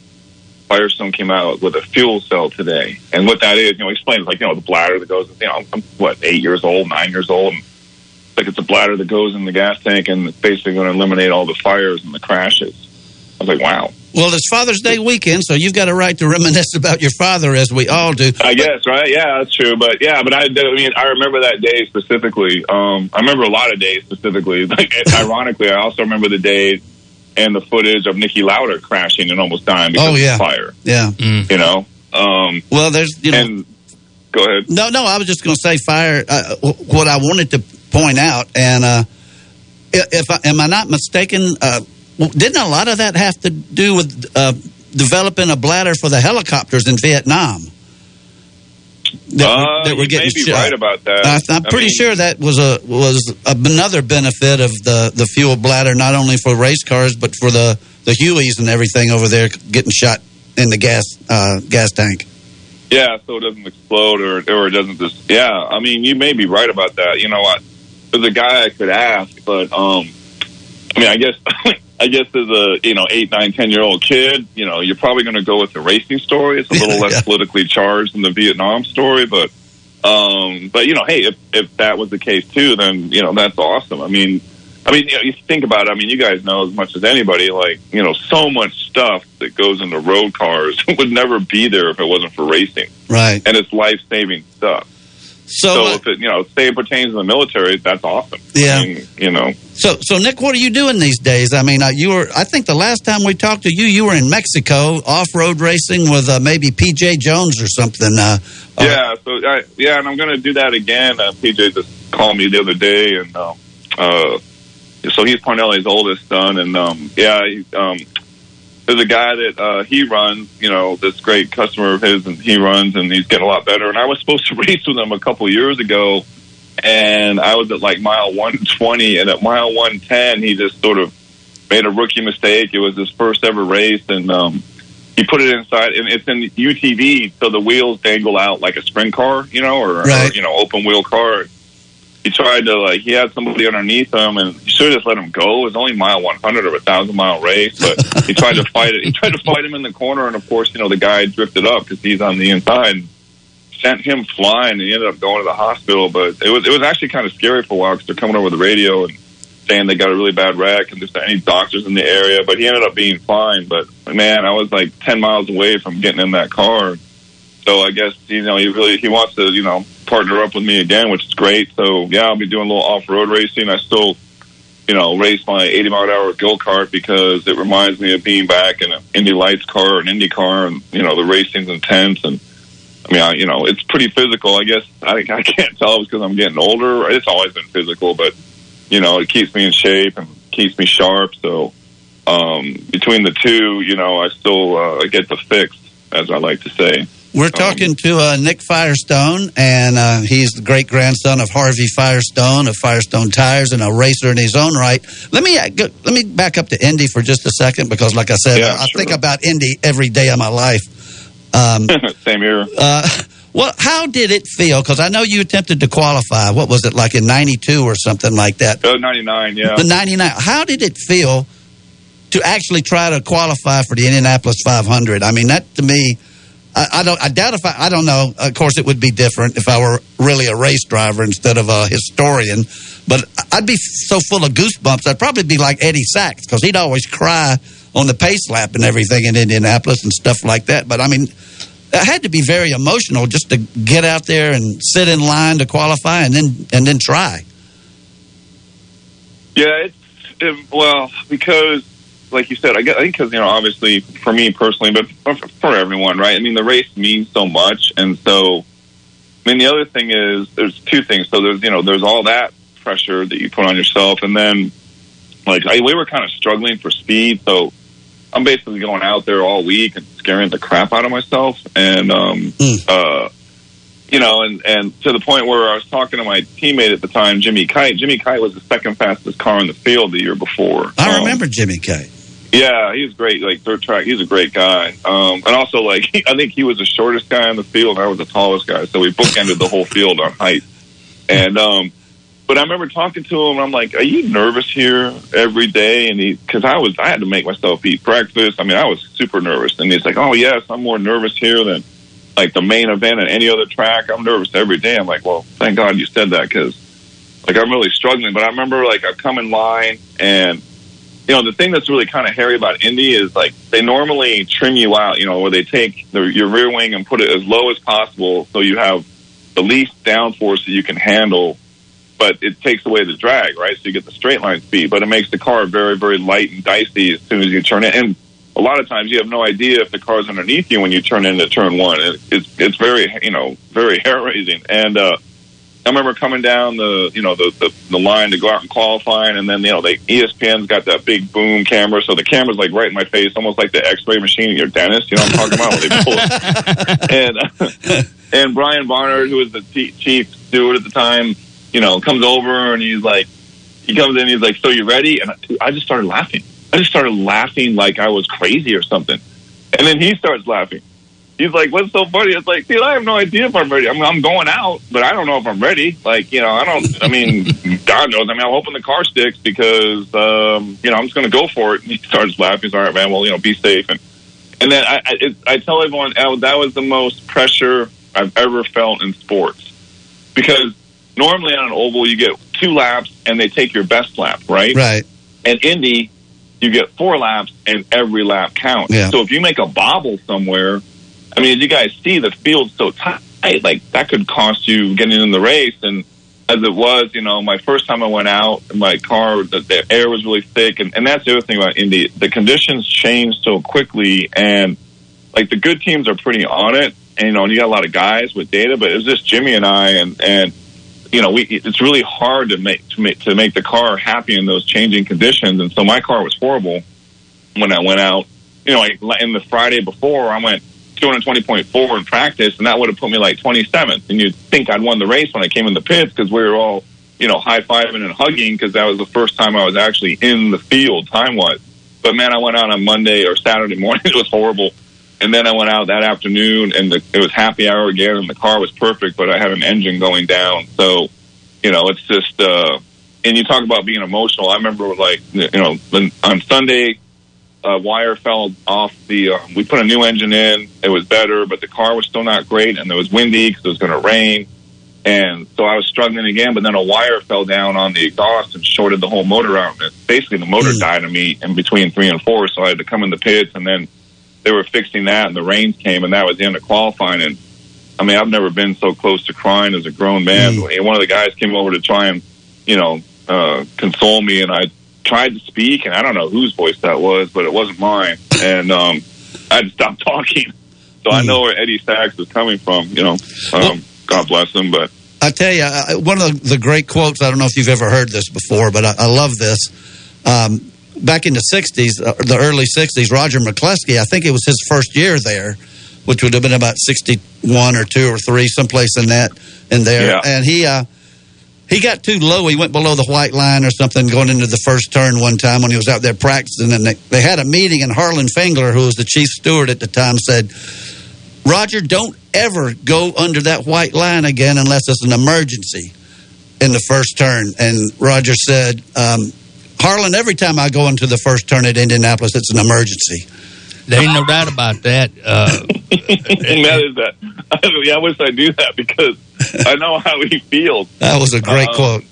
[0.68, 3.92] Firestone came out with a fuel cell today, and what that is, you know, he
[3.92, 5.28] explains like you know the bladder that goes.
[5.38, 7.62] You know, I'm, I'm what eight years old, nine years old, and
[8.36, 10.94] like it's a bladder that goes in the gas tank, and it's basically going to
[10.94, 12.74] eliminate all the fires and the crashes.
[13.40, 13.92] I was like, wow.
[14.14, 17.54] Well, it's Father's Day weekend, so you've got a right to reminisce about your father,
[17.54, 18.30] as we all do.
[18.42, 19.08] I guess, right?
[19.08, 19.76] Yeah, that's true.
[19.76, 22.64] But yeah, but I, I mean, I remember that day specifically.
[22.68, 24.66] Um, I remember a lot of days specifically.
[24.72, 26.80] Like, ironically, I also remember the day
[27.36, 30.34] and the footage of Niki Lauda crashing and almost dying because Oh, yeah.
[30.34, 30.74] of fire.
[30.84, 31.10] Yeah.
[31.18, 31.86] You know.
[32.12, 33.40] Um, Well, there's you know.
[33.40, 33.64] and
[34.32, 34.64] go ahead.
[34.68, 36.22] No, no, I was just going to say fire.
[36.28, 37.58] Uh, what I wanted to
[37.90, 39.04] point out, and uh,
[39.94, 41.80] if I, am I not mistaken, uh,
[42.18, 44.52] didn't a lot of that have to do with uh,
[44.94, 47.62] developing a bladder for the helicopters in Vietnam?
[49.34, 50.62] That, Uh, that were you getting may be shot.
[50.62, 51.26] right about that.
[51.26, 55.26] I, I'm I pretty mean- sure that was a was another benefit of the the
[55.26, 59.28] fuel bladder, not only for race cars but for the the Hueys and everything over
[59.28, 60.20] there getting shot
[60.56, 62.26] in the gas uh, gas tank.
[62.90, 65.30] Yeah, so it doesn't explode or or it doesn't just.
[65.30, 67.20] Yeah, I mean, you may be right about that.
[67.20, 67.62] You know what?
[68.12, 70.08] There's a guy I could ask, but um,
[70.96, 71.34] I mean, I guess
[72.02, 74.96] I guess as a you know eight, nine, ten year old kid, you know, you're
[74.96, 76.60] probably going to go with the racing story.
[76.60, 79.50] It's a little less politically charged than the Vietnam story, but
[80.04, 83.32] um, but you know, hey, if if that was the case too, then you know
[83.32, 84.00] that's awesome.
[84.00, 84.40] I mean.
[84.84, 85.90] I mean, you, know, you think about it.
[85.92, 87.52] I mean, you guys know as much as anybody.
[87.52, 91.90] Like, you know, so much stuff that goes into road cars would never be there
[91.90, 93.40] if it wasn't for racing Right.
[93.46, 94.88] and it's life saving stuff.
[95.46, 98.40] So, uh, if it you know say it pertains to the military, that's awesome.
[98.54, 98.78] Yeah.
[98.78, 99.52] I mean, you know.
[99.74, 101.52] So, so Nick, what are you doing these days?
[101.52, 102.26] I mean, uh, you were.
[102.34, 106.10] I think the last time we talked to you, you were in Mexico off-road racing
[106.10, 108.10] with uh, maybe PJ Jones or something.
[108.18, 108.38] Uh,
[108.78, 111.20] Yeah, so I, yeah, and I'm going to do that again.
[111.20, 113.54] Uh, PJ just called me the other day, and uh,
[113.98, 114.38] uh,
[115.10, 117.98] so he's Parnelli's oldest son, and um, yeah, he, um,
[118.86, 122.36] there's a guy that uh, he runs, you know, this great customer of his, and
[122.36, 123.88] he runs, and he's getting a lot better.
[123.88, 126.24] And I was supposed to race with him a couple years ago,
[126.82, 131.14] and I was at like mile 120, and at mile 110, he just sort of
[131.70, 132.70] made a rookie mistake.
[132.74, 134.62] It was his first ever race, and um,
[135.16, 138.82] he put it inside, and it's in UTV, so the wheels dangle out like a
[138.82, 140.30] sprint car, you know, or, Right.
[140.30, 141.44] or you know, open wheel car.
[142.22, 145.18] He tried to like he had somebody underneath him, and he should have just let
[145.18, 145.62] him go.
[145.62, 148.64] It was only mile one hundred of a thousand mile race, but he tried to
[148.64, 149.04] fight it.
[149.04, 151.26] He tried to fight him in the corner, and of course, you know, the guy
[151.26, 153.04] drifted up because he's on the inside.
[153.80, 156.08] Sent him flying, and he ended up going to the hospital.
[156.08, 158.36] But it was it was actually kind of scary for a while because they're coming
[158.36, 159.18] over the radio and
[159.66, 162.44] saying they got a really bad wreck and there's not any doctors in the area.
[162.46, 163.66] But he ended up being fine.
[163.66, 166.94] But man, I was like ten miles away from getting in that car.
[167.64, 170.64] So I guess you know he really he wants to you know partner up with
[170.64, 171.74] me again, which is great.
[171.74, 173.68] So yeah, I'll be doing a little off road racing.
[173.68, 174.16] I still
[174.88, 178.24] you know race my 80 mile an hour go kart because it reminds me of
[178.24, 181.24] being back in an Indy Lights car or an Indy car, and you know the
[181.24, 182.40] racing's intense and.
[183.04, 184.54] I mean, I, you know, it's pretty physical.
[184.54, 187.10] I guess I, I can't tell it's because I'm getting older.
[187.10, 188.32] It's always been physical, but
[188.90, 191.34] you know, it keeps me in shape and keeps me sharp.
[191.34, 191.72] So
[192.26, 195.76] um, between the two, you know, I still uh, get the fix,
[196.12, 197.06] as I like to say.
[197.34, 202.68] We're talking to uh, Nick Firestone, and uh, he's the great grandson of Harvey Firestone
[202.68, 205.02] of Firestone Tires and a racer in his own right.
[205.32, 205.70] Let me uh,
[206.04, 208.74] let me back up to Indy for just a second because, like I said, Yeah,
[208.78, 208.98] I sure.
[208.98, 210.82] think about Indy every day of my life.
[211.54, 211.86] Um,
[212.22, 212.66] Same here.
[212.76, 213.08] uh,
[213.54, 214.82] well, how did it feel?
[214.82, 216.50] Because I know you attempted to qualify.
[216.50, 218.84] What was it like in '92 or something like that?
[218.84, 219.76] Uh, 99, yeah.
[219.76, 220.30] The '99.
[220.36, 221.46] How did it feel
[222.32, 225.22] to actually try to qualify for the Indianapolis 500?
[225.22, 226.18] I mean, that to me,
[226.74, 227.22] I, I don't.
[227.22, 227.74] I doubt if I.
[227.78, 228.32] I don't know.
[228.38, 231.68] Of course, it would be different if I were really a race driver instead of
[231.68, 232.64] a historian.
[233.06, 235.06] But I'd be so full of goosebumps.
[235.06, 237.56] I'd probably be like Eddie Sachs because he'd always cry
[237.94, 240.88] on the pace lap and everything in Indianapolis and stuff like that.
[240.88, 241.24] But I mean,
[241.92, 245.58] it had to be very emotional just to get out there and sit in line
[245.58, 247.40] to qualify and then and then try.
[249.54, 249.94] Yeah, it's
[250.40, 251.84] it, well because,
[252.32, 255.08] like you said, I, guess, I think because you know, obviously for me personally, but
[255.38, 256.36] for, for everyone, right?
[256.36, 258.64] I mean, the race means so much, and so
[259.44, 261.28] I mean, the other thing is there's two things.
[261.28, 264.72] So there's you know there's all that pressure that you put on yourself, and then
[265.46, 267.72] like I, we were kind of struggling for speed, so
[268.32, 272.10] I'm basically going out there all week and scaring the crap out of myself, and
[272.10, 272.52] um,
[272.88, 273.28] uh,
[274.08, 277.00] you know, and and to the point where I was talking to my teammate at
[277.00, 277.96] the time, Jimmy Kite.
[277.96, 280.92] Jimmy Kite was the second fastest car in the field the year before.
[280.98, 282.10] I Um, remember Jimmy Kite.
[282.52, 283.40] Yeah, he's great.
[283.40, 284.94] Like third track, he's a great guy.
[285.06, 287.98] Um, and also, like I think he was the shortest guy in the field.
[287.98, 290.62] I was the tallest guy, so we bookended the whole field on height.
[291.30, 291.92] And um,
[292.46, 293.52] but I remember talking to him.
[293.52, 297.08] and I'm like, "Are you nervous here every day?" And he, because I was, I
[297.08, 298.60] had to make myself eat breakfast.
[298.60, 299.78] I mean, I was super nervous.
[299.80, 301.82] And he's like, "Oh yes, I'm more nervous here than
[302.36, 304.10] like the main event at any other track.
[304.10, 306.78] I'm nervous every day." I'm like, "Well, thank God you said that because."
[307.44, 310.62] Like I'm really struggling, but I remember like I come in line and
[311.28, 314.44] you know, the thing that's really kind of hairy about Indy is like they normally
[314.44, 317.30] trim you out, you know, where they take the, your rear wing and put it
[317.30, 319.06] as low as possible so you have
[319.54, 321.58] the least downforce that you can handle,
[322.18, 323.76] but it takes away the drag, right?
[323.76, 326.50] So you get the straight line speed, but it makes the car very, very light
[326.50, 327.94] and dicey as soon as you turn it.
[327.94, 328.16] And
[328.56, 331.02] a lot of times you have no idea if the car's underneath you when you
[331.02, 332.00] turn into turn one.
[332.00, 334.62] It, it's, it's very, you know, very hair raising.
[334.68, 335.18] And, uh,
[335.84, 338.70] I remember coming down the you know the, the the line to go out and
[338.70, 342.56] qualifying, and then you know they ESPN's got that big boom camera, so the camera's
[342.56, 345.10] like right in my face, almost like the X-ray machine at your dentist.
[345.10, 345.72] You know what I'm talking about?
[345.72, 347.10] When they pull it.
[347.90, 348.02] and uh,
[348.32, 351.34] and Brian Barnhart, who was the chief steward at the time,
[351.72, 353.26] you know, comes over and he's like,
[353.82, 356.44] he comes in, he's like, "So you ready?" And I, I just started laughing.
[356.72, 359.18] I just started laughing like I was crazy or something,
[359.76, 360.82] and then he starts laughing.
[361.42, 363.88] He's like, "What's so funny?" It's like, dude, I have no idea if I'm ready.
[363.88, 365.96] I'm, I'm going out, but I don't know if I'm ready.
[366.04, 367.02] Like, you know, I don't.
[367.02, 367.44] I mean,
[367.86, 368.28] God knows.
[368.28, 371.30] I mean, I'm hoping the car sticks because, um, you know, I'm just going to
[371.30, 371.82] go for it.
[371.82, 372.62] And he starts laughing.
[372.62, 373.10] He's all right, man.
[373.10, 373.88] Well, you know, be safe.
[373.88, 374.00] And
[374.60, 378.36] and then I, I, it, I tell everyone uh, that was the most pressure I've
[378.36, 379.72] ever felt in sports
[380.34, 380.74] because
[381.16, 384.74] normally on an oval you get two laps and they take your best lap, right?
[384.74, 385.04] Right.
[385.44, 386.10] And Indy,
[386.60, 388.94] you get four laps and every lap counts.
[388.94, 389.10] Yeah.
[389.10, 390.80] So if you make a bobble somewhere,
[391.36, 394.94] I mean, as you guys see, the field's so tight, like that could cost you
[394.96, 395.76] getting in the race.
[395.82, 396.04] And
[396.48, 399.86] as it was, you know, my first time I went out, my car, the, the
[399.90, 400.80] air was really thick.
[400.80, 402.08] And, and that's the other thing about Indy.
[402.08, 404.76] The conditions change so quickly and
[405.34, 406.94] like the good teams are pretty on it.
[407.16, 409.04] And, you know, and you got a lot of guys with data, but it was
[409.04, 410.52] just Jimmy and I and, and,
[411.10, 414.36] you know, we, it's really hard to make, to make, to make the car happy
[414.36, 415.60] in those changing conditions.
[415.60, 416.80] And so my car was horrible
[417.54, 418.26] when I went out,
[418.64, 420.62] you know, like in the Friday before I went
[421.02, 424.08] 220.4 in practice and that would have put me like 27th.
[424.08, 426.40] And you'd think I'd won the race when I came in the pits because we
[426.40, 426.84] were all,
[427.18, 430.16] you know, high fiving and hugging because that was the first time I was actually
[430.20, 431.60] in the field time wise.
[432.02, 434.02] But man, I went out on Monday or Saturday morning.
[434.04, 434.70] It was horrible.
[435.20, 438.28] And then I went out that afternoon and the, it was happy hour again and
[438.28, 440.66] the car was perfect, but I had an engine going down.
[440.76, 441.08] So,
[441.62, 442.78] you know, it's just, uh,
[443.24, 444.48] and you talk about being emotional.
[444.48, 445.76] I remember like, you know,
[446.24, 446.98] on Sunday,
[447.64, 450.68] uh, wire fell off the, uh, we put a new engine in.
[450.82, 453.64] It was better, but the car was still not great and it was windy because
[453.64, 454.48] it was going to rain.
[455.04, 458.54] And so I was struggling again, but then a wire fell down on the exhaust
[458.54, 459.80] and shorted the whole motor out.
[459.80, 462.46] And basically the motor died on me in between three and four.
[462.48, 463.88] So I had to come in the pits and then
[464.44, 467.20] they were fixing that and the rains came and that was the end of qualifying.
[467.22, 467.36] And
[467.98, 470.54] I mean, I've never been so close to crying as a grown man.
[470.76, 472.22] And one of the guys came over to try and,
[472.66, 474.70] you know, uh, console me and I
[475.04, 478.18] tried to speak and I don't know whose voice that was, but it wasn't mine.
[478.40, 479.02] And, um,
[479.50, 480.52] I had to stop talking.
[481.04, 483.16] So I know where Eddie Sachs is coming from, you know,
[483.52, 487.22] um, God bless him, but I tell you, I- one of the great quotes.
[487.22, 489.58] I don't know if you've ever heard this before, but I, I love this.
[490.24, 493.98] Um, back in the '60s, uh, the early '60s, Roger McCluskey.
[493.98, 495.54] I think it was his first year there,
[496.06, 499.30] which would have been about '61 or two or three, someplace in that
[499.70, 500.08] in there.
[500.10, 500.20] Yeah.
[500.24, 500.84] And he uh,
[501.72, 502.46] he got too low.
[502.48, 505.62] He went below the white line or something going into the first turn one time
[505.62, 506.70] when he was out there practicing.
[506.72, 509.80] And they, they had a meeting, and Harlan Fengler, who was the chief steward at
[509.80, 510.52] the time, said,
[511.46, 515.92] Roger, don't ever go under that white line again unless it's an emergency
[516.60, 517.46] in the first turn.
[517.58, 519.32] And Roger said, um,
[519.80, 523.26] Harlan, every time I go into the first turn at Indianapolis, it's an emergency.
[523.86, 525.10] There ain't no doubt about that.
[525.24, 525.46] Uh,
[525.90, 527.14] that is that.
[527.84, 529.16] yeah, I wish I knew that because
[529.66, 530.88] I know how he feels.
[530.98, 532.04] That was a great Um, quote.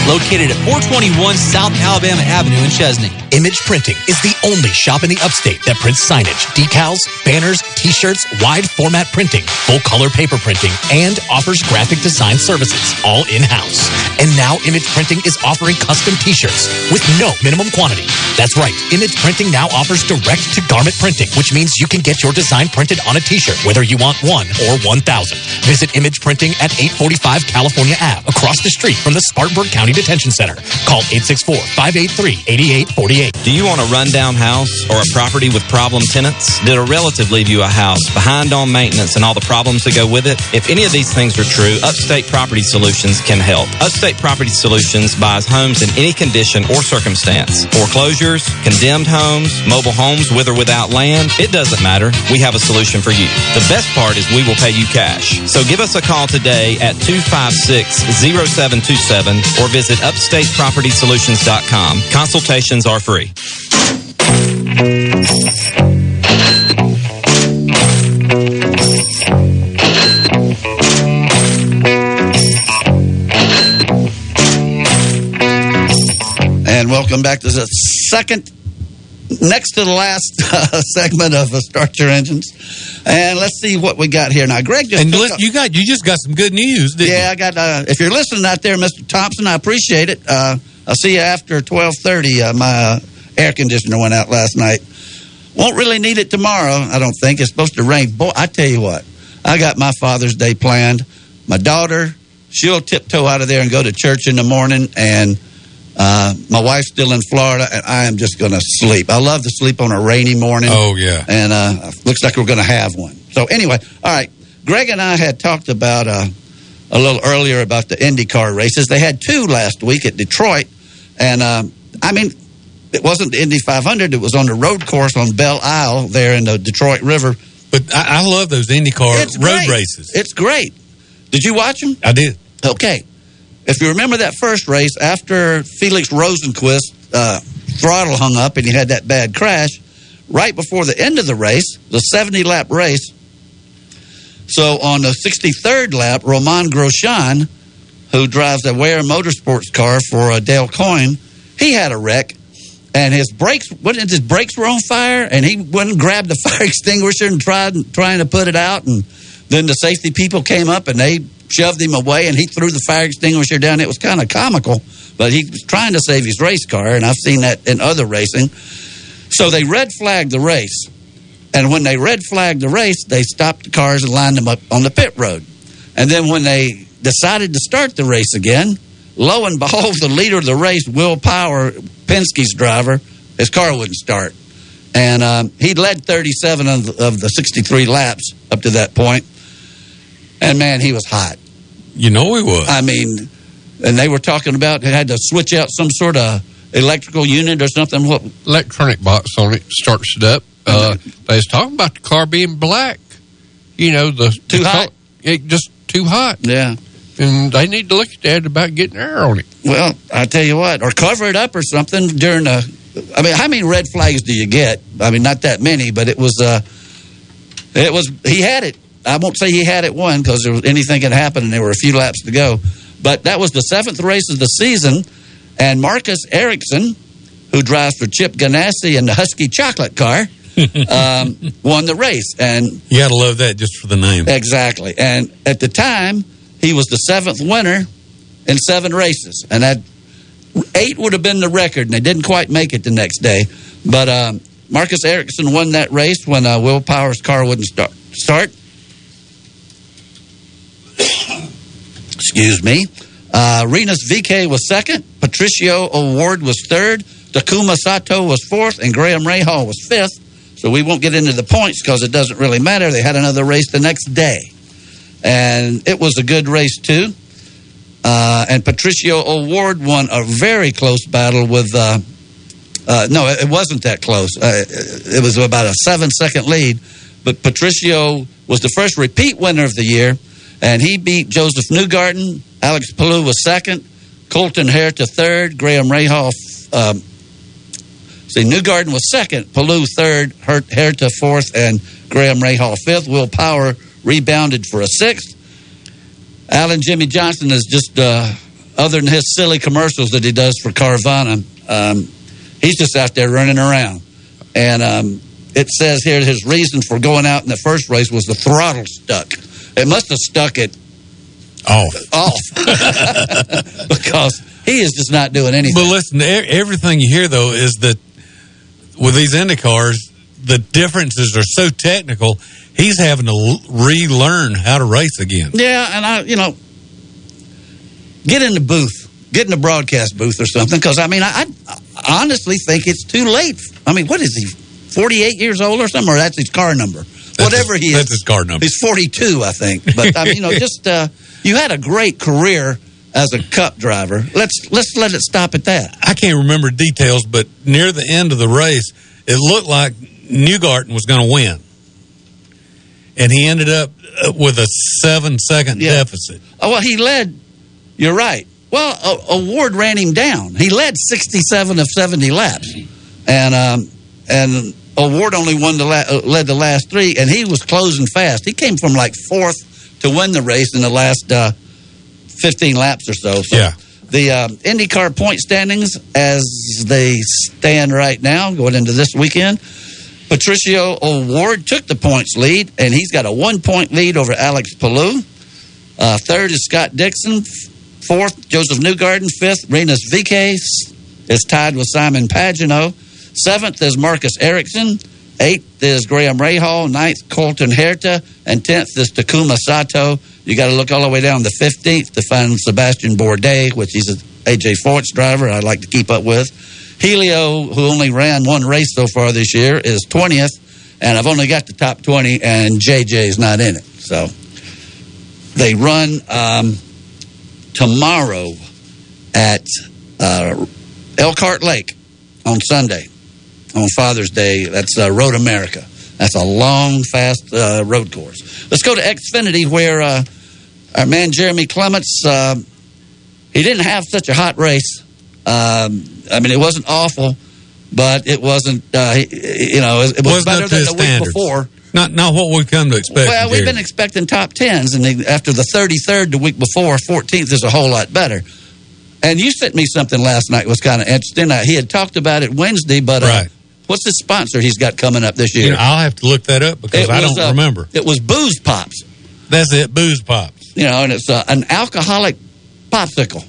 [0.09, 3.13] located at 421 South Alabama Avenue in Chesnee.
[3.31, 8.25] Image Printing is the only shop in the upstate that prints signage, decals, banners, t-shirts,
[8.41, 13.89] wide format printing, full color paper printing, and offers graphic design services, all in-house.
[14.19, 18.05] And now Image Printing is offering custom t-shirts with no minimum quantity.
[18.35, 22.21] That's right, Image Printing now offers direct to garment printing, which means you can get
[22.23, 25.37] your design printed on a t-shirt, whether you want one or 1,000.
[25.67, 30.31] Visit Image Printing at 845 California Ave, across the street from the Spartanburg County Detention
[30.31, 30.55] Center.
[30.85, 33.43] Call 864-583-8848.
[33.43, 36.59] Do you want a rundown house or a property with problem tenants?
[36.65, 39.93] Did a relative leave you a house behind on maintenance and all the problems that
[39.93, 40.39] go with it?
[40.53, 43.69] If any of these things are true, Upstate Property Solutions can help.
[43.81, 47.65] Upstate Property Solutions buys homes in any condition or circumstance.
[47.69, 52.09] Foreclosures, condemned homes, mobile homes with or without land, it doesn't matter.
[52.31, 53.27] We have a solution for you.
[53.53, 55.39] The best part is we will pay you cash.
[55.45, 62.01] So give us a call today at 256-0727 or visit upstatepropertysolutions.com.
[62.11, 63.31] Consultations are free.
[77.13, 77.65] Welcome back to the
[78.09, 78.51] second,
[79.39, 82.51] next to the last uh, segment of uh, Start Your Engines.
[83.05, 84.63] And let's see what we got here now.
[84.63, 87.55] Greg just And listen, you got you just got some good news, yeah, I got.
[87.55, 89.07] Uh, if you're listening out there, Mr.
[89.07, 90.21] Thompson, I appreciate it.
[90.27, 90.57] Uh,
[90.87, 92.41] I'll see you after twelve thirty.
[92.41, 92.99] Uh, my uh,
[93.37, 94.79] air conditioner went out last night.
[95.55, 96.73] Won't really need it tomorrow.
[96.73, 98.09] I don't think it's supposed to rain.
[98.09, 99.05] Boy, I tell you what,
[99.45, 101.05] I got my Father's Day planned.
[101.47, 102.15] My daughter,
[102.49, 105.37] she'll tiptoe out of there and go to church in the morning, and
[105.97, 109.09] uh, my wife's still in Florida, and I am just going to sleep.
[109.09, 110.69] I love to sleep on a rainy morning.
[110.73, 111.23] Oh, yeah.
[111.27, 113.15] and uh, looks like we're going to have one.
[113.31, 114.29] So anyway, all right.
[114.65, 116.25] Greg and I had talked about uh,
[116.91, 118.87] a little earlier about the IndyCar races.
[118.87, 120.65] They had two last week at Detroit,
[121.19, 121.63] and uh,
[122.01, 122.31] I mean,
[122.91, 124.13] it wasn't the Indy 500.
[124.13, 127.33] It was on the road course on Belle Isle there in the Detroit River.
[127.71, 129.69] But I, I love those IndyCar It's road great.
[129.69, 130.11] races.
[130.15, 130.73] It's great.
[131.31, 131.97] Did you watch them?
[132.03, 132.37] I did.
[132.63, 133.03] Okay.
[133.65, 137.39] If you remember that first race, after Felix Rosenqvist uh,
[137.79, 139.79] throttle hung up and he had that bad crash,
[140.29, 143.13] right before the end of the race, the 70 lap race.
[144.47, 147.47] So on the 63rd lap, Romain Grosjean,
[148.11, 151.17] who drives a Ware Motorsports car for uh, Dale Coyne,
[151.57, 152.35] he had a wreck.
[152.95, 156.35] And his brakes, what his brakes were on fire, and he went and grabbed the
[156.43, 158.85] fire extinguisher and tried trying to put it out.
[158.85, 159.03] And
[159.53, 161.19] then the safety people came up and they
[161.49, 163.79] shoved him away, and he threw the fire extinguisher down.
[163.79, 164.81] It was kind of comical,
[165.17, 168.05] but he was trying to save his race car, and I've seen that in other
[168.05, 168.49] racing.
[169.29, 170.87] So they red flagged the race,
[171.53, 174.59] and when they red flagged the race, they stopped the cars and lined them up
[174.71, 175.45] on the pit road.
[175.95, 178.77] And then when they decided to start the race again,
[179.15, 181.71] lo and behold, the leader of the race, Will Power,
[182.07, 182.99] Penske's driver,
[183.37, 184.33] his car wouldn't start.
[184.95, 189.25] And um, he'd led 37 of the, of the 63 laps up to that point.
[190.43, 191.37] And man, he was hot.
[191.95, 192.67] You know he was.
[192.67, 193.29] I mean,
[193.83, 196.41] and they were talking about they had to switch out some sort of
[196.73, 198.07] electrical unit or something.
[198.07, 200.43] What electronic box on it starts it up.
[200.65, 200.95] Uh,
[201.27, 202.99] they was talking about the car being black.
[203.77, 204.87] You know the Too the hot?
[204.87, 204.93] col-
[205.23, 206.37] it just too hot.
[206.41, 206.75] Yeah.
[207.19, 209.45] And they need to look at that about getting air on it.
[209.63, 212.63] Well, I tell you what, or cover it up or something during the.
[213.15, 214.81] I mean, how many red flags do you get?
[214.99, 216.39] I mean, not that many, but it was.
[216.41, 216.61] uh
[217.75, 218.11] It was.
[218.25, 218.77] He had it.
[219.05, 221.61] I won't say he had it won because there was anything could happen, and there
[221.61, 222.59] were a few laps to go.
[223.01, 225.03] But that was the seventh race of the season,
[225.59, 226.95] and Marcus Ericsson,
[227.51, 230.21] who drives for Chip Ganassi in the Huski Chocolate Car,
[230.89, 232.35] um, won the race.
[232.39, 234.27] And You got to love that just for the name.
[234.27, 234.93] Exactly.
[234.97, 236.23] And at the time,
[236.61, 237.81] he was the seventh winner
[238.47, 239.45] in seven races.
[239.51, 239.79] And that
[240.75, 243.43] eight would have been the record, and they didn't quite make it the next day.
[243.85, 247.91] But um, Marcus Ericsson won that race when uh, Will Power's car wouldn't start.
[248.11, 248.51] start.
[252.23, 252.85] Excuse me.
[253.33, 255.03] Uh, VeeKay was second.
[255.19, 257.01] Patricio O'Ward was third.
[257.33, 260.57] Takuma Sato was fourth, and Graham Rahal was fifth.
[260.57, 262.89] So we won't get into the points because it doesn't really matter.
[262.91, 264.39] They had another race the next day,
[265.21, 267.13] and it was a good race too.
[268.05, 271.75] Uh, and Patricio O'Ward won a very close battle with.
[271.75, 271.99] Uh,
[272.87, 274.29] uh, no, it wasn't that close.
[274.37, 276.79] Uh, it was about a seven-second lead,
[277.25, 280.17] but Patricio was the first repeat winner of the year,
[280.63, 282.39] and he beat Josef Newgarden.
[282.61, 283.85] Alex Palou was second.
[284.29, 285.57] Colton Herta third.
[285.57, 286.31] Graham Rahal.
[286.71, 286.99] Um,
[288.29, 289.53] see, Newgarden was second.
[289.53, 290.31] Palou third.
[290.31, 293.09] Herta fourth, and Graham Rahal fifth.
[293.09, 293.73] Will Power
[294.05, 295.35] rebounded for a sixth.
[296.49, 298.31] Alan Jimmie Johnson is just, uh,
[298.77, 302.07] other than his silly commercials that he does for Carvana, um,
[302.61, 304.01] he's just out there running around.
[304.55, 305.21] And um,
[305.55, 308.85] it says here his reason for going out in the first race was the throttle
[308.85, 309.33] stuck.
[309.75, 310.75] It must have stuck it
[311.67, 311.95] off.
[312.13, 312.39] Off.
[313.89, 315.75] because he is just not doing anything.
[315.75, 317.97] But listen, everything you hear though is that
[318.99, 320.11] with these Indy cars,
[320.43, 322.37] the differences are so technical.
[322.75, 325.51] He's having to relearn how to race again.
[325.53, 326.55] Yeah, and I, you know,
[328.25, 330.79] get in the booth, get in the broadcast booth or something.
[330.79, 333.61] Because I mean, I, I honestly think it's too late.
[333.85, 334.45] I mean, what is he?
[334.45, 337.05] Forty-eight years old or something, or that's his car number.
[337.39, 338.63] Whatever he is, That's his car number.
[338.65, 339.83] he's forty-two, I think.
[339.95, 341.07] But I mean, you know, just uh,
[341.43, 342.77] you had a great career
[343.13, 344.23] as a Cup driver.
[344.33, 345.97] Let's let's let it stop at that.
[346.01, 348.91] I can't remember details, but near the end of the race,
[349.27, 351.59] it looked like Newgarden was going to win,
[353.17, 353.91] and he ended up
[354.25, 354.67] uh, with a
[355.01, 356.41] seven-second deficit.
[356.59, 357.39] Oh well, he led.
[357.97, 358.47] You're right.
[358.71, 360.55] Well, a, O'Ward ran him down.
[360.55, 362.73] He led 67 of 70 laps,
[363.27, 363.89] and um,
[364.27, 368.05] and O'Ward only won the la- uh, led the last three, and he was closing
[368.05, 368.45] fast.
[368.45, 371.51] He came from like fourth to win the race in the last uh,
[372.27, 373.41] 15 laps or so.
[373.41, 373.71] so Yeah.
[374.09, 376.43] The um, IndyCar point standings as
[376.85, 379.59] they stand right now, going into this weekend.
[380.29, 384.75] Patricio O'Ward took the points lead, and he's got a one point lead over Alex
[384.75, 385.21] Palou.
[385.97, 387.41] Uh, third is Scott Dixon.
[388.07, 389.29] Fourth, Josef Newgarden.
[389.39, 390.53] Fifth, Rinus VeeKay
[391.29, 392.93] is tied with Simon Pagenaud.
[393.33, 394.99] Seventh is Marcus Ericsson.
[395.39, 396.91] Eighth is Graham Rahal.
[396.91, 398.23] Ninth, Colton Herta.
[398.45, 400.19] And tenth is Takuma Sato.
[400.45, 403.95] You got to look all the way down to 15th to find Sebastian Bourdais, which
[403.95, 406.51] is an AJ Foyt driver I like to keep up with.
[407.01, 410.59] Helio, who only ran one race so far this year, is 20th.
[411.01, 413.83] And I've only got the top 20, and JJ is not in it.
[413.83, 414.27] So
[415.55, 416.75] they run um,
[417.73, 418.51] tomorrow
[419.33, 419.65] at
[420.19, 420.65] uh,
[421.17, 421.93] Elkhart Lake
[422.45, 423.07] on Sunday
[423.75, 424.65] on Father's Day.
[424.65, 425.83] That's uh, Road America.
[426.17, 428.69] That's a long, fast uh, road course.
[428.71, 430.23] Let's go to Xfinity, where uh,
[430.97, 432.55] our man Jeremy Clements, uh,
[433.53, 435.01] he didn't have such a hot race.
[435.45, 437.35] Um, I mean, it wasn't awful,
[437.91, 440.87] but it wasn't, uh, you know, it, it was Wasn't better up to than his
[440.87, 441.33] the week standards.
[441.33, 441.69] before.
[441.95, 443.27] Not not what we've come to expect.
[443.29, 443.65] Well, we've Jerry.
[443.73, 447.69] been expecting top tens, and they, after the 33rd the week before, 14th is a
[447.69, 448.41] whole lot better.
[449.21, 451.51] And you sent me something last night was kind of interesting.
[451.51, 453.47] Uh, he had talked about it Wednesday, but uh, Right.
[453.93, 455.65] What's the sponsor he's got coming up this year?
[455.65, 457.87] You know, I'll have to look that up because It I was, don't uh, remember.
[457.93, 459.03] It was Booze Pops.
[459.49, 460.75] That's it, booze pops.
[460.75, 462.37] You know, and it's uh, an alcoholic
[462.89, 463.45] popsicle.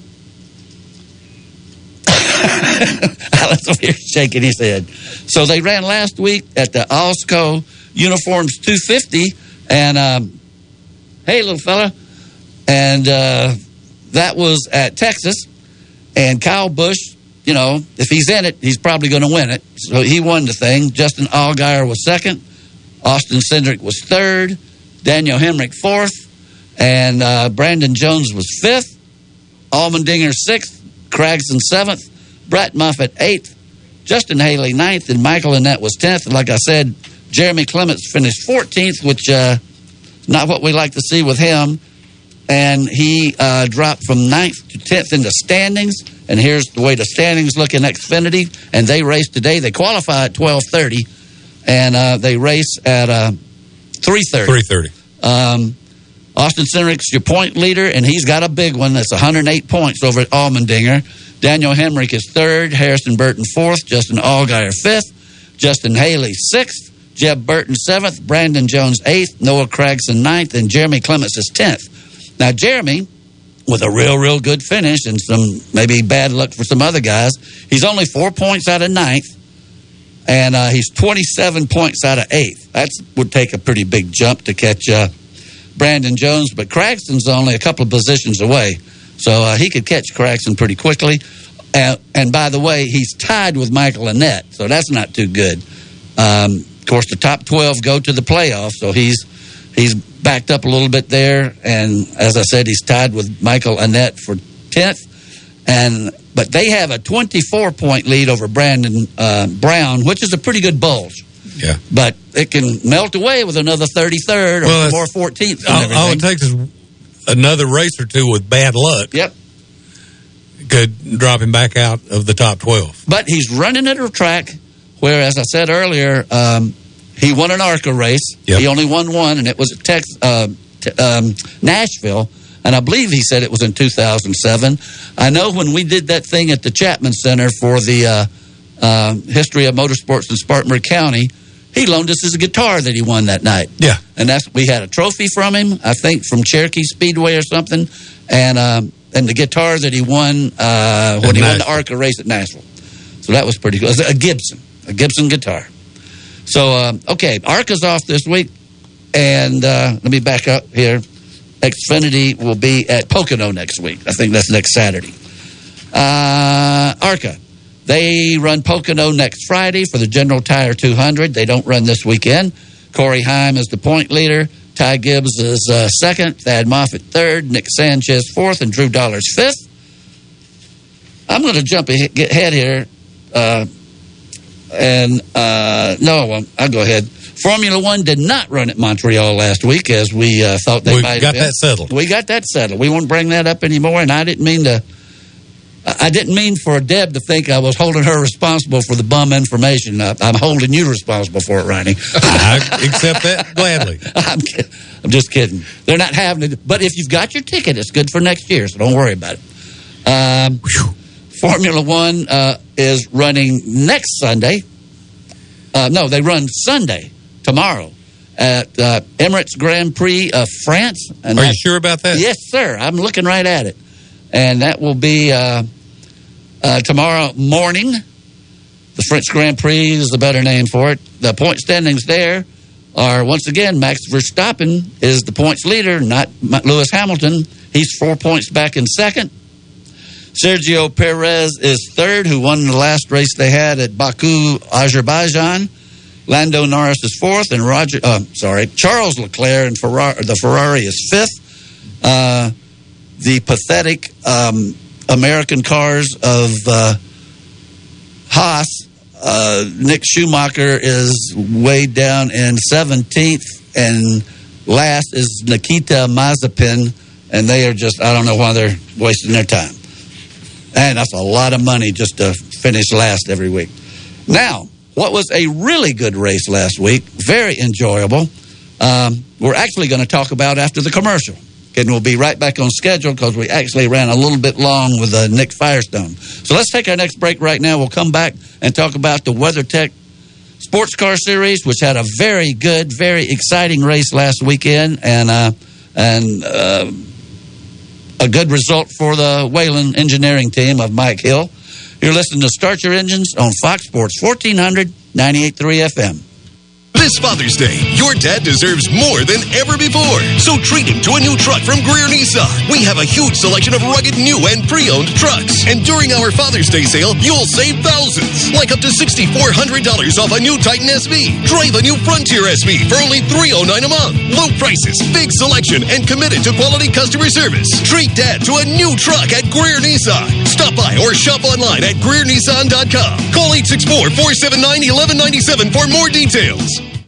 [3.33, 4.87] Alan's over here shaking his head.
[4.87, 7.63] So they ran last week at the Alsco
[7.95, 9.33] Uniforms 250,
[9.71, 10.39] and um,
[11.25, 11.91] hey, little fella,
[12.67, 13.55] and uh,
[14.11, 15.47] that was at Texas.
[16.15, 17.14] And Kyle Busch,
[17.45, 19.63] you know, if he's in it, he's probably going to win it.
[19.77, 20.91] So he won the thing.
[20.91, 22.43] Justin Allgaier was second.
[23.03, 24.57] Austin Cindric was third.
[25.03, 26.13] Daniel Hemric fourth.
[26.77, 28.99] And uh, Brandon Jones was fifth.
[29.71, 30.81] Allmendinger sixth.
[31.09, 32.01] Gragson seventh.
[32.49, 33.55] Brett Moffitt eighth.
[34.05, 35.09] Justin Haley ninth.
[35.09, 36.25] And Michael Annett was tenth.
[36.25, 36.95] And like I said,
[37.29, 39.57] Jeremy Clements finished 14th, which uh,
[40.27, 41.79] not what we like to see with him
[42.47, 45.95] and he uh, dropped from ninth to tenth in the standings.
[46.27, 48.55] And here's the way the standings look in Xfinity.
[48.73, 49.59] And they race today.
[49.59, 51.05] They qualify at twelve thirty,
[51.65, 53.31] and uh, they race at uh,
[54.01, 54.51] three thirty.
[54.51, 54.89] Three thirty.
[55.21, 55.75] Um,
[56.37, 58.93] Austin Cindric's your point leader, and he's got a big one.
[58.93, 61.39] That's 108 points over at Allmendinger.
[61.39, 62.73] Daniel Hemric is third.
[62.73, 63.85] Harrison Burton fourth.
[63.85, 65.55] Justin Allgaier fifth.
[65.57, 66.91] Justin Haley sixth.
[67.13, 68.21] Jeb Burton seventh.
[68.21, 69.39] Brandon Jones eighth.
[69.39, 70.53] Noah Gragson ninth.
[70.53, 71.81] And Jeremy Clements is tenth.
[72.39, 73.07] Now, Jeremy,
[73.67, 77.31] with a real, real good finish and some maybe bad luck for some other guys,
[77.69, 79.25] he's only four points out of ninth,
[80.27, 82.71] and uh, he's 27 points out of eighth.
[82.73, 85.07] That would take a pretty big jump to catch uh,
[85.77, 88.75] Brandon Jones, but Gragson's only a couple of positions away,
[89.17, 91.19] so uh, he could catch Gragson pretty quickly.
[91.73, 95.61] And by the way, he's tied with Michael Annett, so that's not too good.
[96.17, 99.25] Um, of course, the top 12 go to the playoffs, so he's
[99.75, 101.53] he's backed up a little bit there.
[101.63, 105.11] And as I said, he's tied with Michael Annett for 10th.
[105.67, 110.37] And but they have a 24 point lead over Brandon uh, Brown, which is a
[110.37, 111.23] pretty good bulge.
[111.55, 111.77] Yeah.
[111.93, 115.63] But it can melt away with another 33rd or Well, more 14th.
[115.67, 116.53] and All, all it takes is
[117.27, 119.13] another race or two with bad luck.
[119.13, 119.33] Yep.
[120.69, 123.05] Could drop him back out of the top 12.
[123.07, 124.49] But he's running at a track
[124.99, 126.73] where, as I said earlier, um,
[127.25, 128.35] he won an ARCA race.
[128.57, 130.47] He only won one, and it was at Tex, uh,
[130.81, 132.29] t- um, Nashville.
[132.63, 134.79] And I believe he said it was in 2007.
[135.17, 138.25] I know when we did that thing at the Chapman Center for the uh,
[138.81, 141.29] uh, history of motorsports in Spartanburg County,
[141.75, 143.69] he loaned us his guitar that he won that night.
[143.77, 143.97] Yeah.
[144.17, 147.87] And that's we had a trophy from him, I think from Cherokee Speedway or something,
[148.29, 152.19] and um, and the guitar that he won uh, when he won the ARCA race
[152.19, 152.63] at Nashville.
[153.21, 153.89] So that was pretty cool.
[153.89, 155.67] It was a Gibson, a Gibson guitar.
[156.45, 158.51] So um, okay, ARCA's off this week,
[159.13, 161.01] and uh, let me back up here.
[161.61, 163.99] Xfinity will be at Pocono next week.
[164.07, 165.13] I think that's next Saturday.
[165.93, 167.37] Uh, ARCA.
[167.85, 171.33] They run Pocono next Friday for the General Tire 200.
[171.33, 172.51] They don't run this weekend.
[172.93, 174.49] Corey Heim is the point leader.
[174.75, 176.41] Ty Gibbs is uh, second.
[176.41, 177.49] Thad Moffitt third.
[177.51, 178.61] Nick Sanchez fourth.
[178.61, 179.69] And Drew Dollars fifth.
[181.29, 182.85] I'm going to jump ahead here.
[183.33, 183.65] Uh,
[184.77, 186.41] and uh, no.
[186.59, 187.07] I'll go ahead.
[187.09, 191.01] Formula One did not run at Montreal last week as we uh, thought they We
[191.01, 191.21] might.
[191.21, 191.91] have got that settled.
[191.91, 192.79] We got that settled.
[192.79, 194.01] We won't bring that up anymore.
[194.01, 194.81] And I didn't mean to.
[195.87, 199.31] I didn't mean for Deb to think I was holding her responsible for the bum
[199.31, 200.01] information.
[200.01, 201.93] I, I'm holding you responsible for it, Ronnie.
[202.15, 203.99] I accept that gladly.
[204.15, 204.39] I'm,
[205.03, 205.61] I'm just kidding.
[205.85, 206.59] They're not having it.
[206.67, 209.35] But if you've got your ticket, it's good for next year, so don't worry about
[209.35, 210.07] it.
[210.07, 210.59] Um,
[211.39, 214.61] Formula One uh, is running next Sunday.
[215.73, 217.11] Uh, no, they run Sunday,
[217.43, 217.91] tomorrow,
[218.37, 221.09] at uh, Emirates Grand Prix of France.
[221.23, 222.17] And Are you sure about that?
[222.17, 222.77] Yes, sir.
[222.77, 223.77] I'm looking right at it.
[224.31, 225.63] And that will be uh,
[226.63, 227.91] uh, tomorrow morning.
[227.91, 230.99] The French Grand Prix is the better name for it.
[231.19, 232.45] The point standings there
[232.95, 237.43] are once again Max Verstappen is the points leader, not Lewis Hamilton.
[237.73, 239.31] He's four points back in second.
[240.43, 245.69] Sergio Perez is third, who won the last race they had at Baku, Azerbaijan.
[246.27, 251.07] Lando Norris is fourth, and Roger, uh, sorry, Charles Leclerc and Ferrari, the Ferrari is
[251.11, 251.99] fifth.
[252.03, 252.51] Uh,
[253.19, 254.75] the pathetic um,
[255.07, 256.95] American cars of uh,
[258.29, 258.67] Haas
[259.23, 263.43] uh, Nick Schumacher is way down in 17th,
[263.75, 264.23] and
[264.67, 266.93] last is Nikita Mazepin,
[267.31, 269.73] and they are just, I don't know why they're wasting their time.
[270.75, 273.69] And that's a lot of money just to finish last every week.
[274.27, 278.29] Now, what was a really good race last week, very enjoyable,
[278.81, 281.35] um, we're actually going to talk about after the commercial.
[281.77, 284.97] And we'll be right back on schedule because we actually ran a little bit long
[284.99, 286.15] with uh, Nick Firestone.
[286.15, 287.77] So let's take our next break right now.
[287.77, 289.91] We'll come back and talk about the WeatherTech
[290.59, 295.51] Sports Car Series, which had a very good, very exciting race last weekend, and uh,
[295.95, 296.91] and uh,
[298.19, 301.49] a good result for the Whelen Engineering team of Mike Hill.
[302.01, 306.34] You're listening to Start Your Engines on Fox Sports 1400 98.3 FM.
[307.05, 310.17] This Father's Day, your dad deserves more than ever before.
[310.41, 312.49] So treat him to a new truck from Greer Nissan.
[312.65, 315.69] We have a huge selection of rugged new and pre-owned trucks.
[315.69, 318.49] And during our Father's Day sale, you'll save thousands.
[318.57, 319.37] Like up to $6,400
[320.17, 321.45] off a new Titan SV.
[321.45, 324.17] Drive a new Frontier SV for only 309 a month.
[324.33, 327.69] Low prices, big selection, and committed to quality customer service.
[327.85, 330.25] Treat dad to a new truck at Greer Nissan.
[330.49, 333.29] Stop by or shop online at GreerNissan.com.
[333.29, 336.94] Call 864-479-1197 for more details.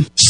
[0.00, 0.29] com.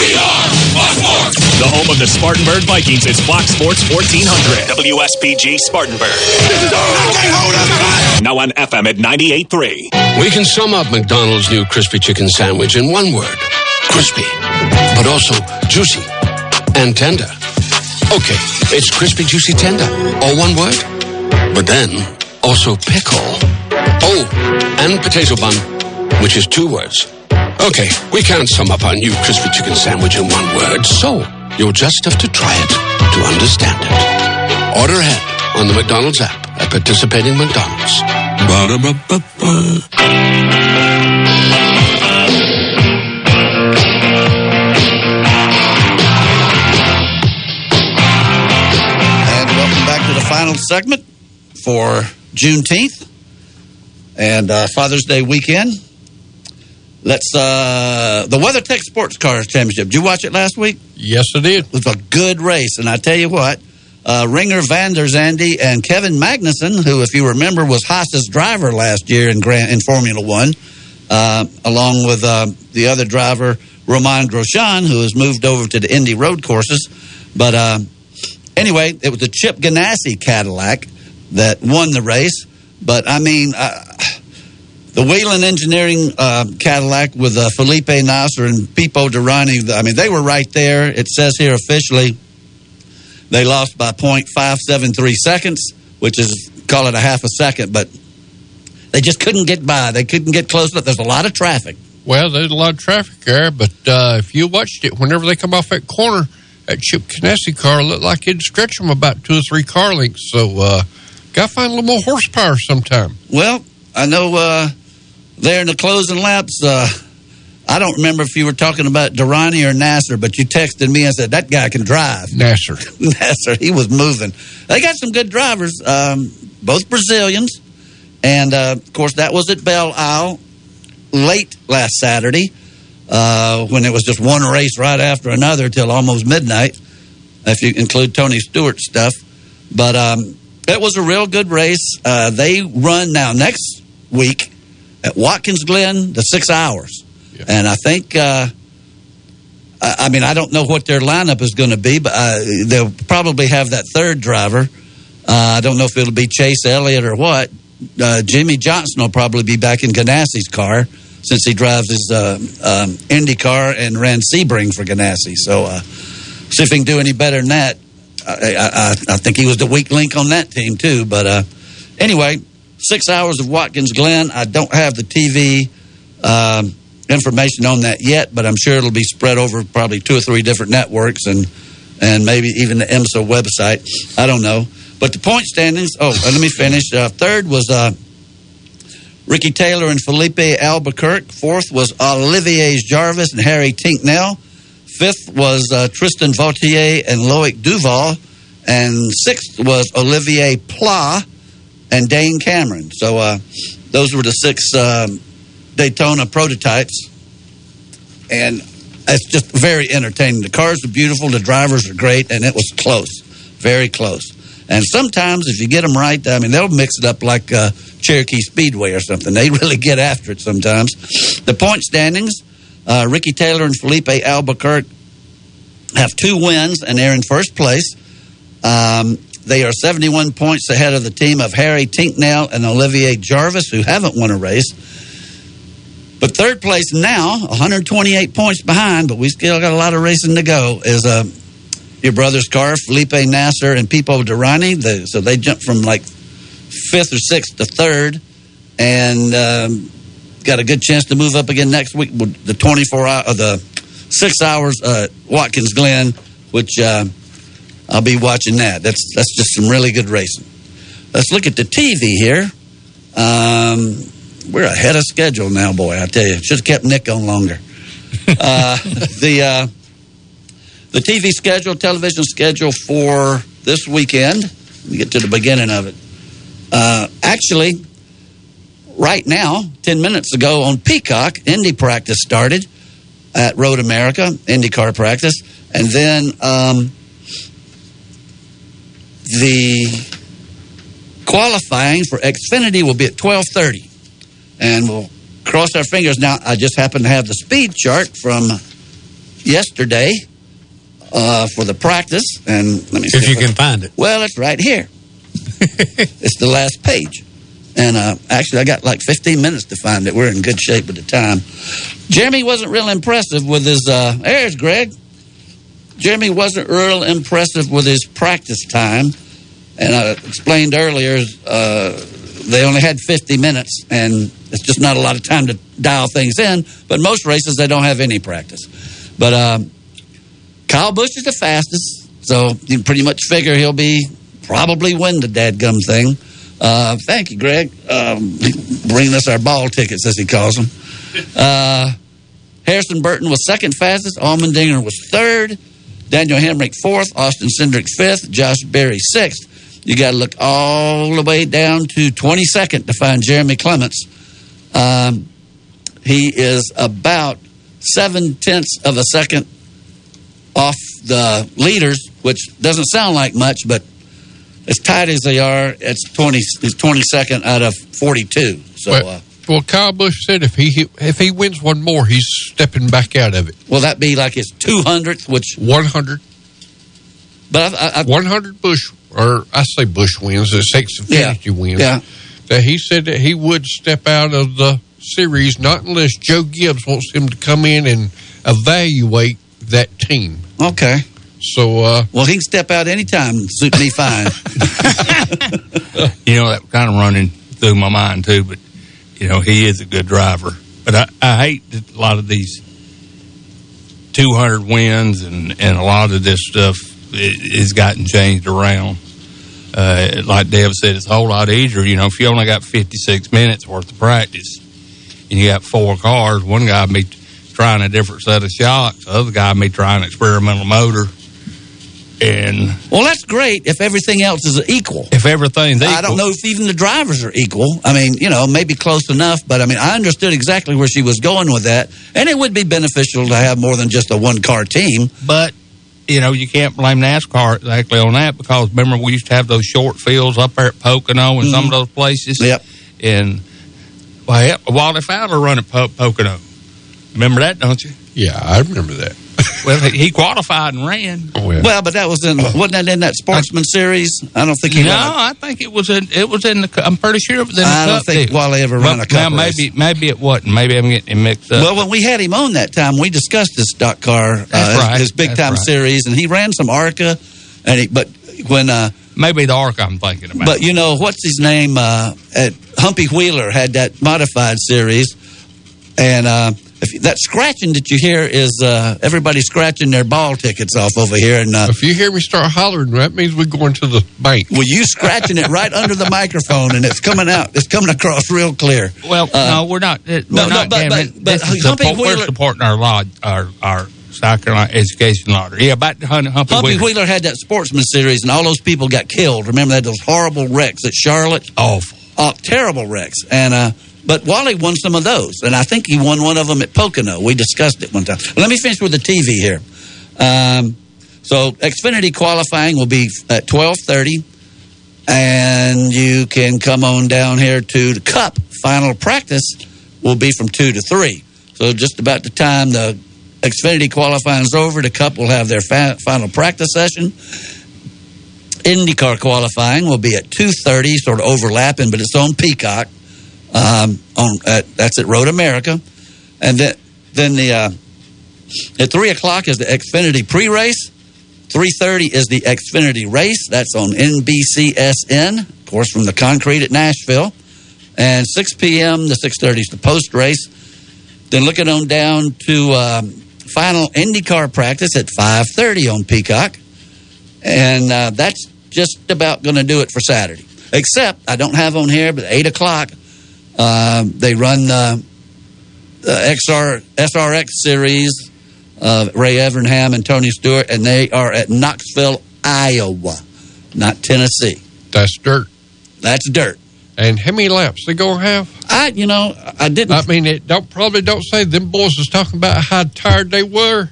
[0.00, 1.36] We are Fox Sports.
[1.60, 4.72] The home of the Spartanburg Vikings is Fox Sports 1400.
[4.72, 6.16] WSPG Spartanburg.
[8.22, 10.20] Now on FM at 98.3.
[10.20, 13.36] We can sum up McDonald's new crispy chicken sandwich in one word
[13.92, 14.24] crispy,
[14.96, 15.34] but also
[15.68, 16.00] juicy
[16.76, 17.28] and tender.
[18.10, 18.38] Okay,
[18.72, 19.84] it's crispy, juicy, tender.
[20.24, 20.74] All one word.
[21.54, 21.90] But then
[22.42, 23.20] also pickle.
[24.02, 24.24] Oh,
[24.80, 25.54] and potato bun,
[26.22, 27.06] which is two words.
[27.62, 31.22] Okay, we can't sum up our new crispy chicken sandwich in one word, so
[31.58, 32.70] you'll just have to try it
[33.12, 34.80] to understand it.
[34.80, 38.00] Order ahead on the McDonald's app at participating McDonald's.
[38.48, 39.82] Ba-da-ba-ba-ba.
[49.28, 51.04] And welcome back to the final segment
[51.62, 52.04] for
[52.34, 53.06] Juneteenth
[54.16, 55.74] and uh, Father's Day weekend.
[57.02, 59.86] Let's uh the WeatherTech Sports Car Championship.
[59.86, 60.78] Did you watch it last week?
[60.96, 61.64] Yes, I did.
[61.64, 63.58] It was a good race, and I tell you what,
[64.04, 65.06] uh, Renger van der
[65.62, 69.80] and Kevin Magnussen, who, if you remember, was Haas's driver last year in Grand in
[69.80, 70.52] Formula One,
[71.08, 73.56] uh, along with uh, the other driver
[73.86, 76.86] Romain Grosjean, who has moved over to the Indy Road courses.
[77.34, 77.78] But uh,
[78.58, 80.86] anyway, it was the Chip Ganassi Cadillac
[81.32, 82.44] that won the race.
[82.82, 83.54] But I mean.
[83.56, 83.86] Uh,
[84.92, 90.08] the Whelen Engineering uh, Cadillac with uh, Felipe Nasr and Pipo Derani, I mean, they
[90.08, 90.90] were right there.
[90.90, 92.16] It says here officially
[93.30, 97.88] they lost by .573 seconds, which is, call it a half a second, but
[98.90, 99.92] they just couldn't get by.
[99.92, 100.84] They couldn't get close enough.
[100.84, 101.76] There's a lot of traffic.
[102.04, 105.36] Well, there's a lot of traffic there, but uh, if you watched it, whenever they
[105.36, 106.24] come off that corner,
[106.66, 110.30] that Chip Ganassi car looked like it'd stretch them about two or three car lengths.
[110.32, 110.82] So, uh,
[111.32, 113.16] got to find a little more horsepower sometime.
[113.32, 113.64] Well,
[113.94, 114.68] I know uh,
[115.40, 116.88] there in the closing laps, uh,
[117.68, 121.04] I don't remember if you were talking about Derani or Nasr, but you texted me
[121.04, 122.28] and said, that guy can drive.
[122.36, 122.74] Nasr.
[122.98, 124.32] Nasr, he was moving.
[124.66, 126.30] They got some good drivers, um,
[126.62, 127.60] both Brazilians.
[128.22, 130.38] And, uh, of course, that was at Belle Isle
[131.12, 132.52] late last Saturday
[133.08, 136.78] uh, when it was just one race right after another till almost midnight,
[137.46, 139.14] if you include Tony Stewart stuff.
[139.74, 140.36] But um,
[140.68, 141.98] it was a real good race.
[142.04, 144.49] Uh, they run now next week
[145.02, 147.04] at Watkins Glen, the six hours.
[147.48, 148.48] And I think, uh,
[149.80, 152.40] I, I mean, I don't know what their lineup is going to be, but uh,
[152.66, 154.68] they'll probably have that third driver.
[155.26, 157.50] Uh, I don't know if it'll be Chase Elliott or what.
[158.02, 160.86] Uh, Jimmie Johnson will probably be back in Ganassi's car.
[161.22, 165.34] since he drives his uh, um, Indy car and ran Sebring for Ganassi.
[165.34, 167.76] So uh, see if he can do any better than that.
[168.26, 171.04] I, I, I think he was the weak link on that team too.
[171.04, 171.42] But uh,
[171.98, 172.38] anyway,
[172.82, 174.30] six hours of Watkins Glen.
[174.30, 175.68] I don't have the TV
[176.24, 176.74] um,
[177.08, 180.42] information on that yet, but I'm sure it'll be spread over probably two or three
[180.42, 181.46] different networks and
[182.02, 183.86] and maybe even the IMSA website.
[184.18, 184.64] I don't know.
[184.98, 185.90] But the point standings.
[186.00, 186.92] Oh, uh, let me finish.
[186.94, 187.92] Uh, third was uh,
[189.26, 191.32] Ricky Taylor and Filipe Albuquerque.
[191.32, 194.38] Fourth was Oliver Jarvis and Harry Tinknell.
[194.86, 198.16] Fifth was uh, Tristan Vautier and Loic Duval.
[198.66, 201.22] And sixth was Olivier Pla
[201.90, 202.90] and Dane Cameron.
[202.90, 203.38] So uh,
[203.90, 205.20] those were the six um,
[205.74, 207.08] Daytona prototypes.
[208.30, 208.60] And
[209.08, 210.42] it's just very entertaining.
[210.42, 213.22] The cars are beautiful, the drivers are great, and it was close,
[213.58, 214.22] very close.
[214.68, 217.72] And sometimes, if you get them right, I mean, they'll mix it up like uh,
[218.00, 219.34] Cherokee Speedway or something.
[219.34, 220.92] They really get after it sometimes.
[221.44, 222.42] The point standings
[222.86, 224.88] uh, Ricky Taylor and Filipe Albuquerque
[225.96, 227.94] have two wins, and they're in first place.
[228.62, 233.68] Um, they are 71 points ahead of the team of Harry Tinknell and Oliver Jarvis,
[233.68, 234.72] who haven't won a race.
[236.20, 240.34] But third place now, 128 points behind, but we still got a lot of racing
[240.34, 241.24] to go, is uh,
[242.02, 244.80] your brother's car, Felipe Nasr and Pipo Derani.
[244.80, 248.20] The, so they jumped from like fifth or sixth to third
[248.78, 249.90] and um,
[250.44, 253.32] got a good chance to move up again next week with the 24 hour, uh,
[253.32, 253.58] the
[254.10, 256.12] six hours uh, Watkins Glen,
[256.50, 257.04] which uh,
[257.90, 258.82] I'll be watching that.
[258.82, 260.44] That's that's just some really good racing.
[261.12, 262.50] Let's look at the TV here.
[263.16, 263.96] Um,
[264.52, 266.00] we're ahead of schedule now, boy.
[266.00, 267.58] I tell you, should have kept Nick on longer.
[268.28, 268.76] uh,
[269.20, 269.66] the uh,
[270.92, 274.42] the TV schedule, television schedule for this weekend.
[274.42, 275.94] Let me get to the beginning of it.
[276.72, 277.72] Uh, actually,
[278.96, 282.66] right now, 10 minutes ago on Peacock, Indy practice started
[283.34, 285.34] at Road America, IndyCar practice.
[285.72, 286.90] And then um,
[289.38, 290.16] the
[291.26, 293.88] qualifying for Xfinity will be at 1230.
[294.58, 295.10] And we'll
[295.44, 296.18] cross our fingers.
[296.18, 298.48] Now, I just happen to have the speed chart from
[299.38, 300.12] yesterday
[301.12, 302.24] uh, for the practice.
[302.46, 303.92] And let me If you can find it.
[303.96, 304.88] Well, it's right here.
[305.60, 307.24] it's the last page.
[307.76, 310.14] And uh, actually, I got like 15 minutes to find it.
[310.14, 311.38] We're in good shape at the time.
[312.08, 313.88] Jeremy wasn't real impressive with his.
[313.88, 314.92] Uh, there's Greg.
[316.00, 319.06] Jeremy wasn't real impressive with his practice time.
[319.78, 322.00] And I explained earlier, uh,
[322.48, 324.12] they only had 50 minutes, and
[324.50, 326.64] it's just not a lot of time to dial things in.
[326.88, 328.66] But most races, they don't have any practice.
[329.18, 329.70] But um,
[330.68, 334.06] Kyle Busch is the fastest, so you pretty much figure he'll be
[334.42, 336.16] probably win the dadgum thing.
[336.60, 337.70] Uh, thank you, Greg.
[337.88, 338.38] Um,
[338.88, 340.66] bringing us our ball tickets, as he calls them.
[341.36, 341.92] Uh,
[342.66, 344.18] Harrison Burton was second fastest.
[344.18, 345.58] Allmendinger was third.
[346.10, 347.08] Daniel Hemric fourth.
[347.16, 348.30] Austin Cindric fifth.
[348.30, 349.46] Josh Berry sixth.
[349.86, 354.04] You got to look all the way down to 22nd to find Jeremy Clements.
[354.74, 355.26] Um,
[356.04, 357.38] he is about
[357.80, 359.46] seven tenths of a second
[360.54, 363.82] off the leaders, which doesn't sound like much, but
[364.66, 368.60] as tight as they are, it's 20, it's 22nd out of 42.
[368.76, 369.20] So, well, uh,
[369.50, 373.34] well, Kyle Busch said if he if he wins one more, he's stepping back out
[373.34, 373.56] of it.
[373.68, 376.20] will that be like his 200th, which, One hundred,
[377.50, 380.54] but I, I, one hundred Busch, or I say Busch wins.
[380.54, 381.80] It's Xfinity wins.
[381.80, 382.00] yeah.
[382.48, 386.86] That he said that he would step out of the series, not unless Joe Gibbs
[386.86, 388.10] wants him to come in and
[388.46, 389.36] evaluate
[389.68, 390.38] that team.
[390.60, 390.98] okay.
[391.42, 393.34] So, uh, Well, he can step out anytime.
[393.48, 394.26] Suit me fine.
[396.26, 398.58] You know, that kind of running through my mind too, but,
[399.20, 400.50] you know, he is a good driver.
[400.84, 401.62] But I, I hate
[401.94, 402.60] a lot of these
[404.12, 406.76] 200 wins and, and a lot of this stuff
[407.14, 408.96] i- has gotten changed around.
[409.72, 411.82] Uh, like Deb said, it's a whole lot easier.
[411.82, 414.58] You know, if you only got 56 minutes worth of practice
[415.30, 417.04] and you got four cars, one guy be
[417.52, 421.04] trying a different set of shocks, the other guy may trying an experimental motor.
[422.22, 425.08] And well, that's great if everything else is equal.
[425.10, 427.80] if everything's equal, I don't know if even the drivers are equal.
[427.82, 431.00] I mean, you know, maybe close enough, but I mean, I understood exactly where she
[431.00, 431.90] was going with that.
[432.14, 435.08] And it would be beneficial to have more than just a one car team.
[435.26, 435.54] But
[436.08, 439.46] you know, you can't blame NASCAR exactly on that because remember we used to have
[439.46, 441.70] those short fields up there at Pocono and some of mm-hmm.
[441.70, 442.40] those places.
[442.42, 442.64] Yep.
[443.02, 443.40] And
[444.26, 446.38] well, Wally Fowler run at po- Pocono.
[447.14, 447.92] Remember that, don't you?
[448.14, 449.16] yeah, I remember that.
[449.64, 451.30] Well, he he qualified and ran.
[451.34, 454.22] Well, but that was in wasn't that in that Sportsman series?
[454.34, 454.82] I don't think he.
[454.84, 456.08] no, won a- I think it was in.
[456.12, 456.82] It was in the.
[456.84, 458.36] I'm pretty sure it was in the I don't think deal.
[458.36, 459.54] Wally ever ran a cup well, race.
[459.58, 460.54] maybe maybe it wasn't.
[460.54, 461.62] Maybe I'm getting him mixed up.
[461.62, 464.78] Well, when we had him on that time, we discussed his stock car, uh, That's
[464.78, 465.00] right.
[465.00, 465.62] his big That's time right.
[465.64, 467.18] series, and he ran some ARCA,
[467.64, 468.08] and he, but
[468.48, 470.46] when uh, maybe the arc I'm thinking about.
[470.46, 471.76] But you know what's his name?
[471.76, 475.14] Uh, at Humpy Wheeler had that modified series,
[475.98, 480.76] and uh, if that scratching that you hear is uh, everybody scratching their ball tickets
[480.76, 481.40] off over here.
[481.42, 484.48] And uh, If you hear me start hollering, that means we're going to the bank.
[484.50, 487.54] well, you scratching it right under the microphone, and it's coming out.
[487.54, 488.92] It's coming across real clear.
[489.08, 490.00] Well, Uh, no, we're not.
[490.06, 491.12] We're no, no, not but- gambling.
[491.22, 495.66] but- but Humpy support- Wheeler- we're supporting our lodge, our our South Carolina education lottery.
[495.66, 496.84] Yeah, about to Hun- Humpy, Humpy Wheeler.
[496.84, 499.46] Wheeler had that sportsman series, and all those people got killed.
[499.46, 501.48] Remember that those horrible wrecks at Charlotte?
[501.56, 501.96] Awful.
[502.18, 503.18] Oh, terrible wrecks.
[503.30, 503.70] And uh,
[504.06, 506.72] but Wally won some of those, and I think he won one of them at
[506.72, 507.20] Pocono.
[507.20, 508.18] We discussed it one time.
[508.36, 509.60] Let me finish with the TV here.
[510.18, 510.76] Um,
[511.22, 514.24] so Xfinity qualifying will be at twelve thirty,
[515.06, 519.52] and you can come on down here to the Cup final practice
[520.02, 521.24] will be from two to three.
[521.54, 522.98] So just about the time the
[523.40, 527.12] Xfinity qualifying is over, the Cup will have their fa- final practice session.
[528.62, 532.88] IndyCar qualifying will be at 2.30, sort of overlapping, but it's on Peacock.
[533.52, 535.80] Um, on at, That's at Road America.
[536.40, 536.76] And then,
[537.12, 537.70] then the uh,
[538.82, 540.90] at 3 o'clock is the Xfinity pre-race.
[541.48, 543.48] 3.30 is the Xfinity race.
[543.48, 547.32] That's on NBCSN, of course, from the concrete at Nashville.
[547.98, 549.08] And 6 p.m.
[549.08, 550.48] to 6.30 is the post-race.
[551.30, 553.10] Then looking on down to um,
[553.54, 556.56] final IndyCar practice at 5.30 on Peacock.
[557.42, 560.44] And uh, that's just about going to do it for Saturday.
[560.72, 562.90] Except I don't have on here, but 8 o'clock,
[563.60, 564.96] um, they run uh,
[566.00, 568.30] the XR, SRX series,
[568.80, 573.16] uh, Ray Evernham and Tony Stewart, and they are at Knoxville, Iowa,
[573.74, 574.62] not Tennessee.
[574.92, 575.46] That's dirt.
[576.00, 576.58] That's dirt.
[576.96, 578.50] And how many laps they gonna have?
[578.68, 579.94] I, you know, I didn't.
[579.94, 583.42] I mean, it don't probably don't say them boys was talking about how tired they
[583.42, 583.90] were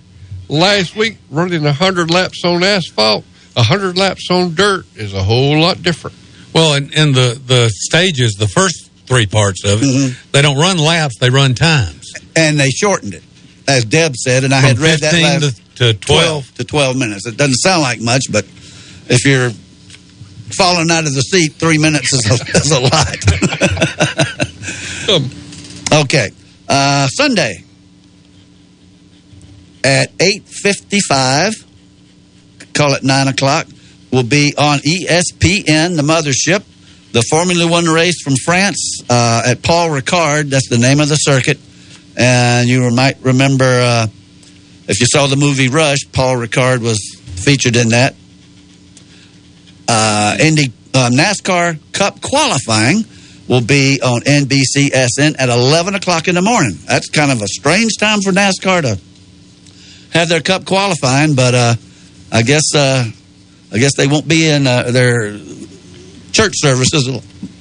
[0.49, 3.25] last week running hundred laps on asphalt.
[3.55, 6.17] hundred laps on dirt is a whole lot different.
[6.55, 10.79] Well, in, in the the stages, the first three parts of it, they don't run
[10.79, 12.13] laps; they run times.
[12.37, 13.25] And they shortened it,
[13.67, 16.55] as Deb said, and I From had read that 15 last to, to 12.
[16.57, 17.27] to 12 minutes.
[17.27, 18.45] It doesn't sound like much, but
[19.09, 19.51] if you're
[20.57, 23.17] falling out of the seat, three minutes is a, is a lot.
[26.05, 26.31] okay.
[26.69, 27.65] Uh, Sunday
[29.85, 31.65] at 8.55,
[32.75, 33.67] call it 9 o'clock,
[34.13, 36.63] will be on ESPN, the mothership,
[37.13, 40.51] the Formula One race from France uh, at Paul Ricard.
[40.51, 41.59] That's the name of the circuit.
[42.17, 44.07] And you might remember uh,
[44.89, 46.99] if you saw the movie Rush, Paul Ricard was
[47.45, 48.15] featured in that.
[49.87, 53.05] Uh, Indy uh, NASCAR Cup qualifying
[53.49, 56.77] will be on NBCSN at 11 o'clock in the morning.
[56.87, 59.01] That's kind of a strange time for NASCAR to
[60.11, 61.75] have their Cup qualifying, but uh,
[62.31, 63.05] I guess uh,
[63.73, 65.39] I guess they won't be in their
[66.33, 67.09] church services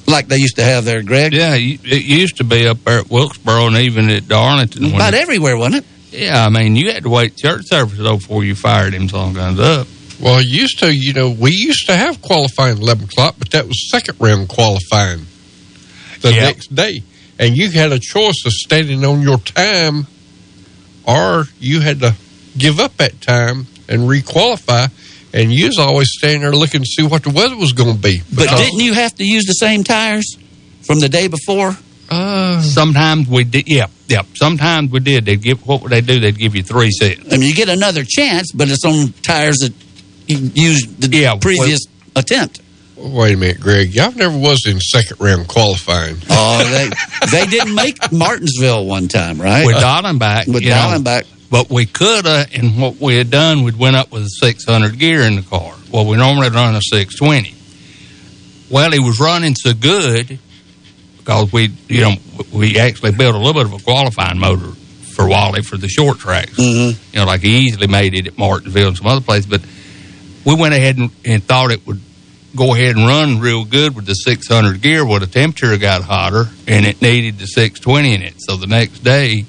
[0.07, 1.33] like they used to have there, Greg.
[1.33, 4.93] Yeah, it used to be up there at Wilkesboro and even at Darlington.
[4.93, 5.85] About it- everywhere, wasn't it?
[6.19, 9.33] Yeah, I mean, you had to wait church services though before you fired him some
[9.33, 9.87] guns up.
[10.19, 13.89] Well, used to, you know, we used to have qualifying 11 o'clock, but that was
[13.91, 15.27] second round qualifying
[16.21, 16.41] the Yeah.
[16.43, 17.03] next day.
[17.37, 20.07] And you had a choice of standing on your time
[21.03, 22.15] or you had to
[22.57, 24.89] give up that time and requalify.
[25.37, 28.01] And you was always standing there looking to see what the weather was going to
[28.01, 28.21] be.
[28.33, 30.37] But didn't you have to use the same tires
[30.81, 31.77] from the day before?
[32.09, 33.67] Uh, Sometimes we did.
[33.67, 34.21] Yeah, yeah.
[34.33, 35.25] Sometimes we did.
[35.25, 36.19] They'd give what would they do?
[36.19, 37.21] They'd give you three sets.
[37.31, 39.73] I mean, you get another chance, but it's on tires that
[40.27, 41.81] you used the previous
[42.15, 42.61] attempt.
[42.95, 43.93] Wait a minute, Greg.
[43.93, 46.17] Y'all never was in second round qualifying.
[46.31, 46.89] Oh, they
[47.31, 49.65] they didn't make Martinsville one time, right?
[49.65, 50.75] With Dallenbach, With you know.
[50.75, 51.25] Dallenbach.
[51.49, 54.99] But we could have, and what we had done, we'd went up with a 600
[54.99, 55.73] gear in the car.
[55.91, 57.55] Well, we normally run a 620.
[58.69, 60.39] Well, he was running so good
[61.17, 62.15] because we, you know,
[62.53, 64.71] we actually built a little bit of a qualifying motor
[65.17, 66.53] for Wally for the short tracks.
[66.53, 67.13] Mm-hmm.
[67.13, 69.45] You know, like he easily made it at Martinsville and some other places.
[69.45, 69.61] But
[70.45, 72.01] we went ahead and, and thought it would
[72.55, 75.05] go ahead and run real good with the 600 gear.
[75.05, 78.35] Well, the temperature got hotter and it needed the 620 in it.
[78.39, 79.45] So the next day,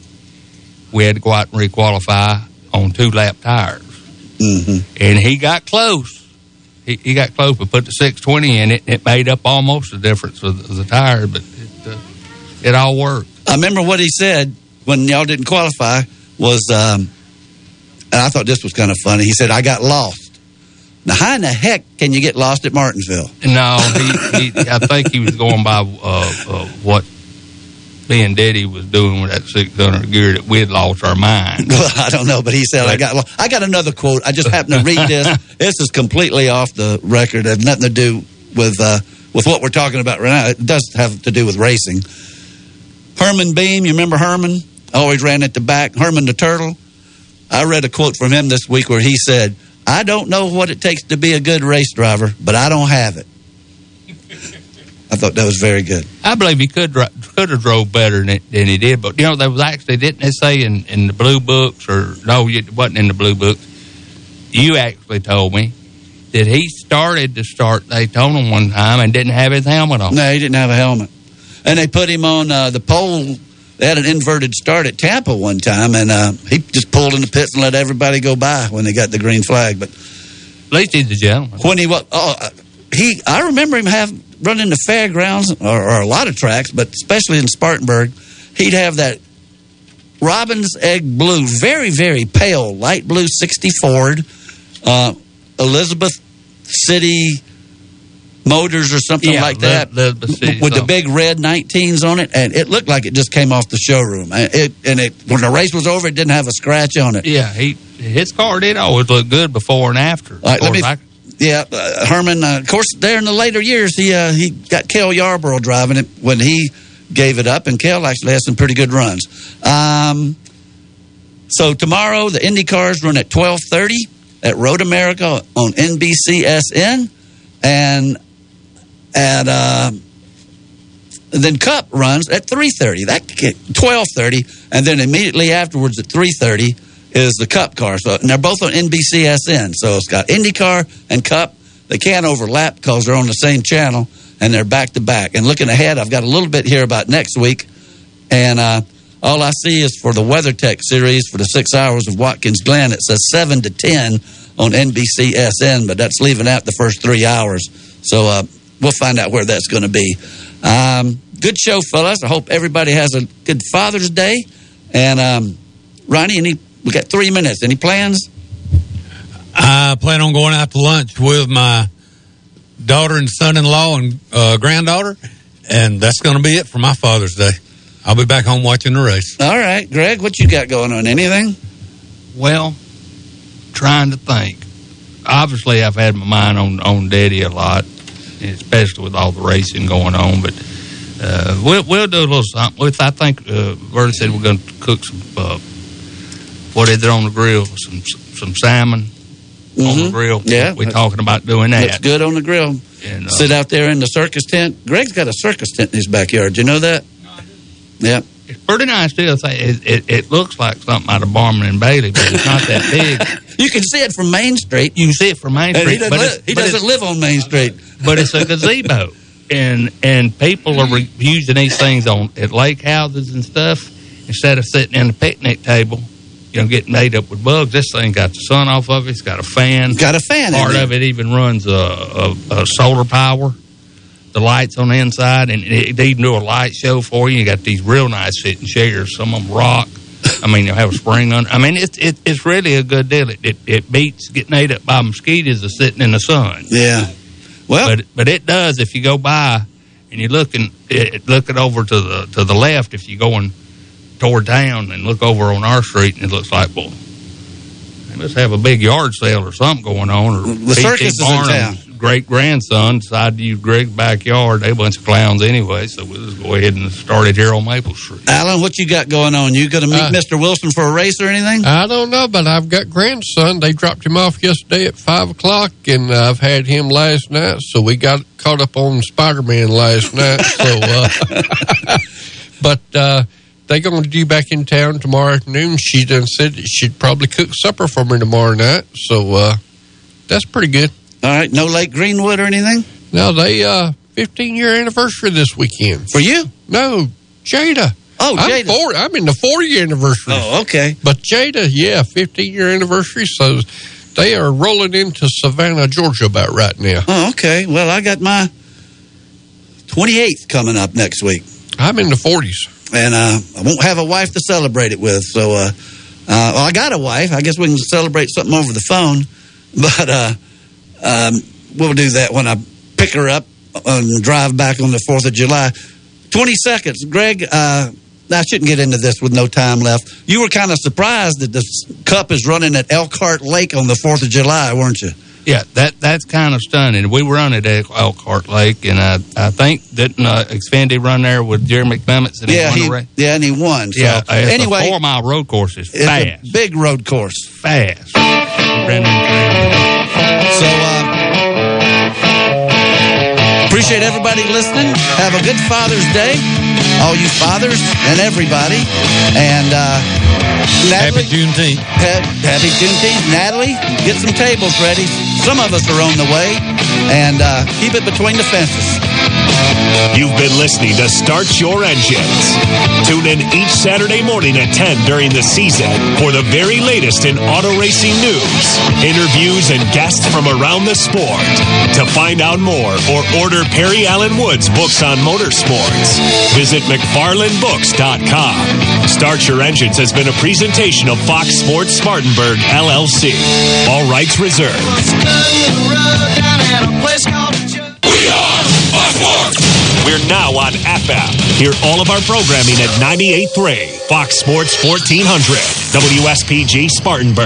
[0.93, 2.43] we had to go out and requalify
[2.73, 3.83] on two lap tires.
[4.39, 5.03] Mm-hmm.
[5.03, 6.27] And he got close.
[6.87, 8.83] He, he got close, but put the 620 in it.
[8.87, 11.99] and It made up almost the difference of the, tire, but it, uh,
[12.63, 13.29] it all worked.
[13.47, 14.55] I remember what he said
[14.85, 16.03] when y'all didn't qualify
[16.39, 17.11] was um,
[18.13, 19.25] and I thought this was kind of funny.
[19.25, 20.39] He said, "I got lost."
[21.05, 23.31] Now, how in the heck can you get lost at Martinsville?
[23.45, 27.05] No, he, he I think he was going by uh, uh, what
[28.11, 31.69] and Daddy was doing with that 600 gear that we had lost our mind.
[31.69, 33.15] Well, I don't know, but he said I got.
[33.15, 34.23] lo- I got another quote.
[34.25, 35.27] I just happened to read this.
[35.59, 37.41] this is completely off the record.
[37.47, 38.23] It has nothing to do
[38.57, 39.01] with uh,
[39.35, 40.49] with what we're talking about right now.
[40.49, 42.01] It does have to do with racing.
[43.19, 44.59] Herman Beam, you remember Herman?
[44.95, 45.95] Always ran at the back.
[45.95, 46.77] Herman the Turtle.
[47.51, 49.55] I read a quote from him this week where he said,
[49.87, 52.89] "I don't know what it takes to be a good race driver, but I don't
[52.89, 53.27] have it."
[55.11, 56.07] I thought that was very good.
[56.23, 59.37] I believe he could could have drove better than, than he did, but you know
[59.37, 62.99] there was actually didn't they say in, in the blue books or no it wasn't
[62.99, 63.65] in the blue books.
[64.51, 65.73] You actually told me
[66.33, 70.15] that he started to start Daytona one time and didn't have his helmet on.
[70.15, 71.11] No, he didn't have a helmet.
[71.65, 73.37] And they put him on uh, the pole.
[73.79, 77.21] They had an inverted start at Tampa one time, and uh, he just pulled in
[77.21, 79.79] the pits and let everybody go by when they got the green flag.
[79.79, 81.61] But at least he's a gentleman.
[81.61, 82.51] When he was, oh, uh,
[82.93, 84.13] he, I remember him have
[84.43, 88.13] running the fairgrounds or, or a lot of tracks, but especially in Spartanburg,
[88.57, 89.19] he'd have that
[90.21, 94.25] Robin's Egg Blue, very very pale light blue '60 Ford,
[94.85, 95.15] uh,
[95.59, 96.13] Elizabeth
[96.65, 97.41] City
[98.45, 102.55] Motors or something Yeah, like that, city with the big red 19s on it, and
[102.55, 104.33] it looked like it just came off the showroom.
[104.33, 107.15] And It, and it when the race was over, it didn't have a scratch on
[107.15, 107.27] it.
[107.27, 110.37] Yeah, he his car did always look good before and after.
[110.37, 110.99] Right, let me, course,
[111.39, 112.43] yeah, uh, Herman.
[112.43, 115.97] Uh, of course, there in the later years, he uh, he got Cale Yarborough driving
[115.97, 116.71] it when he
[117.13, 119.27] gave it up, and Cale actually has some pretty good runs.
[119.65, 120.37] Um,
[121.49, 124.07] so tomorrow, the Indy cars run at twelve thirty
[124.43, 127.09] at Road America on NBCSN,
[127.63, 128.17] and
[129.15, 129.93] at uh,
[131.31, 133.05] then Cup runs at three thirty.
[133.05, 133.29] That
[133.75, 136.75] twelve thirty, and then immediately afterwards at three thirty
[137.13, 137.99] is the Cup car.
[137.99, 139.75] So and they're both on NBCSN.
[139.75, 141.55] So it's got IndyCar and Cup.
[141.89, 144.09] They can't overlap because they're on the same channel
[144.41, 145.35] and they're back to back.
[145.35, 147.67] And looking ahead, I've got a little bit here about next week,
[148.31, 148.83] and uh,
[149.23, 152.93] all I see is for the WeatherTech series for the six hours of Watkins Glen.
[152.93, 154.15] It says seven to ten
[154.59, 157.69] on NBCSN, but that's leaving out the first three hours.
[158.03, 158.43] So uh,
[158.81, 160.17] we'll find out where that's going to be.
[160.63, 162.23] Um, good show, fellas.
[162.25, 164.45] I hope everybody has a good Father's Day.
[164.93, 165.59] And um,
[166.07, 166.59] Ronnie, any,
[166.89, 167.63] we got three minutes.
[167.63, 168.31] Any plans?
[169.55, 171.87] I plan on going out to lunch with my
[172.83, 175.19] daughter and son-in-law and uh, granddaughter,
[175.69, 177.51] and that's going to be it for my Father's Day.
[178.07, 179.37] I'll be back home watching the race.
[179.39, 181.07] All right, Greg, what you got going on?
[181.07, 181.57] Anything?
[182.35, 182.75] Well,
[183.75, 184.57] trying to think.
[185.27, 187.85] Obviously, I've had my mind on on Daddy a lot,
[188.41, 190.41] especially with all the racing going on.
[190.41, 190.55] But
[191.21, 192.83] uh, we'll we'll do a little something.
[192.83, 195.59] With I think uh, Verdi said we're going to cook some uh,
[196.75, 197.67] what is there on the grill?
[197.67, 198.03] Some
[198.37, 199.01] some salmon
[199.79, 200.13] on the Mhm.
[200.13, 200.43] grill.
[200.45, 200.73] Yeah.
[200.73, 201.83] we're talking about doing that.
[201.83, 202.81] Looks good on the grill.
[203.07, 204.85] And, uh, Sit out there in the circus tent.
[204.87, 206.55] Greg's got a circus tent in his backyard.
[206.55, 207.05] Do you know that?
[208.01, 208.21] Yeah.
[208.49, 209.13] It's pretty nice.
[209.17, 212.45] It's like- It, it, it looks like something out of Barnum and Bailey, but it's
[212.47, 213.21] not that big.
[213.59, 214.95] you can see it from Main Street.
[214.97, 216.83] You can see it from Main And he Street, doesn't, but li- it's- he doesn't
[216.87, 217.75] live on Main Street.
[218.05, 219.11] but it's a gazebo,
[219.51, 223.91] and and people are re- using these things on at lake houses and stuff
[224.29, 226.01] instead of sitting in a picnic table.
[226.53, 227.73] You know, getting made up with bugs.
[227.73, 229.11] This thing got the sun off of it.
[229.11, 229.93] It's got a fan.
[229.93, 230.53] Got a fan.
[230.53, 233.53] Part of it even runs a, a, a solar power.
[234.33, 237.39] The lights on the inside, and it, they even do a light show for you.
[237.39, 239.17] You got these real nice sitting chairs.
[239.17, 239.89] Some of them rock.
[240.43, 241.47] I mean, they'll have a spring on.
[241.47, 243.31] I mean, it's it, it's really a good deal.
[243.31, 246.65] It, it it beats getting ate up by mosquitoes or sitting in the sun.
[246.69, 247.11] Yeah.
[247.69, 249.63] Well, but but it does if you go by
[250.11, 253.53] and you're looking it, looking over to the to the left if you're going
[254.19, 256.93] toward down and look over on our street and it looks like well
[258.17, 261.27] let's have a big yard sale or something going on or The circus is in
[261.47, 261.77] town.
[261.99, 266.27] great grandson decided to use Greg's backyard they a bunch of clowns anyway so we'll
[266.29, 269.37] just go ahead and start it here on Maple Street Alan, what you got going
[269.37, 269.55] on?
[269.55, 270.39] You going to meet Uh, Mr.
[270.41, 271.65] Wilson for a race or anything?
[271.65, 273.59] I don't know, but I've got grandson.
[273.61, 277.59] They dropped him off yesterday at five o'clock, and uh, I've had him last night.
[277.61, 280.41] So we got caught up on Spider Man last night.
[280.43, 281.99] So, uh,
[282.63, 283.23] but uh,
[283.69, 285.77] they going to be back in town tomorrow afternoon.
[285.79, 288.85] She done said that she'd probably cook supper for me tomorrow night.
[288.95, 289.57] So uh,
[290.27, 290.91] that's pretty good.
[291.23, 292.85] All right, no Lake Greenwood or anything?
[293.13, 296.45] No, they uh, 15 year anniversary this weekend for you.
[296.69, 297.07] No,
[297.45, 297.93] Jada.
[298.21, 298.67] Oh, I'm Jada.
[298.67, 300.35] 40, I'm in the 40 anniversary.
[300.37, 300.97] Oh, okay.
[301.03, 303.25] But Jada, yeah, 15 year anniversary.
[303.27, 303.61] So
[304.15, 307.03] they are rolling into Savannah, Georgia about right now.
[307.07, 307.67] Oh, okay.
[307.67, 308.51] Well, I got my
[309.87, 311.43] 28th coming up next week.
[311.79, 312.78] I'm in the 40s.
[312.95, 315.23] And uh, I won't have a wife to celebrate it with.
[315.23, 315.71] So uh,
[316.29, 317.33] Uh, well, I got a wife.
[317.33, 319.25] I guess we can celebrate something over the phone,
[319.75, 320.33] but uh,
[321.03, 321.35] um,
[321.77, 322.57] we'll do that when I
[322.97, 323.47] pick her up
[323.87, 325.71] and drive back on the Fourth of July.
[326.31, 327.45] Twenty seconds, Greg.
[327.51, 327.93] Uh,
[328.31, 330.03] I shouldn't get into this with no time left.
[330.27, 331.65] You were kind of surprised that the
[332.05, 335.13] Cup is running at Elkhart Lake on the Fourth of July, weren't you?
[335.49, 337.09] Yeah, that that's kind of stunning.
[337.09, 341.43] We run it at Elkhart Lake, and I I think didn't uh, Xfinity run there
[341.43, 343.07] with Jeremy Clements and yeah, he he, won the race?
[343.17, 343.91] yeah, and he won.
[343.93, 344.05] So.
[344.05, 347.49] yeah, anyway, four mile road course is it's fast, a big road course.
[347.49, 348.13] fast.
[348.13, 348.21] So,
[350.69, 351.17] uh,
[353.69, 354.93] appreciate everybody listening.
[355.17, 356.37] Have a good Father's Day,
[357.01, 358.85] all you fathers and everybody.
[359.33, 360.28] And uh,
[360.89, 361.79] Natalie, Happy Juneteenth.
[361.83, 363.23] ha- happy Juneteenth.
[363.33, 363.75] Natalie,
[364.07, 365.05] get some tables ready.
[365.45, 366.57] Some of us are on the way,
[367.13, 368.99] and uh, keep it between the fences.
[370.15, 372.57] You've been listening to Start Your Engines.
[373.07, 375.91] Tune in each Saturday morning at 10 during the season
[376.23, 381.43] for the very latest in auto racing news, interviews, and guests from around the sport.
[381.99, 386.19] To find out more or order Perry Allen Wood's books on motorsports,
[386.55, 389.09] visit McFarlandBooks.com.
[389.09, 393.33] Start Your Engines has been a presentation of Fox Sports Spartanburg, LLC.
[393.89, 394.77] All rights reserved.
[400.05, 401.33] We're now on FM.
[401.57, 405.57] Hear all of our programming at 98.3 Fox Sports 1400
[405.93, 407.37] WSPG Spartanburg.